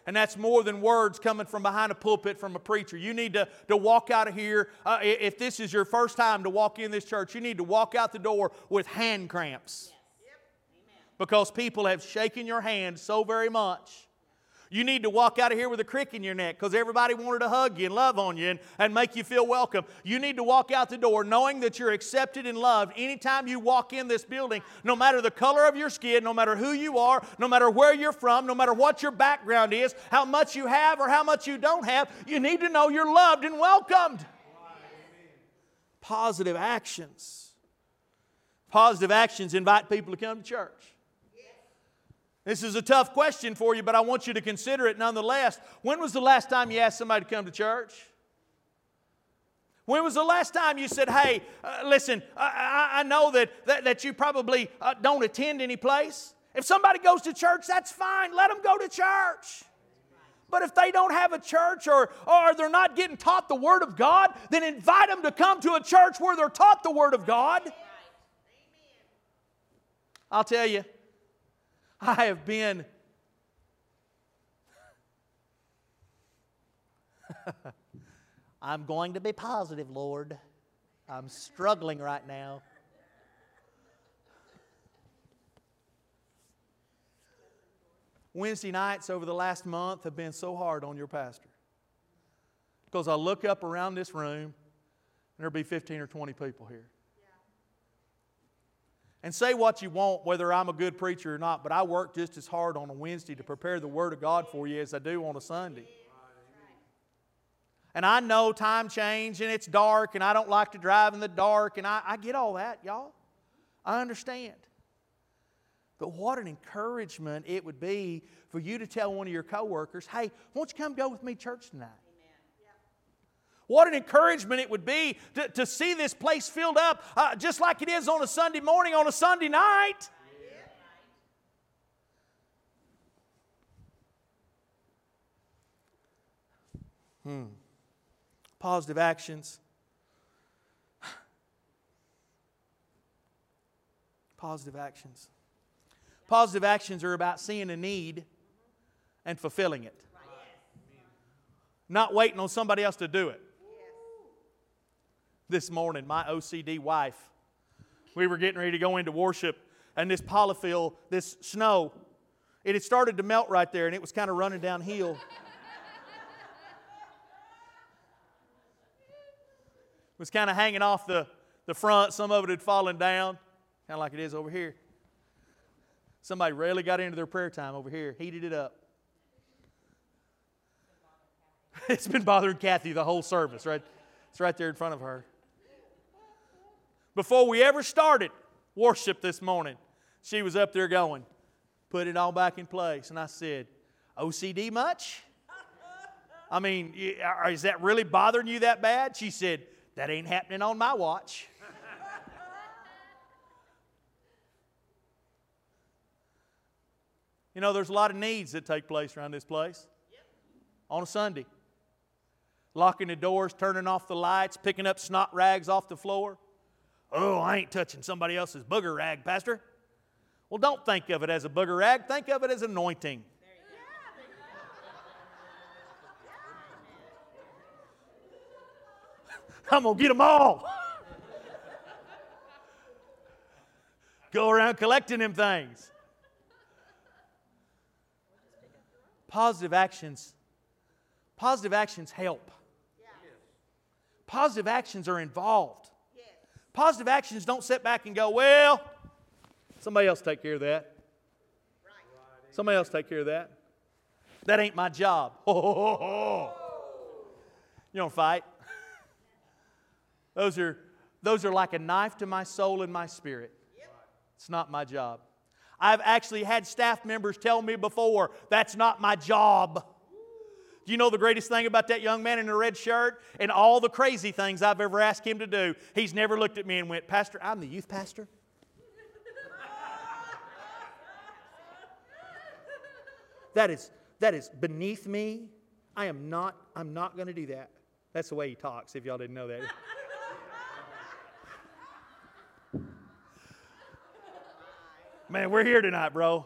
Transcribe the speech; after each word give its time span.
And 0.06 0.14
that's 0.14 0.36
more 0.36 0.62
than 0.62 0.80
words 0.80 1.18
coming 1.18 1.46
from 1.46 1.62
behind 1.62 1.90
a 1.90 1.94
pulpit 1.94 2.38
from 2.38 2.56
a 2.56 2.58
preacher. 2.58 2.96
You 2.96 3.14
need 3.14 3.32
to, 3.34 3.48
to 3.68 3.76
walk 3.76 4.10
out 4.10 4.28
of 4.28 4.34
here. 4.34 4.68
Uh, 4.84 4.98
if 5.02 5.38
this 5.38 5.60
is 5.60 5.72
your 5.72 5.84
first 5.84 6.16
time 6.16 6.44
to 6.44 6.50
walk 6.50 6.78
in 6.78 6.90
this 6.90 7.04
church, 7.04 7.34
you 7.34 7.40
need 7.40 7.56
to 7.56 7.64
walk 7.64 7.94
out 7.94 8.12
the 8.12 8.18
door 8.18 8.52
with 8.68 8.86
hand 8.86 9.30
cramps. 9.30 9.92
Because 11.16 11.50
people 11.50 11.86
have 11.86 12.02
shaken 12.02 12.46
your 12.46 12.60
hand 12.60 12.98
so 12.98 13.24
very 13.24 13.48
much 13.48 14.03
you 14.74 14.82
need 14.82 15.04
to 15.04 15.10
walk 15.10 15.38
out 15.38 15.52
of 15.52 15.58
here 15.58 15.68
with 15.68 15.78
a 15.78 15.84
crick 15.84 16.14
in 16.14 16.24
your 16.24 16.34
neck 16.34 16.58
because 16.58 16.74
everybody 16.74 17.14
wanted 17.14 17.38
to 17.38 17.48
hug 17.48 17.78
you 17.78 17.86
and 17.86 17.94
love 17.94 18.18
on 18.18 18.36
you 18.36 18.48
and, 18.48 18.58
and 18.76 18.92
make 18.92 19.14
you 19.14 19.22
feel 19.22 19.46
welcome. 19.46 19.84
You 20.02 20.18
need 20.18 20.34
to 20.34 20.42
walk 20.42 20.72
out 20.72 20.90
the 20.90 20.98
door 20.98 21.22
knowing 21.22 21.60
that 21.60 21.78
you're 21.78 21.92
accepted 21.92 22.44
and 22.44 22.58
loved 22.58 22.92
anytime 22.96 23.46
you 23.46 23.60
walk 23.60 23.92
in 23.92 24.08
this 24.08 24.24
building, 24.24 24.62
no 24.82 24.96
matter 24.96 25.22
the 25.22 25.30
color 25.30 25.64
of 25.66 25.76
your 25.76 25.90
skin, 25.90 26.24
no 26.24 26.34
matter 26.34 26.56
who 26.56 26.72
you 26.72 26.98
are, 26.98 27.24
no 27.38 27.46
matter 27.46 27.70
where 27.70 27.94
you're 27.94 28.12
from, 28.12 28.48
no 28.48 28.54
matter 28.54 28.74
what 28.74 29.00
your 29.00 29.12
background 29.12 29.72
is, 29.72 29.94
how 30.10 30.24
much 30.24 30.56
you 30.56 30.66
have 30.66 30.98
or 30.98 31.08
how 31.08 31.22
much 31.22 31.46
you 31.46 31.56
don't 31.56 31.84
have. 31.84 32.10
You 32.26 32.40
need 32.40 32.58
to 32.58 32.68
know 32.68 32.88
you're 32.88 33.14
loved 33.14 33.44
and 33.44 33.60
welcomed. 33.60 34.26
Positive 36.00 36.56
actions. 36.56 37.52
Positive 38.70 39.12
actions 39.12 39.54
invite 39.54 39.88
people 39.88 40.12
to 40.12 40.18
come 40.18 40.38
to 40.38 40.42
church. 40.42 40.93
This 42.44 42.62
is 42.62 42.74
a 42.74 42.82
tough 42.82 43.14
question 43.14 43.54
for 43.54 43.74
you, 43.74 43.82
but 43.82 43.94
I 43.94 44.00
want 44.00 44.26
you 44.26 44.34
to 44.34 44.40
consider 44.40 44.86
it 44.86 44.98
nonetheless. 44.98 45.58
When 45.80 45.98
was 46.00 46.12
the 46.12 46.20
last 46.20 46.50
time 46.50 46.70
you 46.70 46.78
asked 46.78 46.98
somebody 46.98 47.24
to 47.24 47.30
come 47.30 47.46
to 47.46 47.50
church? 47.50 47.94
When 49.86 50.02
was 50.02 50.14
the 50.14 50.24
last 50.24 50.54
time 50.54 50.78
you 50.78 50.88
said, 50.88 51.08
hey, 51.10 51.42
uh, 51.62 51.82
listen, 51.84 52.22
I, 52.36 52.90
I, 52.94 53.02
know 53.02 53.30
that, 53.32 53.50
that, 53.66 53.84
that 53.84 54.04
you 54.04 54.14
probably 54.14 54.70
uh, 54.80 54.94
don't 55.00 55.22
attend 55.22 55.60
any 55.60 55.76
place. 55.76 56.34
If 56.54 56.64
somebody 56.64 57.00
goes 57.00 57.22
to 57.22 57.34
church, 57.34 57.66
that's 57.66 57.92
fine. 57.92 58.34
Let 58.34 58.48
them 58.48 58.58
go 58.62 58.78
to 58.78 58.88
church. 58.88 59.64
But 60.50 60.62
if 60.62 60.74
they 60.74 60.90
don't 60.90 61.12
have 61.12 61.32
a 61.32 61.38
church 61.38 61.88
or, 61.88 62.10
or 62.26 62.54
they're 62.54 62.70
not 62.70 62.96
getting 62.96 63.16
taught 63.16 63.48
the 63.48 63.54
Word 63.54 63.82
of 63.82 63.96
God, 63.96 64.32
then 64.50 64.62
invite 64.62 65.08
them 65.08 65.22
to 65.22 65.32
come 65.32 65.60
to 65.62 65.74
a 65.74 65.82
church 65.82 66.16
where 66.18 66.36
they're 66.36 66.48
taught 66.48 66.82
the 66.82 66.92
Word 66.92 67.12
of 67.12 67.26
God. 67.26 67.62
I'll 70.30 70.44
tell 70.44 70.66
you, 70.66 70.84
I 72.06 72.26
have 72.26 72.44
been. 72.44 72.84
I'm 78.62 78.84
going 78.84 79.14
to 79.14 79.20
be 79.20 79.32
positive, 79.32 79.88
Lord. 79.90 80.36
I'm 81.08 81.30
struggling 81.30 81.98
right 81.98 82.26
now. 82.26 82.60
Wednesday 88.34 88.70
nights 88.70 89.08
over 89.08 89.24
the 89.24 89.32
last 89.32 89.64
month 89.64 90.04
have 90.04 90.16
been 90.16 90.32
so 90.32 90.54
hard 90.56 90.84
on 90.84 90.98
your 90.98 91.06
pastor. 91.06 91.48
Because 92.84 93.08
I 93.08 93.14
look 93.14 93.46
up 93.46 93.64
around 93.64 93.94
this 93.94 94.14
room, 94.14 94.42
and 94.42 94.52
there'll 95.38 95.50
be 95.50 95.62
15 95.62 96.00
or 96.00 96.06
20 96.06 96.34
people 96.34 96.66
here. 96.66 96.90
And 99.24 99.34
say 99.34 99.54
what 99.54 99.80
you 99.80 99.88
want, 99.88 100.26
whether 100.26 100.52
I'm 100.52 100.68
a 100.68 100.72
good 100.74 100.98
preacher 100.98 101.34
or 101.34 101.38
not, 101.38 101.62
but 101.62 101.72
I 101.72 101.82
work 101.82 102.14
just 102.14 102.36
as 102.36 102.46
hard 102.46 102.76
on 102.76 102.90
a 102.90 102.92
Wednesday 102.92 103.34
to 103.34 103.42
prepare 103.42 103.80
the 103.80 103.88
Word 103.88 104.12
of 104.12 104.20
God 104.20 104.46
for 104.46 104.66
you 104.66 104.82
as 104.82 104.92
I 104.92 104.98
do 104.98 105.24
on 105.24 105.34
a 105.34 105.40
Sunday. 105.40 105.86
And 107.94 108.04
I 108.04 108.20
know 108.20 108.52
time 108.52 108.90
change 108.90 109.40
and 109.40 109.50
it's 109.50 109.64
dark 109.66 110.14
and 110.14 110.22
I 110.22 110.34
don't 110.34 110.50
like 110.50 110.72
to 110.72 110.78
drive 110.78 111.14
in 111.14 111.20
the 111.20 111.28
dark 111.28 111.78
and 111.78 111.86
I, 111.86 112.02
I 112.06 112.18
get 112.18 112.34
all 112.34 112.52
that, 112.54 112.80
y'all. 112.84 113.12
I 113.82 114.02
understand. 114.02 114.52
But 115.98 116.12
what 116.12 116.38
an 116.38 116.46
encouragement 116.46 117.46
it 117.48 117.64
would 117.64 117.80
be 117.80 118.24
for 118.50 118.58
you 118.58 118.76
to 118.76 118.86
tell 118.86 119.14
one 119.14 119.26
of 119.26 119.32
your 119.32 119.42
coworkers, 119.42 120.06
hey, 120.06 120.32
won't 120.52 120.70
you 120.72 120.84
come 120.84 120.92
go 120.92 121.08
with 121.08 121.22
me 121.22 121.34
church 121.34 121.70
tonight? 121.70 121.88
What 123.66 123.88
an 123.88 123.94
encouragement 123.94 124.60
it 124.60 124.68
would 124.70 124.84
be 124.84 125.16
to, 125.34 125.48
to 125.48 125.64
see 125.66 125.94
this 125.94 126.12
place 126.12 126.48
filled 126.48 126.76
up 126.76 127.02
uh, 127.16 127.34
just 127.34 127.60
like 127.60 127.80
it 127.82 127.88
is 127.88 128.08
on 128.08 128.22
a 128.22 128.26
Sunday 128.26 128.60
morning, 128.60 128.94
on 128.94 129.06
a 129.06 129.12
Sunday 129.12 129.48
night. 129.48 130.10
Hmm. 137.24 137.44
Positive 138.58 138.98
actions. 138.98 139.58
Positive 144.36 144.76
actions. 144.76 145.28
Positive 146.28 146.64
actions 146.64 147.04
are 147.04 147.14
about 147.14 147.40
seeing 147.40 147.70
a 147.70 147.76
need 147.76 148.24
and 149.24 149.38
fulfilling 149.38 149.84
it, 149.84 149.94
not 151.88 152.12
waiting 152.12 152.38
on 152.40 152.48
somebody 152.48 152.82
else 152.82 152.96
to 152.96 153.08
do 153.08 153.28
it. 153.28 153.40
This 155.50 155.70
morning, 155.70 156.06
my 156.06 156.24
OCD 156.24 156.78
wife, 156.78 157.18
we 158.16 158.26
were 158.26 158.38
getting 158.38 158.58
ready 158.58 158.70
to 158.70 158.78
go 158.78 158.96
into 158.96 159.12
worship, 159.12 159.58
and 159.94 160.10
this 160.10 160.22
polyfill, 160.22 160.94
this 161.10 161.36
snow, 161.42 161.92
it 162.64 162.74
had 162.74 162.82
started 162.82 163.18
to 163.18 163.22
melt 163.22 163.50
right 163.50 163.70
there, 163.70 163.86
and 163.86 163.94
it 163.94 164.00
was 164.00 164.10
kind 164.10 164.30
of 164.30 164.36
running 164.36 164.60
downhill. 164.60 165.18
It 170.14 170.18
was 170.18 170.30
kind 170.30 170.48
of 170.48 170.56
hanging 170.56 170.80
off 170.80 171.06
the, 171.06 171.26
the 171.66 171.74
front. 171.74 172.14
Some 172.14 172.30
of 172.30 172.44
it 172.44 172.50
had 172.50 172.62
fallen 172.62 172.96
down, 172.96 173.34
kind 173.86 173.96
of 173.96 173.98
like 173.98 174.14
it 174.14 174.20
is 174.20 174.34
over 174.34 174.48
here. 174.48 174.74
Somebody 176.22 176.54
really 176.54 176.82
got 176.82 177.00
into 177.00 177.16
their 177.16 177.26
prayer 177.26 177.50
time 177.50 177.74
over 177.74 177.90
here, 177.90 178.16
heated 178.18 178.44
it 178.44 178.54
up. 178.54 178.76
It's 181.88 182.06
been 182.06 182.22
bothering 182.22 182.56
Kathy 182.56 182.92
the 182.92 183.04
whole 183.04 183.20
service, 183.20 183.66
right? 183.66 183.82
It's 184.30 184.40
right 184.40 184.56
there 184.56 184.70
in 184.70 184.74
front 184.74 184.94
of 184.94 185.00
her. 185.00 185.26
Before 187.14 187.46
we 187.46 187.62
ever 187.62 187.82
started 187.82 188.32
worship 188.74 189.20
this 189.20 189.40
morning, 189.40 189.76
she 190.22 190.42
was 190.42 190.56
up 190.56 190.72
there 190.72 190.88
going, 190.88 191.24
put 191.90 192.08
it 192.08 192.16
all 192.16 192.32
back 192.32 192.58
in 192.58 192.66
place. 192.66 193.10
And 193.10 193.18
I 193.18 193.26
said, 193.26 193.68
OCD 194.18 194.72
much? 194.72 195.22
I 196.50 196.60
mean, 196.60 196.94
uh, 197.24 197.48
is 197.48 197.62
that 197.62 197.80
really 197.80 198.04
bothering 198.04 198.46
you 198.46 198.60
that 198.60 198.82
bad? 198.82 199.16
She 199.16 199.30
said, 199.30 199.62
That 199.96 200.10
ain't 200.10 200.26
happening 200.26 200.62
on 200.62 200.76
my 200.78 200.92
watch. 200.94 201.48
you 207.54 207.60
know, 207.60 207.72
there's 207.72 207.88
a 207.88 207.92
lot 207.92 208.10
of 208.10 208.16
needs 208.16 208.52
that 208.52 208.66
take 208.66 208.86
place 208.86 209.16
around 209.16 209.30
this 209.32 209.44
place 209.44 209.86
on 210.90 211.02
a 211.02 211.06
Sunday. 211.06 211.46
Locking 212.74 213.08
the 213.08 213.16
doors, 213.16 213.54
turning 213.54 213.86
off 213.86 214.08
the 214.08 214.16
lights, 214.16 214.56
picking 214.56 214.86
up 214.86 214.98
snot 214.98 215.32
rags 215.32 215.68
off 215.68 215.88
the 215.88 215.96
floor. 215.96 216.38
Oh, 217.16 217.38
I 217.38 217.58
ain't 217.58 217.70
touching 217.70 218.02
somebody 218.02 218.36
else's 218.36 218.64
booger 218.64 218.96
rag, 218.96 219.24
Pastor. 219.24 219.60
Well, 220.50 220.58
don't 220.58 220.84
think 220.84 221.10
of 221.10 221.22
it 221.22 221.30
as 221.30 221.44
a 221.44 221.48
booger 221.48 221.78
rag, 221.78 222.08
think 222.08 222.28
of 222.28 222.42
it 222.42 222.50
as 222.50 222.62
anointing. 222.62 223.22
I'm 229.70 229.84
going 229.84 229.96
to 229.96 230.02
get 230.02 230.08
them 230.08 230.20
all. 230.20 230.66
Go 234.32 234.50
around 234.50 234.76
collecting 234.78 235.20
them 235.20 235.34
things. 235.34 235.92
Positive 239.28 239.72
actions. 239.72 240.34
Positive 241.36 241.72
actions 241.72 242.10
help. 242.10 242.50
Positive 244.26 244.66
actions 244.66 245.08
are 245.08 245.20
involved. 245.20 245.83
Positive 246.74 247.06
actions 247.06 247.44
don't 247.44 247.62
sit 247.62 247.84
back 247.84 248.04
and 248.04 248.14
go, 248.14 248.30
well, 248.30 248.80
somebody 249.78 250.08
else 250.08 250.20
take 250.20 250.42
care 250.42 250.54
of 250.54 250.60
that. 250.60 250.96
Somebody 252.50 252.76
else 252.76 252.88
take 252.88 253.08
care 253.08 253.20
of 253.20 253.26
that. 253.26 253.50
That 254.44 254.60
ain't 254.60 254.76
my 254.76 254.90
job. 254.90 255.32
You 257.92 257.98
don't 257.98 258.12
fight. 258.12 258.42
Those 260.34 260.58
are, 260.58 260.76
those 261.22 261.44
are 261.44 261.52
like 261.52 261.74
a 261.74 261.78
knife 261.78 262.16
to 262.16 262.26
my 262.26 262.42
soul 262.42 262.82
and 262.82 262.92
my 262.92 263.06
spirit. 263.06 263.52
It's 264.34 264.50
not 264.50 264.68
my 264.68 264.84
job. 264.84 265.20
I've 265.78 266.00
actually 266.02 266.42
had 266.42 266.66
staff 266.66 267.04
members 267.04 267.38
tell 267.38 267.62
me 267.62 267.76
before, 267.76 268.32
that's 268.50 268.74
not 268.74 269.00
my 269.00 269.14
job. 269.14 269.84
Do 270.84 270.92
you 270.92 270.98
know 270.98 271.08
the 271.08 271.18
greatest 271.18 271.48
thing 271.48 271.66
about 271.66 271.88
that 271.88 272.02
young 272.02 272.22
man 272.22 272.38
in 272.38 272.46
the 272.46 272.54
red 272.54 272.76
shirt 272.76 273.22
and 273.40 273.50
all 273.50 273.80
the 273.80 273.88
crazy 273.88 274.32
things 274.32 274.62
I've 274.62 274.80
ever 274.80 275.00
asked 275.00 275.26
him 275.26 275.38
to 275.38 275.46
do? 275.46 275.74
He's 275.94 276.12
never 276.12 276.38
looked 276.38 276.58
at 276.58 276.66
me 276.66 276.78
and 276.78 276.88
went, 276.88 277.08
Pastor, 277.08 277.38
I'm 277.42 277.60
the 277.60 277.66
youth 277.66 277.88
pastor. 277.88 278.28
that 283.54 283.70
is, 283.70 283.90
that 284.20 284.34
is 284.34 284.50
beneath 284.60 285.06
me. 285.06 285.48
I 285.96 286.06
am 286.06 286.28
not, 286.28 286.56
I'm 286.76 286.92
not 286.92 287.16
going 287.16 287.28
to 287.28 287.32
do 287.32 287.46
that. 287.46 287.70
That's 288.12 288.28
the 288.28 288.34
way 288.34 288.48
he 288.48 288.54
talks, 288.54 288.94
if 288.94 289.04
y'all 289.04 289.18
didn't 289.18 289.34
know 289.34 289.48
that. 289.48 289.62
Man, 295.28 295.50
we're 295.50 295.64
here 295.64 295.80
tonight, 295.80 296.10
bro. 296.10 296.44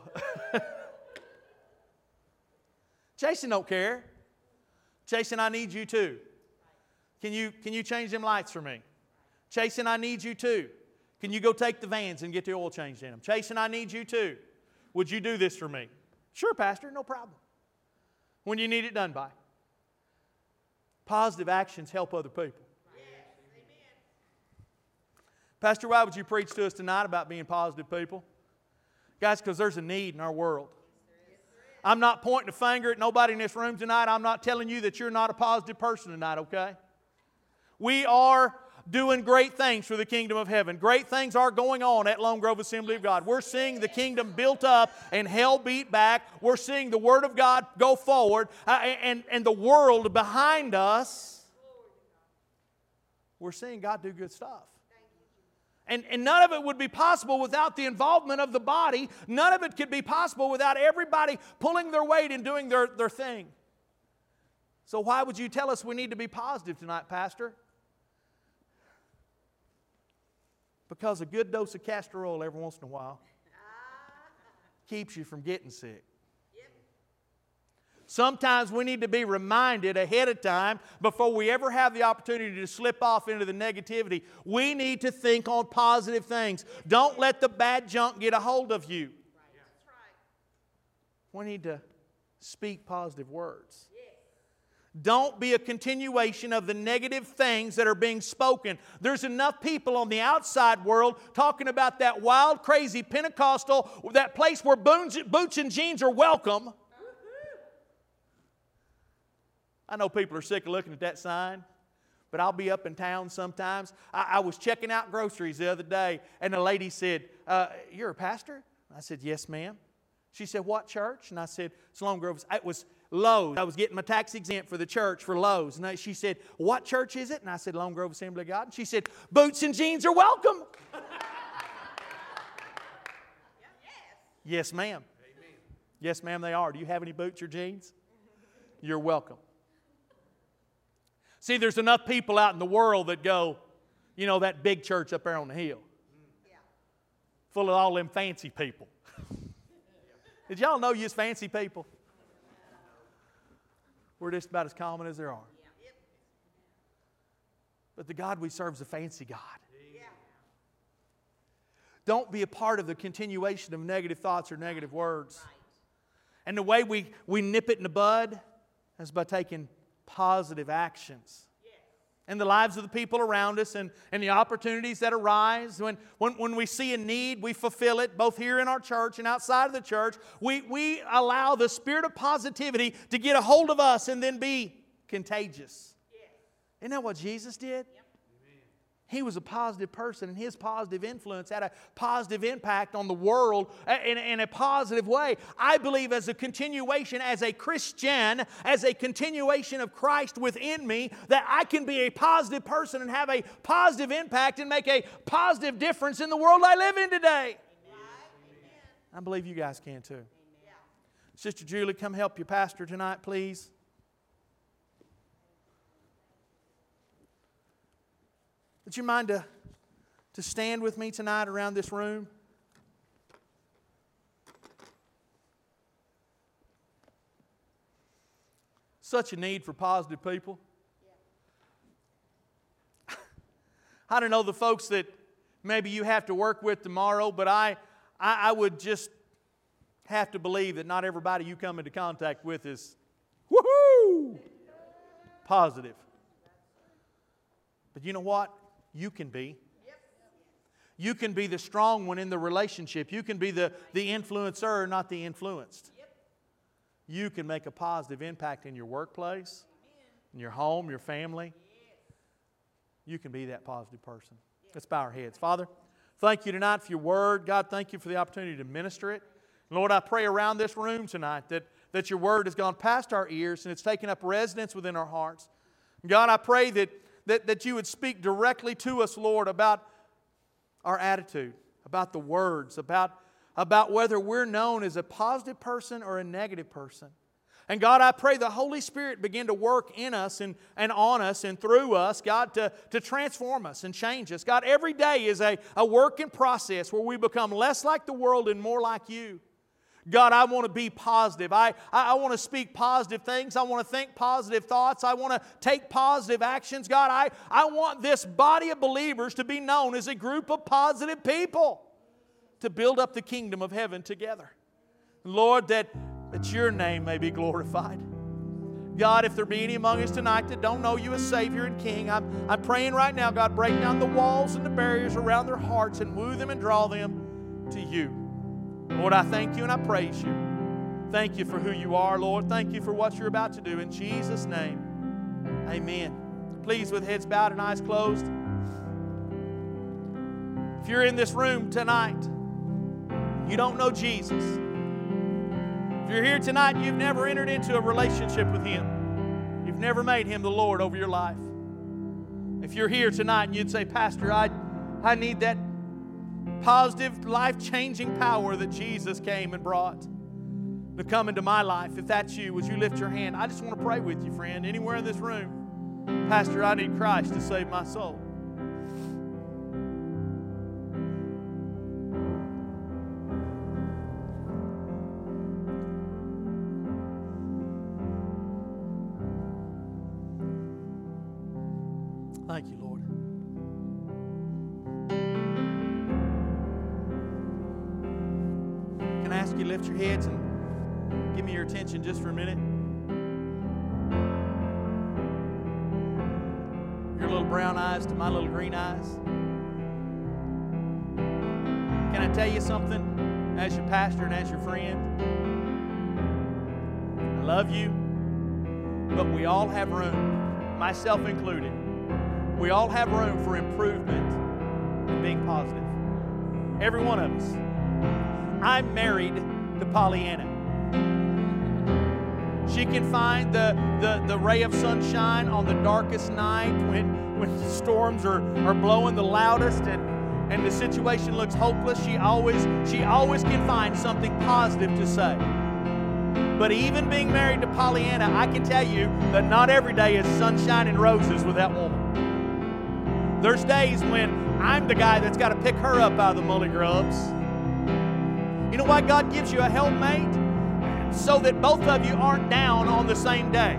Jason 3.17 3.51
don't 3.51 3.67
care. 3.67 4.05
Jason, 5.09 5.41
I 5.41 5.49
need 5.49 5.73
you 5.73 5.87
too. 5.87 6.19
Can 7.23 7.33
you, 7.33 7.51
can 7.63 7.73
you 7.73 7.83
change 7.83 8.11
them 8.11 8.23
lights 8.23 8.53
for 8.53 8.61
me? 8.61 8.83
Jason, 9.49 9.87
I 9.87 9.97
need 9.97 10.23
you 10.23 10.35
too. 10.35 10.69
Can 11.19 11.33
you 11.33 11.41
go 11.41 11.53
take 11.53 11.81
the 11.81 11.87
vans 11.87 12.23
and 12.23 12.33
get 12.33 12.45
the 12.45 12.53
oil 12.53 12.71
changed 12.71 13.03
in 13.03 13.11
them? 13.11 13.21
Jason, 13.23 13.57
I 13.57 13.69
need 13.69 13.91
you 13.91 14.05
too. 14.05 14.37
Would 14.93 15.11
you 15.11 15.21
do 15.21 15.39
this 15.39 15.57
for 15.57 15.69
me? 15.69 15.89
Sure, 16.35 16.53
Pastor, 16.53 16.91
no 16.91 17.03
problem. 17.03 17.35
When 18.45 18.59
you 18.59 18.69
need 18.69 18.85
it 18.85 18.95
done 18.95 19.13
by. 19.13 19.29
Positive 21.07 21.49
actions 21.49 21.91
help 21.91 22.13
other 22.13 22.29
people. 22.29 22.53
Pastor, 25.61 25.89
why 25.89 26.05
would 26.05 26.15
you 26.15 26.23
preach 26.23 26.51
to 26.51 26.67
us 26.67 26.75
tonight 26.75 27.05
about 27.05 27.29
being 27.29 27.45
positive 27.47 27.91
people? 27.91 28.23
Guys, 29.21 29.41
because 29.41 29.59
there's 29.59 29.79
a 29.79 29.83
need 29.83 30.15
in 30.15 30.21
our 30.21 30.31
world. 30.31 30.69
I'm 31.89 32.01
not 32.01 32.21
pointing 32.21 32.51
a 32.51 32.53
finger 32.53 32.93
at 32.93 32.99
nobody 32.99 33.33
in 33.33 33.39
this 33.39 33.57
room 33.57 33.79
tonight. 33.79 34.09
I'm 34.09 34.21
not 34.21 34.43
telling 34.43 34.69
you 34.69 34.83
that 34.83 35.01
you're 35.01 35.11
not 35.11 35.31
a 35.31 35.33
positive 35.33 35.79
person 35.79 36.13
tonight, 36.13 36.37
okay? 36.37 36.75
We 37.79 38.05
are 38.05 38.55
doing 38.91 39.23
great 39.23 39.55
things 39.55 39.87
for 39.87 39.97
the 39.97 40.05
kingdom 40.05 40.37
of 40.37 40.49
heaven. 40.49 40.77
Great 40.77 41.09
things 41.09 41.35
are 41.35 41.51
going 41.51 41.83
on 41.83 42.07
at 42.07 42.21
Lone 42.21 42.41
Grove 42.41 42.61
Assembly 42.61 42.97
of 42.97 43.03
God. 43.03 43.25
We're 43.25 43.41
seeing 43.41 43.81
the 43.81 43.89
kingdom 43.89 44.35
built 44.37 44.65
up 44.65 44.93
and 45.13 45.27
hell 45.27 45.59
beat 45.59 45.91
back. 45.91 46.29
We're 46.43 46.59
seeing 46.59 46.91
the 46.91 46.99
Word 46.99 47.25
of 47.25 47.35
God 47.35 47.65
go 47.79 47.97
forward 47.97 48.49
uh, 48.67 48.73
and, 49.03 49.25
and 49.31 49.43
the 49.43 49.51
world 49.51 50.13
behind 50.13 50.75
us. 50.75 51.43
We're 53.41 53.53
seeing 53.53 53.81
God 53.81 54.03
do 54.03 54.13
good 54.13 54.31
stuff. 54.31 54.67
And, 55.89 56.05
and 56.11 56.23
none 56.23 56.43
of 56.43 56.53
it 56.53 56.63
would 56.63 56.77
be 56.77 56.87
possible 56.87 57.41
without 57.41 57.75
the 57.75 57.87
involvement 57.87 58.41
of 58.41 58.53
the 58.53 58.61
body. 58.61 59.09
None 59.27 59.55
of 59.55 59.63
it 59.63 59.77
could 59.77 59.91
be 59.91 60.03
possible 60.03 60.51
without 60.51 60.77
everybody 60.77 61.39
pulling 61.59 61.91
their 61.91 62.05
weight 62.05 62.31
and 62.31 62.45
doing 62.45 62.69
their, 62.69 62.87
their 62.87 63.09
thing. 63.09 63.49
So, 64.85 65.01
why 65.01 65.23
would 65.23 65.39
you 65.39 65.49
tell 65.49 65.71
us 65.71 65.85
we 65.85 65.95
need 65.95 66.11
to 66.11 66.17
be 66.17 66.29
positive 66.29 66.79
tonight, 66.79 67.09
Pastor? 67.09 67.55
Because 70.89 71.21
a 71.21 71.27
good 71.27 71.51
dose 71.51 71.75
of 71.75 71.83
castor 71.83 72.25
oil 72.25 72.43
every 72.43 72.61
once 72.61 72.79
in 72.79 72.85
a 72.85 72.87
while 72.87 73.21
keeps 74.89 75.17
you 75.17 75.25
from 75.25 75.43
getting 75.43 75.71
sick. 75.71 76.05
Sometimes 78.11 78.73
we 78.73 78.85
need 78.85 79.03
to 79.03 79.09
be 79.09 79.27
reminded 79.27 79.99
ahead 79.99 80.29
of 80.31 80.41
time 80.41 80.81
before 81.03 81.31
we 81.31 81.51
ever 81.51 81.71
have 81.71 81.93
the 81.93 82.05
opportunity 82.05 82.55
to 82.57 82.67
slip 82.67 83.03
off 83.03 83.29
into 83.29 83.45
the 83.45 83.53
negativity. 83.53 84.23
We 84.47 84.73
need 84.73 85.03
to 85.03 85.13
think 85.13 85.47
on 85.47 85.67
positive 85.67 86.25
things. 86.25 86.65
Don't 86.87 87.19
let 87.19 87.43
the 87.43 87.51
bad 87.51 87.87
junk 87.87 88.19
get 88.19 88.33
a 88.33 88.41
hold 88.41 88.73
of 88.73 88.91
you. 88.91 89.11
We 91.35 91.45
need 91.45 91.65
to 91.65 91.83
speak 92.41 92.87
positive 92.87 93.31
words. 93.31 93.91
Don't 95.03 95.39
be 95.39 95.53
a 95.53 95.59
continuation 95.59 96.55
of 96.55 96.67
the 96.67 96.73
negative 96.73 97.27
things 97.27 97.77
that 97.77 97.87
are 97.87 97.95
being 97.95 98.23
spoken. 98.23 98.79
There's 99.03 99.23
enough 99.23 99.61
people 99.61 99.99
on 99.99 100.09
the 100.09 100.23
outside 100.23 100.83
world 100.83 101.17
talking 101.35 101.69
about 101.69 101.99
that 101.99 102.23
wild, 102.23 102.63
crazy 102.63 103.03
Pentecostal, 103.03 104.11
that 104.15 104.35
place 104.35 104.65
where 104.65 104.77
boots 104.77 105.59
and 105.59 105.71
jeans 105.71 106.03
are 106.03 106.11
welcome. 106.11 106.73
I 109.89 109.97
know 109.97 110.09
people 110.09 110.37
are 110.37 110.43
sick 110.43 110.67
of 110.67 110.73
looking 110.73 110.93
at 110.93 111.01
that 111.01 111.19
sign, 111.19 111.65
but 112.31 112.41
I'll 112.41 112.53
be 112.53 112.71
up 112.71 112.87
in 112.87 112.95
town 112.95 113.31
sometimes. 113.31 113.93
I, 114.13 114.27
I 114.33 114.41
was 114.41 114.59
checking 114.59 114.91
out 114.91 115.11
groceries 115.11 115.59
the 115.59 115.71
other 115.71 115.83
day, 115.83 116.21
and 116.41 116.53
the 116.53 116.61
lady 116.61 116.91
said, 116.91 117.25
uh, 117.47 117.69
You're 117.91 118.11
a 118.11 118.15
pastor? 118.15 118.63
I 118.95 119.01
said, 119.01 119.21
Yes, 119.23 119.49
ma'am. 119.49 119.77
She 120.33 120.47
said, 120.47 120.65
What 120.65 120.87
church? 120.87 121.31
And 121.31 121.41
I 121.41 121.47
said, 121.47 121.73
Lone 122.01 122.19
Grove. 122.19 122.45
It 122.53 122.65
was 122.65 122.85
Lowe's. 123.11 123.57
I 123.57 123.63
was 123.63 123.75
getting 123.77 123.97
my 123.97 124.03
tax 124.03 124.35
exempt 124.35 124.69
for 124.69 124.77
the 124.77 124.87
church 124.87 125.25
for 125.25 125.39
Lowe's. 125.39 125.79
And 125.79 125.99
she 125.99 126.13
said, 126.13 126.37
What 126.59 126.85
church 126.85 127.17
is 127.17 127.31
it? 127.31 127.41
And 127.41 127.51
I 127.51 127.57
said, 127.57 127.75
Lone 127.75 127.95
Grove 127.95 128.13
Assembly 128.13 128.43
of 128.43 128.49
God. 128.49 128.67
And 128.67 128.75
she 128.75 128.85
said, 128.85 129.09
Boots 129.33 129.63
and 129.63 129.75
jeans 129.75 130.05
are 130.05 130.13
welcome. 130.13 130.65
yes, 134.45 134.73
ma'am. 134.73 135.03
Yes, 136.01 136.23
ma'am, 136.23 136.41
they 136.41 136.53
are. 136.53 136.71
Do 136.71 136.79
you 136.79 136.87
have 136.87 137.03
any 137.03 137.13
boots 137.13 137.43
or 137.43 137.49
jeans? 137.49 137.93
You're 138.81 139.01
welcome. 139.01 139.39
See, 141.49 141.57
there's 141.57 141.79
enough 141.79 142.05
people 142.05 142.39
out 142.39 142.53
in 142.53 142.59
the 142.59 142.67
world 142.67 143.07
that 143.07 143.23
go, 143.23 143.57
you 144.17 144.27
know, 144.27 144.41
that 144.41 144.63
big 144.63 144.83
church 144.83 145.15
up 145.15 145.25
there 145.25 145.39
on 145.39 145.49
the 145.49 145.55
hill, 145.55 145.79
full 147.53 147.71
of 147.71 147.75
all 147.75 147.95
them 147.95 148.11
fancy 148.11 148.51
people. 148.51 148.87
Did 150.51 150.61
y'all 150.61 150.79
know 150.79 150.93
you's 150.93 151.15
fancy 151.15 151.49
people? 151.49 151.87
We're 154.21 154.31
just 154.31 154.51
about 154.51 154.67
as 154.67 154.75
common 154.75 155.07
as 155.07 155.17
there 155.17 155.33
are. 155.33 155.49
But 157.97 158.07
the 158.07 158.13
God 158.13 158.41
we 158.41 158.51
serve 158.51 158.75
is 158.75 158.83
a 158.83 158.85
fancy 158.85 159.25
God. 159.25 159.39
Don't 162.05 162.31
be 162.31 162.43
a 162.43 162.47
part 162.47 162.79
of 162.79 162.87
the 162.87 162.95
continuation 162.95 163.73
of 163.73 163.81
negative 163.81 164.19
thoughts 164.19 164.53
or 164.53 164.59
negative 164.59 164.93
words. 164.93 165.41
And 166.45 166.59
the 166.59 166.63
way 166.63 166.85
we, 166.85 167.07
we 167.27 167.41
nip 167.41 167.71
it 167.71 167.79
in 167.79 167.85
the 167.85 167.89
bud 167.89 168.39
is 169.01 169.11
by 169.11 169.25
taking 169.25 169.69
positive 170.09 170.71
actions. 170.71 171.45
In 172.27 172.37
the 172.37 172.45
lives 172.45 172.77
of 172.77 172.83
the 172.83 172.91
people 172.91 173.21
around 173.21 173.59
us 173.59 173.75
and, 173.75 173.91
and 174.13 174.23
the 174.23 174.31
opportunities 174.31 174.99
that 174.99 175.15
arise. 175.15 175.81
When, 175.81 175.97
when, 176.19 176.35
when 176.35 176.57
we 176.57 176.67
see 176.67 176.93
a 176.93 176.99
need, 176.99 177.41
we 177.41 177.55
fulfill 177.55 178.01
it, 178.01 178.19
both 178.19 178.37
here 178.37 178.59
in 178.59 178.69
our 178.69 178.81
church 178.81 179.19
and 179.19 179.27
outside 179.27 179.67
of 179.67 179.73
the 179.73 179.81
church. 179.81 180.15
We, 180.39 180.61
we 180.61 181.01
allow 181.11 181.57
the 181.57 181.71
spirit 181.71 182.05
of 182.05 182.15
positivity 182.15 182.95
to 183.09 183.19
get 183.19 183.35
a 183.35 183.41
hold 183.41 183.71
of 183.71 183.81
us 183.81 184.09
and 184.09 184.23
then 184.23 184.39
be 184.39 184.75
contagious. 185.09 185.95
Isn't 186.83 186.91
that 186.91 187.03
what 187.03 187.17
Jesus 187.17 187.57
did? 187.57 187.87
He 189.09 189.23
was 189.23 189.37
a 189.37 189.41
positive 189.41 189.91
person, 189.91 190.29
and 190.29 190.37
his 190.37 190.55
positive 190.55 191.03
influence 191.03 191.49
had 191.49 191.63
a 191.63 191.71
positive 191.95 192.45
impact 192.45 192.95
on 192.95 193.09
the 193.09 193.15
world 193.15 193.73
in, 194.05 194.19
in, 194.19 194.41
a 194.41 194.47
positive 194.47 195.09
way. 195.09 195.37
I 195.59 195.79
believe, 195.79 196.13
as 196.13 196.29
a 196.29 196.35
continuation, 196.35 197.23
as 197.23 197.43
a 197.43 197.51
Christian, 197.51 198.43
as 198.65 198.85
a 198.85 198.93
continuation 198.93 199.81
of 199.81 199.95
Christ 199.95 200.37
within 200.37 200.87
me, 200.87 201.11
that 201.29 201.47
I 201.49 201.65
can 201.65 201.87
be 201.87 202.01
a 202.01 202.11
positive 202.11 202.67
person 202.67 203.01
and 203.01 203.11
have 203.11 203.31
a 203.31 203.43
positive 203.63 204.11
impact 204.11 204.59
and 204.59 204.69
make 204.69 204.87
a 204.87 205.03
positive 205.25 205.79
difference 205.79 206.21
in 206.21 206.29
the 206.29 206.37
world 206.37 206.61
I 206.63 206.77
live 206.77 206.99
in 206.99 207.09
today. 207.09 207.57
I 209.15 209.21
believe 209.21 209.47
you 209.47 209.55
guys 209.55 209.81
can 209.81 210.03
too. 210.03 210.25
Sister 211.35 211.65
Julie, 211.65 211.95
come 211.95 212.13
help 212.13 212.37
your 212.37 212.45
pastor 212.45 212.85
tonight, 212.85 213.23
please. 213.23 213.71
Would 218.89 218.97
you 218.97 219.03
mind 219.03 219.29
to, 219.29 219.45
to 220.33 220.43
stand 220.43 220.81
with 220.81 220.97
me 220.97 221.11
tonight 221.11 221.47
around 221.47 221.75
this 221.75 221.93
room? 221.93 222.27
Such 229.03 229.35
a 229.35 229.37
need 229.37 229.63
for 229.63 229.75
positive 229.75 230.23
people. 230.23 230.59
I 234.09 234.21
don't 234.21 234.31
know 234.31 234.43
the 234.43 234.55
folks 234.55 234.89
that 234.89 235.05
maybe 235.63 235.91
you 235.91 236.03
have 236.05 236.25
to 236.25 236.35
work 236.35 236.63
with 236.63 236.83
tomorrow, 236.83 237.31
but 237.31 237.47
I, 237.47 237.77
I, 238.19 238.49
I 238.49 238.53
would 238.53 238.81
just 238.81 239.11
have 240.07 240.31
to 240.31 240.39
believe 240.39 240.77
that 240.77 240.87
not 240.87 241.05
everybody 241.05 241.45
you 241.45 241.57
come 241.57 241.79
into 241.79 241.91
contact 241.91 242.43
with 242.43 242.65
is 242.65 242.97
woohoo 243.53 244.39
positive. 245.45 245.95
But 247.93 248.03
you 248.03 248.15
know 248.15 248.21
what? 248.21 248.51
You 248.93 249.11
can 249.11 249.29
be. 249.29 249.57
You 251.01 251.15
can 251.15 251.33
be 251.33 251.47
the 251.47 251.59
strong 251.59 252.07
one 252.07 252.19
in 252.19 252.29
the 252.29 252.39
relationship. 252.39 253.13
You 253.13 253.23
can 253.23 253.39
be 253.39 253.53
the, 253.53 253.73
the 253.93 254.09
influencer, 254.09 254.89
not 254.89 255.09
the 255.09 255.25
influenced. 255.25 255.93
You 257.07 257.31
can 257.31 257.47
make 257.47 257.67
a 257.67 257.71
positive 257.71 258.21
impact 258.21 258.67
in 258.67 258.75
your 258.75 258.85
workplace, 258.85 259.65
in 260.35 260.41
your 260.41 260.51
home, 260.51 260.91
your 260.91 260.99
family. 260.99 261.55
You 263.07 263.19
can 263.19 263.31
be 263.31 263.47
that 263.47 263.65
positive 263.65 264.03
person. 264.03 264.37
Let's 264.75 264.87
bow 264.87 265.01
our 265.01 265.11
heads. 265.11 265.39
Father, 265.39 265.69
thank 266.19 266.45
you 266.45 266.53
tonight 266.53 266.83
for 266.83 266.91
your 266.91 267.01
word. 267.01 267.47
God, 267.47 267.69
thank 267.71 267.93
you 267.93 267.99
for 268.01 268.09
the 268.09 268.17
opportunity 268.17 268.57
to 268.57 268.65
minister 268.65 269.13
it. 269.13 269.23
Lord, 269.71 269.93
I 269.93 270.01
pray 270.01 270.25
around 270.25 270.59
this 270.59 270.77
room 270.77 271.07
tonight 271.07 271.49
that, 271.49 271.67
that 271.93 272.11
your 272.11 272.19
word 272.19 272.47
has 272.47 272.55
gone 272.55 272.75
past 272.75 273.13
our 273.13 273.29
ears 273.29 273.65
and 273.65 273.73
it's 273.73 273.83
taken 273.83 274.11
up 274.11 274.19
residence 274.23 274.75
within 274.75 274.97
our 274.97 275.07
hearts. 275.07 275.49
God, 276.07 276.29
I 276.29 276.37
pray 276.37 276.71
that 276.73 276.91
that, 277.29 277.47
that 277.47 277.65
you 277.65 277.75
would 277.75 277.87
speak 277.87 278.21
directly 278.21 278.75
to 278.75 279.03
us, 279.03 279.17
Lord, 279.17 279.49
about 279.49 279.87
our 280.85 280.99
attitude, 280.99 281.55
about 281.87 282.13
the 282.13 282.19
words, 282.19 282.79
about, 282.79 283.13
about 283.57 283.93
whether 283.93 284.19
we're 284.19 284.45
known 284.45 284.83
as 284.83 284.97
a 284.97 285.03
positive 285.03 285.61
person 285.61 286.03
or 286.03 286.19
a 286.19 286.25
negative 286.25 286.71
person. 286.71 287.09
And 287.69 287.83
God, 287.83 288.01
I 288.01 288.13
pray 288.13 288.39
the 288.39 288.49
Holy 288.49 288.81
Spirit 288.81 289.21
begin 289.21 289.49
to 289.49 289.55
work 289.55 289.93
in 289.97 290.15
us 290.15 290.41
and, 290.41 290.55
and 290.75 290.91
on 290.91 291.21
us 291.21 291.45
and 291.45 291.61
through 291.61 291.95
us, 291.95 292.23
God, 292.23 292.55
to, 292.55 292.73
to 292.91 293.01
transform 293.01 293.67
us 293.67 293.85
and 293.85 293.93
change 293.93 294.33
us. 294.33 294.43
God, 294.43 294.65
every 294.65 294.95
day 294.95 295.27
is 295.27 295.43
a, 295.43 295.59
a 295.77 295.85
work 295.85 296.19
in 296.21 296.31
process 296.31 296.91
where 296.91 297.03
we 297.03 297.19
become 297.19 297.53
less 297.53 297.85
like 297.85 298.07
the 298.07 298.15
world 298.15 298.49
and 298.49 298.59
more 298.59 298.81
like 298.81 299.11
you. 299.11 299.39
God, 300.11 300.33
I 300.33 300.45
want 300.45 300.65
to 300.65 300.73
be 300.73 300.91
positive. 300.91 301.53
I, 301.53 301.75
I, 301.93 302.13
I 302.13 302.15
want 302.15 302.33
to 302.33 302.39
speak 302.39 302.73
positive 302.73 303.23
things. 303.23 303.57
I 303.57 303.63
want 303.63 303.87
to 303.87 303.91
think 303.91 304.15
positive 304.15 304.65
thoughts. 304.65 305.05
I 305.05 305.15
want 305.15 305.35
to 305.35 305.49
take 305.61 305.91
positive 305.91 306.41
actions. 306.41 306.89
God, 306.89 307.11
I, 307.11 307.31
I 307.51 307.67
want 307.67 308.01
this 308.01 308.25
body 308.25 308.71
of 308.71 308.81
believers 308.81 309.35
to 309.35 309.45
be 309.45 309.61
known 309.61 309.95
as 309.95 310.09
a 310.09 310.15
group 310.15 310.51
of 310.51 310.65
positive 310.65 311.23
people 311.23 311.83
to 312.61 312.71
build 312.71 312.99
up 312.99 313.13
the 313.13 313.23
kingdom 313.23 313.63
of 313.63 313.71
heaven 313.71 314.03
together. 314.03 314.51
Lord, 315.25 315.69
that, 315.69 315.89
that 316.33 316.53
your 316.53 316.71
name 316.71 317.05
may 317.05 317.19
be 317.19 317.31
glorified. 317.31 318.01
God, 318.97 319.25
if 319.25 319.37
there 319.37 319.47
be 319.47 319.63
any 319.63 319.77
among 319.77 320.03
us 320.03 320.11
tonight 320.11 320.49
that 320.49 320.61
don't 320.61 320.83
know 320.83 320.97
you 320.97 321.15
as 321.15 321.23
Savior 321.23 321.67
and 321.67 321.79
King, 321.81 322.11
I'm, 322.11 322.51
I'm 322.51 322.61
praying 322.63 322.95
right 322.95 323.15
now, 323.15 323.31
God, 323.31 323.55
break 323.55 323.79
down 323.81 324.01
the 324.01 324.07
walls 324.07 324.57
and 324.57 324.67
the 324.67 324.71
barriers 324.71 325.15
around 325.15 325.47
their 325.47 325.57
hearts 325.57 326.01
and 326.01 326.17
woo 326.17 326.35
them 326.35 326.51
and 326.51 326.61
draw 326.61 326.89
them 326.89 327.69
to 327.71 327.81
you. 327.81 328.28
Lord, 328.91 329.13
I 329.13 329.23
thank 329.23 329.57
you 329.57 329.63
and 329.63 329.73
I 329.73 329.77
praise 329.77 330.23
you. 330.23 330.35
Thank 331.11 331.39
you 331.39 331.45
for 331.45 331.59
who 331.59 331.73
you 331.73 331.95
are, 331.95 332.19
Lord. 332.19 332.49
Thank 332.49 332.73
you 332.73 332.83
for 332.83 332.93
what 332.93 333.17
you're 333.17 333.29
about 333.29 333.53
to 333.55 333.61
do. 333.61 333.79
In 333.81 333.91
Jesus' 333.91 334.45
name, 334.45 334.79
amen. 335.69 336.61
Please, 336.63 336.93
with 336.93 337.07
heads 337.07 337.25
bowed 337.25 337.53
and 337.53 337.61
eyes 337.63 337.81
closed. 337.81 338.27
If 340.83 340.89
you're 340.89 341.05
in 341.05 341.17
this 341.17 341.33
room 341.33 341.71
tonight, 341.71 342.23
you 343.49 343.57
don't 343.57 343.79
know 343.79 343.91
Jesus. 343.91 344.43
If 344.43 346.11
you're 346.11 346.25
here 346.25 346.39
tonight 346.39 346.77
you've 346.77 346.95
never 346.95 347.27
entered 347.27 347.49
into 347.49 347.77
a 347.77 347.81
relationship 347.81 348.51
with 348.53 348.65
Him, 348.65 349.65
you've 349.67 349.79
never 349.79 350.03
made 350.03 350.27
Him 350.27 350.43
the 350.43 350.51
Lord 350.51 350.81
over 350.81 350.97
your 350.97 351.09
life. 351.09 351.37
If 352.63 352.75
you're 352.75 352.89
here 352.89 353.11
tonight 353.11 353.45
and 353.45 353.57
you'd 353.57 353.71
say, 353.71 353.85
Pastor, 353.85 354.33
I, 354.33 354.51
I 355.03 355.15
need 355.15 355.41
that 355.41 355.57
positive, 356.63 357.25
life 357.25 357.59
changing 357.59 358.17
power 358.17 358.57
that 358.57 358.71
Jesus 358.71 359.21
came 359.21 359.55
and 359.55 359.63
brought 359.63 360.07
to 360.97 361.05
come 361.05 361.29
into 361.29 361.43
my 361.43 361.63
life. 361.63 361.97
If 361.97 362.07
that's 362.07 362.37
you, 362.37 362.53
would 362.55 362.67
you 362.67 362.77
lift 362.77 362.99
your 362.99 363.09
hand? 363.09 363.37
I 363.37 363.47
just 363.47 363.63
want 363.63 363.79
to 363.79 363.85
pray 363.85 364.01
with 364.01 364.25
you, 364.25 364.33
friend, 364.33 364.67
anywhere 364.67 364.97
in 364.97 365.05
this 365.05 365.17
room. 365.17 366.27
Pastor, 366.29 366.65
I 366.65 366.75
need 366.75 366.97
Christ 366.97 367.33
to 367.35 367.41
save 367.41 367.69
my 367.69 367.85
soul. 367.85 368.21
Heads 389.99 390.27
and 390.27 391.35
give 391.35 391.45
me 391.45 391.53
your 391.53 391.65
attention 391.65 392.03
just 392.03 392.23
for 392.23 392.31
a 392.31 392.33
minute? 392.33 392.57
Your 397.19 397.29
little 397.29 397.45
brown 397.45 397.77
eyes 397.77 398.07
to 398.07 398.15
my 398.15 398.29
little 398.29 398.49
green 398.49 398.75
eyes. 398.75 399.19
Can 402.15 402.23
I 402.23 402.33
tell 402.33 402.47
you 402.47 402.61
something 402.61 403.57
as 403.59 403.77
your 403.77 403.87
pastor 403.89 404.25
and 404.25 404.35
as 404.35 404.49
your 404.51 404.61
friend? 404.61 405.21
I 407.21 407.43
love 407.43 407.71
you, 407.71 407.89
but 409.17 409.29
we 409.33 409.47
all 409.47 409.69
have 409.69 409.91
room, 409.91 410.79
myself 410.79 411.27
included. 411.27 411.73
We 412.57 412.71
all 412.71 412.89
have 412.89 413.11
room 413.11 413.43
for 413.43 413.57
improvement 413.57 414.33
and 415.11 415.23
being 415.23 415.45
positive. 415.45 415.83
Every 416.81 417.03
one 417.03 417.19
of 417.19 417.33
us. 417.33 417.53
I'm 418.63 418.95
married 418.95 419.43
to 419.81 419.87
Pollyanna. 419.87 420.45
She 422.69 422.85
can 422.85 423.11
find 423.11 423.53
the, 423.53 423.75
the, 424.01 424.23
the 424.27 424.39
ray 424.39 424.63
of 424.63 424.75
sunshine 424.75 425.49
on 425.49 425.65
the 425.65 425.75
darkest 425.83 426.33
night 426.33 426.73
when, 426.91 427.39
when 427.41 427.71
storms 427.71 428.25
are, 428.25 428.43
are 428.67 428.75
blowing 428.75 429.15
the 429.15 429.25
loudest 429.25 429.85
and, 429.85 430.53
and 430.53 430.65
the 430.65 430.71
situation 430.71 431.37
looks 431.37 431.55
hopeless. 431.55 432.05
She 432.05 432.17
always, 432.19 432.67
she 432.91 433.05
always 433.05 433.43
can 433.43 433.67
find 433.67 433.97
something 433.97 434.39
positive 434.41 434.95
to 434.97 435.07
say. 435.07 435.37
But 436.59 436.73
even 436.73 437.09
being 437.09 437.33
married 437.33 437.63
to 437.63 437.67
Pollyanna, 437.69 438.33
I 438.37 438.47
can 438.49 438.65
tell 438.65 438.87
you 438.87 439.07
that 439.33 439.45
not 439.45 439.71
every 439.71 439.93
day 439.93 440.17
is 440.17 440.27
sunshine 440.39 440.89
and 440.89 440.99
roses 440.99 441.45
with 441.45 441.57
that 441.57 441.73
woman. 441.73 443.41
There's 443.41 443.65
days 443.65 444.03
when 444.05 444.61
I'm 444.61 444.89
the 444.89 444.95
guy 444.95 445.21
that's 445.21 445.39
got 445.39 445.51
to 445.51 445.57
pick 445.57 445.77
her 445.77 446.01
up 446.01 446.15
out 446.15 446.37
of 446.37 446.37
the 446.37 446.43
mully 446.43 446.71
grubs. 446.71 447.17
You 448.79 448.85
know 448.85 448.91
why 448.91 449.01
God 449.01 449.33
gives 449.33 449.53
you 449.53 449.59
a 449.59 449.69
helpmate? 449.69 450.33
So 451.13 451.41
that 451.41 451.61
both 451.61 451.83
of 451.89 452.07
you 452.07 452.15
aren't 452.15 452.49
down 452.49 452.87
on 452.87 453.09
the 453.09 453.17
same 453.17 453.51
day. 453.51 453.75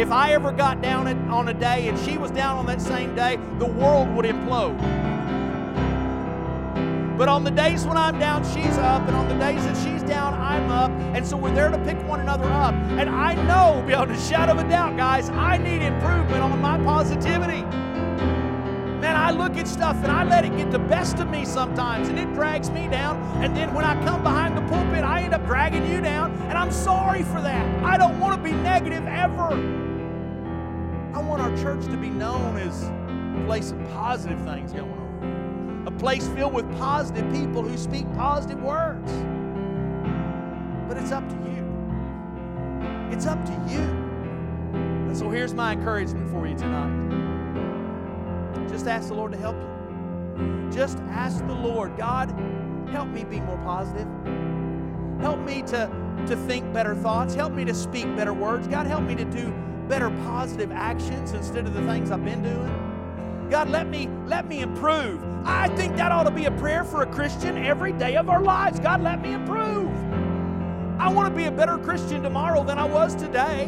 If 0.00 0.12
I 0.12 0.30
ever 0.32 0.52
got 0.52 0.80
down 0.80 1.08
on 1.28 1.48
a 1.48 1.54
day 1.54 1.88
and 1.88 1.98
she 1.98 2.16
was 2.16 2.30
down 2.30 2.56
on 2.56 2.66
that 2.66 2.80
same 2.80 3.16
day, 3.16 3.36
the 3.58 3.66
world 3.66 4.08
would 4.14 4.26
implode. 4.26 4.78
But 7.18 7.28
on 7.28 7.42
the 7.42 7.50
days 7.50 7.84
when 7.84 7.96
I'm 7.96 8.16
down, 8.20 8.44
she's 8.44 8.78
up. 8.78 9.08
And 9.08 9.16
on 9.16 9.28
the 9.28 9.34
days 9.34 9.64
that 9.64 9.76
she's 9.78 10.04
down, 10.04 10.34
I'm 10.34 10.70
up. 10.70 10.92
And 11.16 11.26
so 11.26 11.36
we're 11.36 11.52
there 11.52 11.68
to 11.68 11.78
pick 11.78 12.00
one 12.06 12.20
another 12.20 12.44
up. 12.44 12.74
And 12.74 13.10
I 13.10 13.34
know, 13.34 13.82
beyond 13.88 14.12
a 14.12 14.20
shadow 14.20 14.52
of 14.52 14.64
a 14.64 14.68
doubt, 14.68 14.96
guys, 14.96 15.30
I 15.30 15.58
need 15.58 15.82
improvement 15.82 16.44
on 16.44 16.60
my 16.60 16.78
positivity. 16.84 17.64
I 19.20 19.30
look 19.32 19.56
at 19.56 19.68
stuff 19.68 19.96
and 19.96 20.06
I 20.06 20.24
let 20.24 20.44
it 20.44 20.56
get 20.56 20.70
the 20.70 20.78
best 20.78 21.18
of 21.18 21.28
me 21.28 21.44
sometimes, 21.44 22.08
and 22.08 22.18
it 22.18 22.32
drags 22.34 22.70
me 22.70 22.88
down. 22.88 23.16
And 23.44 23.56
then 23.56 23.74
when 23.74 23.84
I 23.84 23.94
come 24.04 24.22
behind 24.22 24.56
the 24.56 24.62
pulpit, 24.62 25.04
I 25.04 25.22
end 25.22 25.34
up 25.34 25.44
dragging 25.46 25.86
you 25.86 26.00
down, 26.00 26.32
and 26.48 26.56
I'm 26.56 26.72
sorry 26.72 27.22
for 27.22 27.40
that. 27.42 27.84
I 27.84 27.96
don't 27.96 28.18
want 28.18 28.36
to 28.36 28.42
be 28.42 28.52
negative 28.52 29.06
ever. 29.06 29.50
I 31.14 31.20
want 31.20 31.42
our 31.42 31.54
church 31.58 31.84
to 31.86 31.96
be 31.96 32.08
known 32.08 32.56
as 32.56 32.84
a 32.84 33.44
place 33.46 33.72
of 33.72 33.78
positive 33.90 34.40
things 34.42 34.72
going 34.72 34.90
on 34.90 35.00
a 35.86 35.90
place 35.90 36.28
filled 36.28 36.52
with 36.52 36.70
positive 36.76 37.30
people 37.32 37.62
who 37.62 37.76
speak 37.76 38.06
positive 38.14 38.60
words. 38.60 39.10
But 40.88 40.98
it's 40.98 41.12
up 41.12 41.26
to 41.28 41.34
you. 41.50 41.64
It's 43.10 43.26
up 43.26 43.44
to 43.46 43.52
you. 43.68 43.80
And 44.72 45.16
so 45.16 45.30
here's 45.30 45.54
my 45.54 45.72
encouragement 45.72 46.30
for 46.30 46.46
you 46.46 46.56
tonight. 46.56 47.29
Just 48.68 48.86
ask 48.86 49.08
the 49.08 49.14
Lord 49.14 49.32
to 49.32 49.38
help 49.38 49.56
you. 49.56 50.70
Just 50.70 50.98
ask 51.08 51.44
the 51.46 51.52
Lord, 51.52 51.96
God, 51.96 52.30
help 52.90 53.08
me 53.08 53.24
be 53.24 53.40
more 53.40 53.58
positive. 53.58 54.06
Help 55.20 55.40
me 55.40 55.62
to, 55.62 55.90
to 56.26 56.36
think 56.46 56.72
better 56.72 56.94
thoughts. 56.94 57.34
Help 57.34 57.52
me 57.52 57.64
to 57.64 57.74
speak 57.74 58.04
better 58.16 58.32
words. 58.32 58.66
God, 58.66 58.86
help 58.86 59.04
me 59.04 59.14
to 59.14 59.24
do 59.24 59.52
better 59.88 60.10
positive 60.24 60.70
actions 60.70 61.32
instead 61.32 61.66
of 61.66 61.74
the 61.74 61.82
things 61.82 62.10
I've 62.10 62.24
been 62.24 62.42
doing. 62.42 63.48
God, 63.50 63.68
let 63.68 63.88
me 63.88 64.08
let 64.26 64.46
me 64.46 64.60
improve. 64.60 65.24
I 65.44 65.68
think 65.74 65.96
that 65.96 66.12
ought 66.12 66.22
to 66.22 66.30
be 66.30 66.44
a 66.44 66.52
prayer 66.52 66.84
for 66.84 67.02
a 67.02 67.06
Christian 67.06 67.58
every 67.58 67.92
day 67.92 68.16
of 68.16 68.30
our 68.30 68.40
lives. 68.40 68.78
God, 68.78 69.02
let 69.02 69.20
me 69.20 69.32
improve. 69.32 69.90
I 71.00 71.08
want 71.08 71.28
to 71.28 71.36
be 71.36 71.46
a 71.46 71.50
better 71.50 71.76
Christian 71.78 72.22
tomorrow 72.22 72.62
than 72.62 72.78
I 72.78 72.84
was 72.84 73.16
today. 73.16 73.64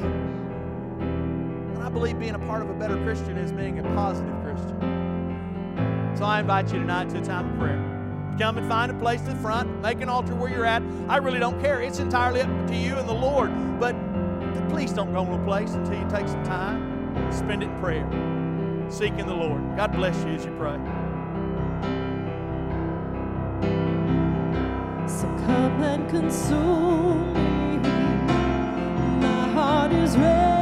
And 1.01 1.83
I 1.83 1.89
believe 1.89 2.21
being 2.21 2.35
a 2.35 2.39
part 2.39 2.63
of 2.63 2.71
a 2.71 2.75
better 2.75 3.03
Christian 3.03 3.37
is 3.37 3.51
being 3.51 3.81
a 3.81 3.83
positive 3.95 4.41
Christian. 4.55 6.16
So 6.16 6.24
I 6.24 6.41
invite 6.41 6.73
you 6.73 6.79
tonight 6.79 7.11
to 7.11 7.19
a 7.19 7.24
time 7.24 7.53
of 7.53 7.59
prayer. 7.59 7.79
Come 8.39 8.59
and 8.59 8.69
find 8.69 8.91
a 8.91 8.95
place 8.95 9.20
in 9.20 9.31
the 9.31 9.37
front, 9.37 9.81
make 9.81 10.01
an 10.01 10.09
altar 10.09 10.35
where 10.35 10.51
you're 10.51 10.66
at. 10.66 10.83
I 11.09 11.19
really 11.19 11.39
don't 11.39 11.61
care. 11.61 11.81
It's 11.81 11.99
entirely 11.99 12.41
up 12.41 12.66
to 12.69 12.77
you 12.77 12.97
and 12.97 13.09
the 13.09 13.15
Lord. 13.15 13.51
But 13.79 13.95
please 14.69 14.93
don't 14.93 15.12
go 15.12 15.24
to 15.24 15.33
a 15.33 15.45
place 15.45 15.73
until 15.73 15.99
you 15.99 16.09
take 16.09 16.29
some 16.29 16.43
time, 16.45 17.33
spend 17.33 17.62
it 17.62 17.69
in 17.69 17.81
prayer 17.81 18.09
seeking 18.93 19.27
the 19.27 19.35
Lord. 19.35 19.61
God 19.77 19.93
bless 19.93 20.16
you 20.24 20.33
as 20.33 20.45
you 20.45 20.53
pray. 20.53 20.77
So 25.09 25.27
come 25.47 25.83
and 25.83 26.09
consume 26.11 27.33
me. 27.33 27.89
My 29.20 29.49
heart 29.55 29.93
is 29.93 30.16
ready. 30.16 30.61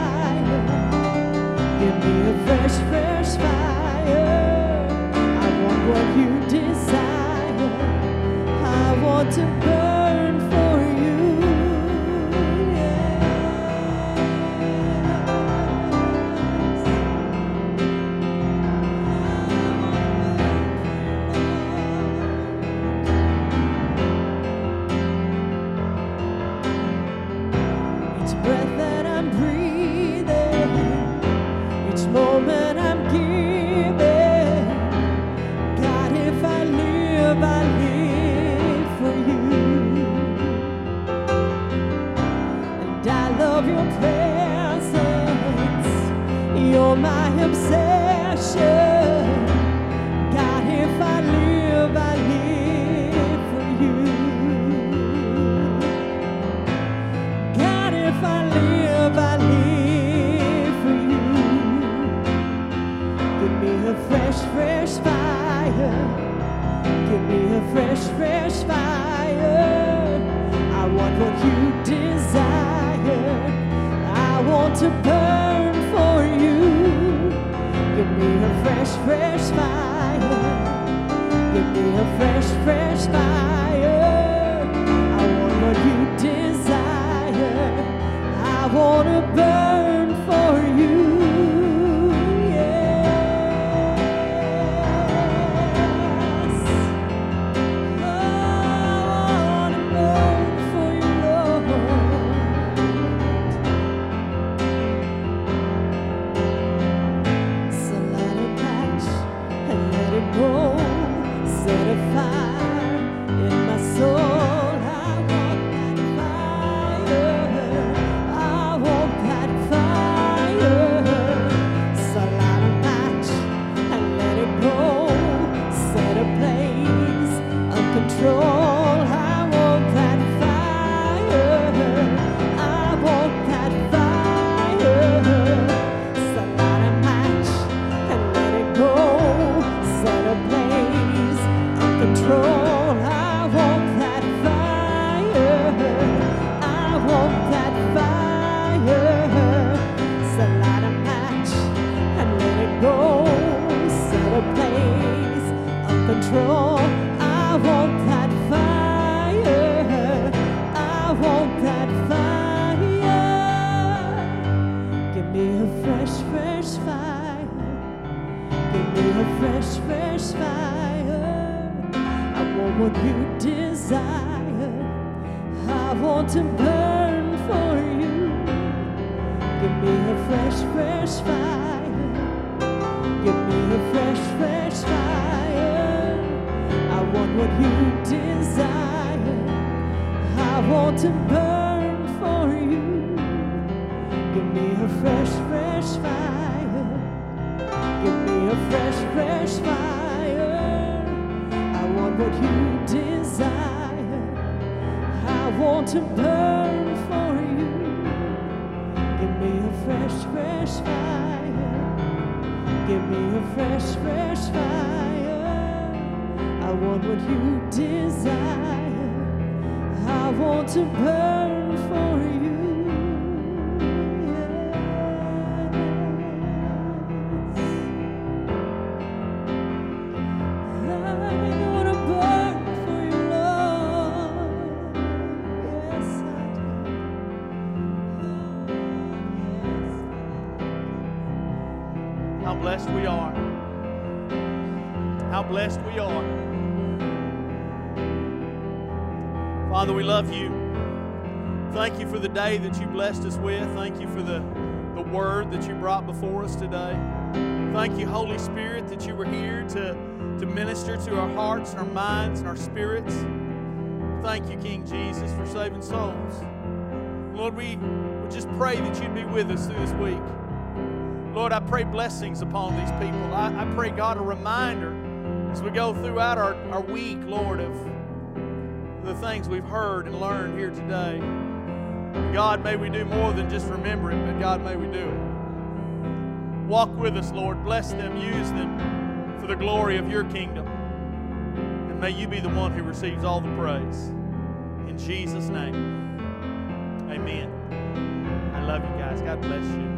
blessed 253.11 253.27
us 253.27 253.37
with. 253.39 253.75
Thank 253.75 253.99
you 253.99 254.07
for 254.07 254.21
the, 254.21 254.39
the 254.95 255.01
word 255.01 255.51
that 255.51 255.67
you 255.67 255.73
brought 255.75 256.05
before 256.05 256.45
us 256.45 256.55
today. 256.55 256.97
Thank 257.73 257.99
you, 257.99 258.07
Holy 258.07 258.37
Spirit, 258.37 258.87
that 258.87 259.05
you 259.05 259.15
were 259.15 259.25
here 259.25 259.63
to, 259.63 259.93
to 260.39 260.45
minister 260.45 260.95
to 260.95 261.19
our 261.19 261.29
hearts 261.31 261.71
and 261.71 261.79
our 261.79 261.87
minds 261.87 262.39
and 262.39 262.47
our 262.47 262.55
spirits. 262.55 263.13
Thank 264.23 264.49
you, 264.49 264.55
King 264.55 264.85
Jesus, 264.85 265.29
for 265.33 265.45
saving 265.45 265.81
souls. 265.81 266.41
Lord, 267.33 267.53
we, 267.53 267.75
we 267.75 268.29
just 268.29 268.47
pray 268.51 268.77
that 268.77 269.03
you'd 269.03 269.13
be 269.13 269.25
with 269.25 269.51
us 269.51 269.65
through 269.67 269.85
this 269.85 269.91
week. 269.95 271.35
Lord, 271.35 271.51
I 271.51 271.59
pray 271.59 271.83
blessings 271.83 272.41
upon 272.41 272.77
these 272.77 272.91
people. 272.91 273.33
I, 273.33 273.63
I 273.63 273.65
pray, 273.73 273.89
God, 273.89 274.19
a 274.19 274.21
reminder 274.21 275.51
as 275.51 275.61
we 275.61 275.71
go 275.71 275.93
throughout 275.93 276.37
our, 276.37 276.55
our 276.71 276.81
week, 276.81 277.19
Lord, 277.25 277.59
of 277.59 277.73
the 279.03 279.15
things 279.15 279.49
we've 279.49 279.65
heard 279.65 280.07
and 280.07 280.21
learned 280.21 280.57
here 280.57 280.69
today. 280.69 281.40
God, 282.33 282.63
may 282.63 282.75
we 282.75 282.89
do 282.89 283.05
more 283.05 283.33
than 283.33 283.49
just 283.49 283.67
remember 283.67 284.11
it, 284.11 284.25
but 284.25 284.39
God, 284.39 284.63
may 284.63 284.75
we 284.75 284.87
do 284.87 284.99
it. 284.99 286.67
Walk 286.67 286.95
with 286.97 287.17
us, 287.17 287.31
Lord. 287.31 287.63
Bless 287.63 287.91
them, 287.91 288.15
use 288.17 288.49
them 288.51 289.37
for 289.39 289.47
the 289.47 289.55
glory 289.55 289.97
of 289.97 290.09
your 290.09 290.23
kingdom. 290.25 290.67
And 290.67 291.99
may 291.99 292.11
you 292.11 292.27
be 292.27 292.39
the 292.39 292.49
one 292.49 292.71
who 292.71 292.83
receives 292.83 293.23
all 293.23 293.41
the 293.41 293.53
praise. 293.55 294.07
In 294.87 294.97
Jesus' 294.97 295.49
name, 295.49 295.75
amen. 297.09 297.49
I 298.55 298.63
love 298.63 298.83
you 298.83 298.97
guys. 298.97 299.21
God 299.21 299.41
bless 299.41 299.65
you. 299.65 299.90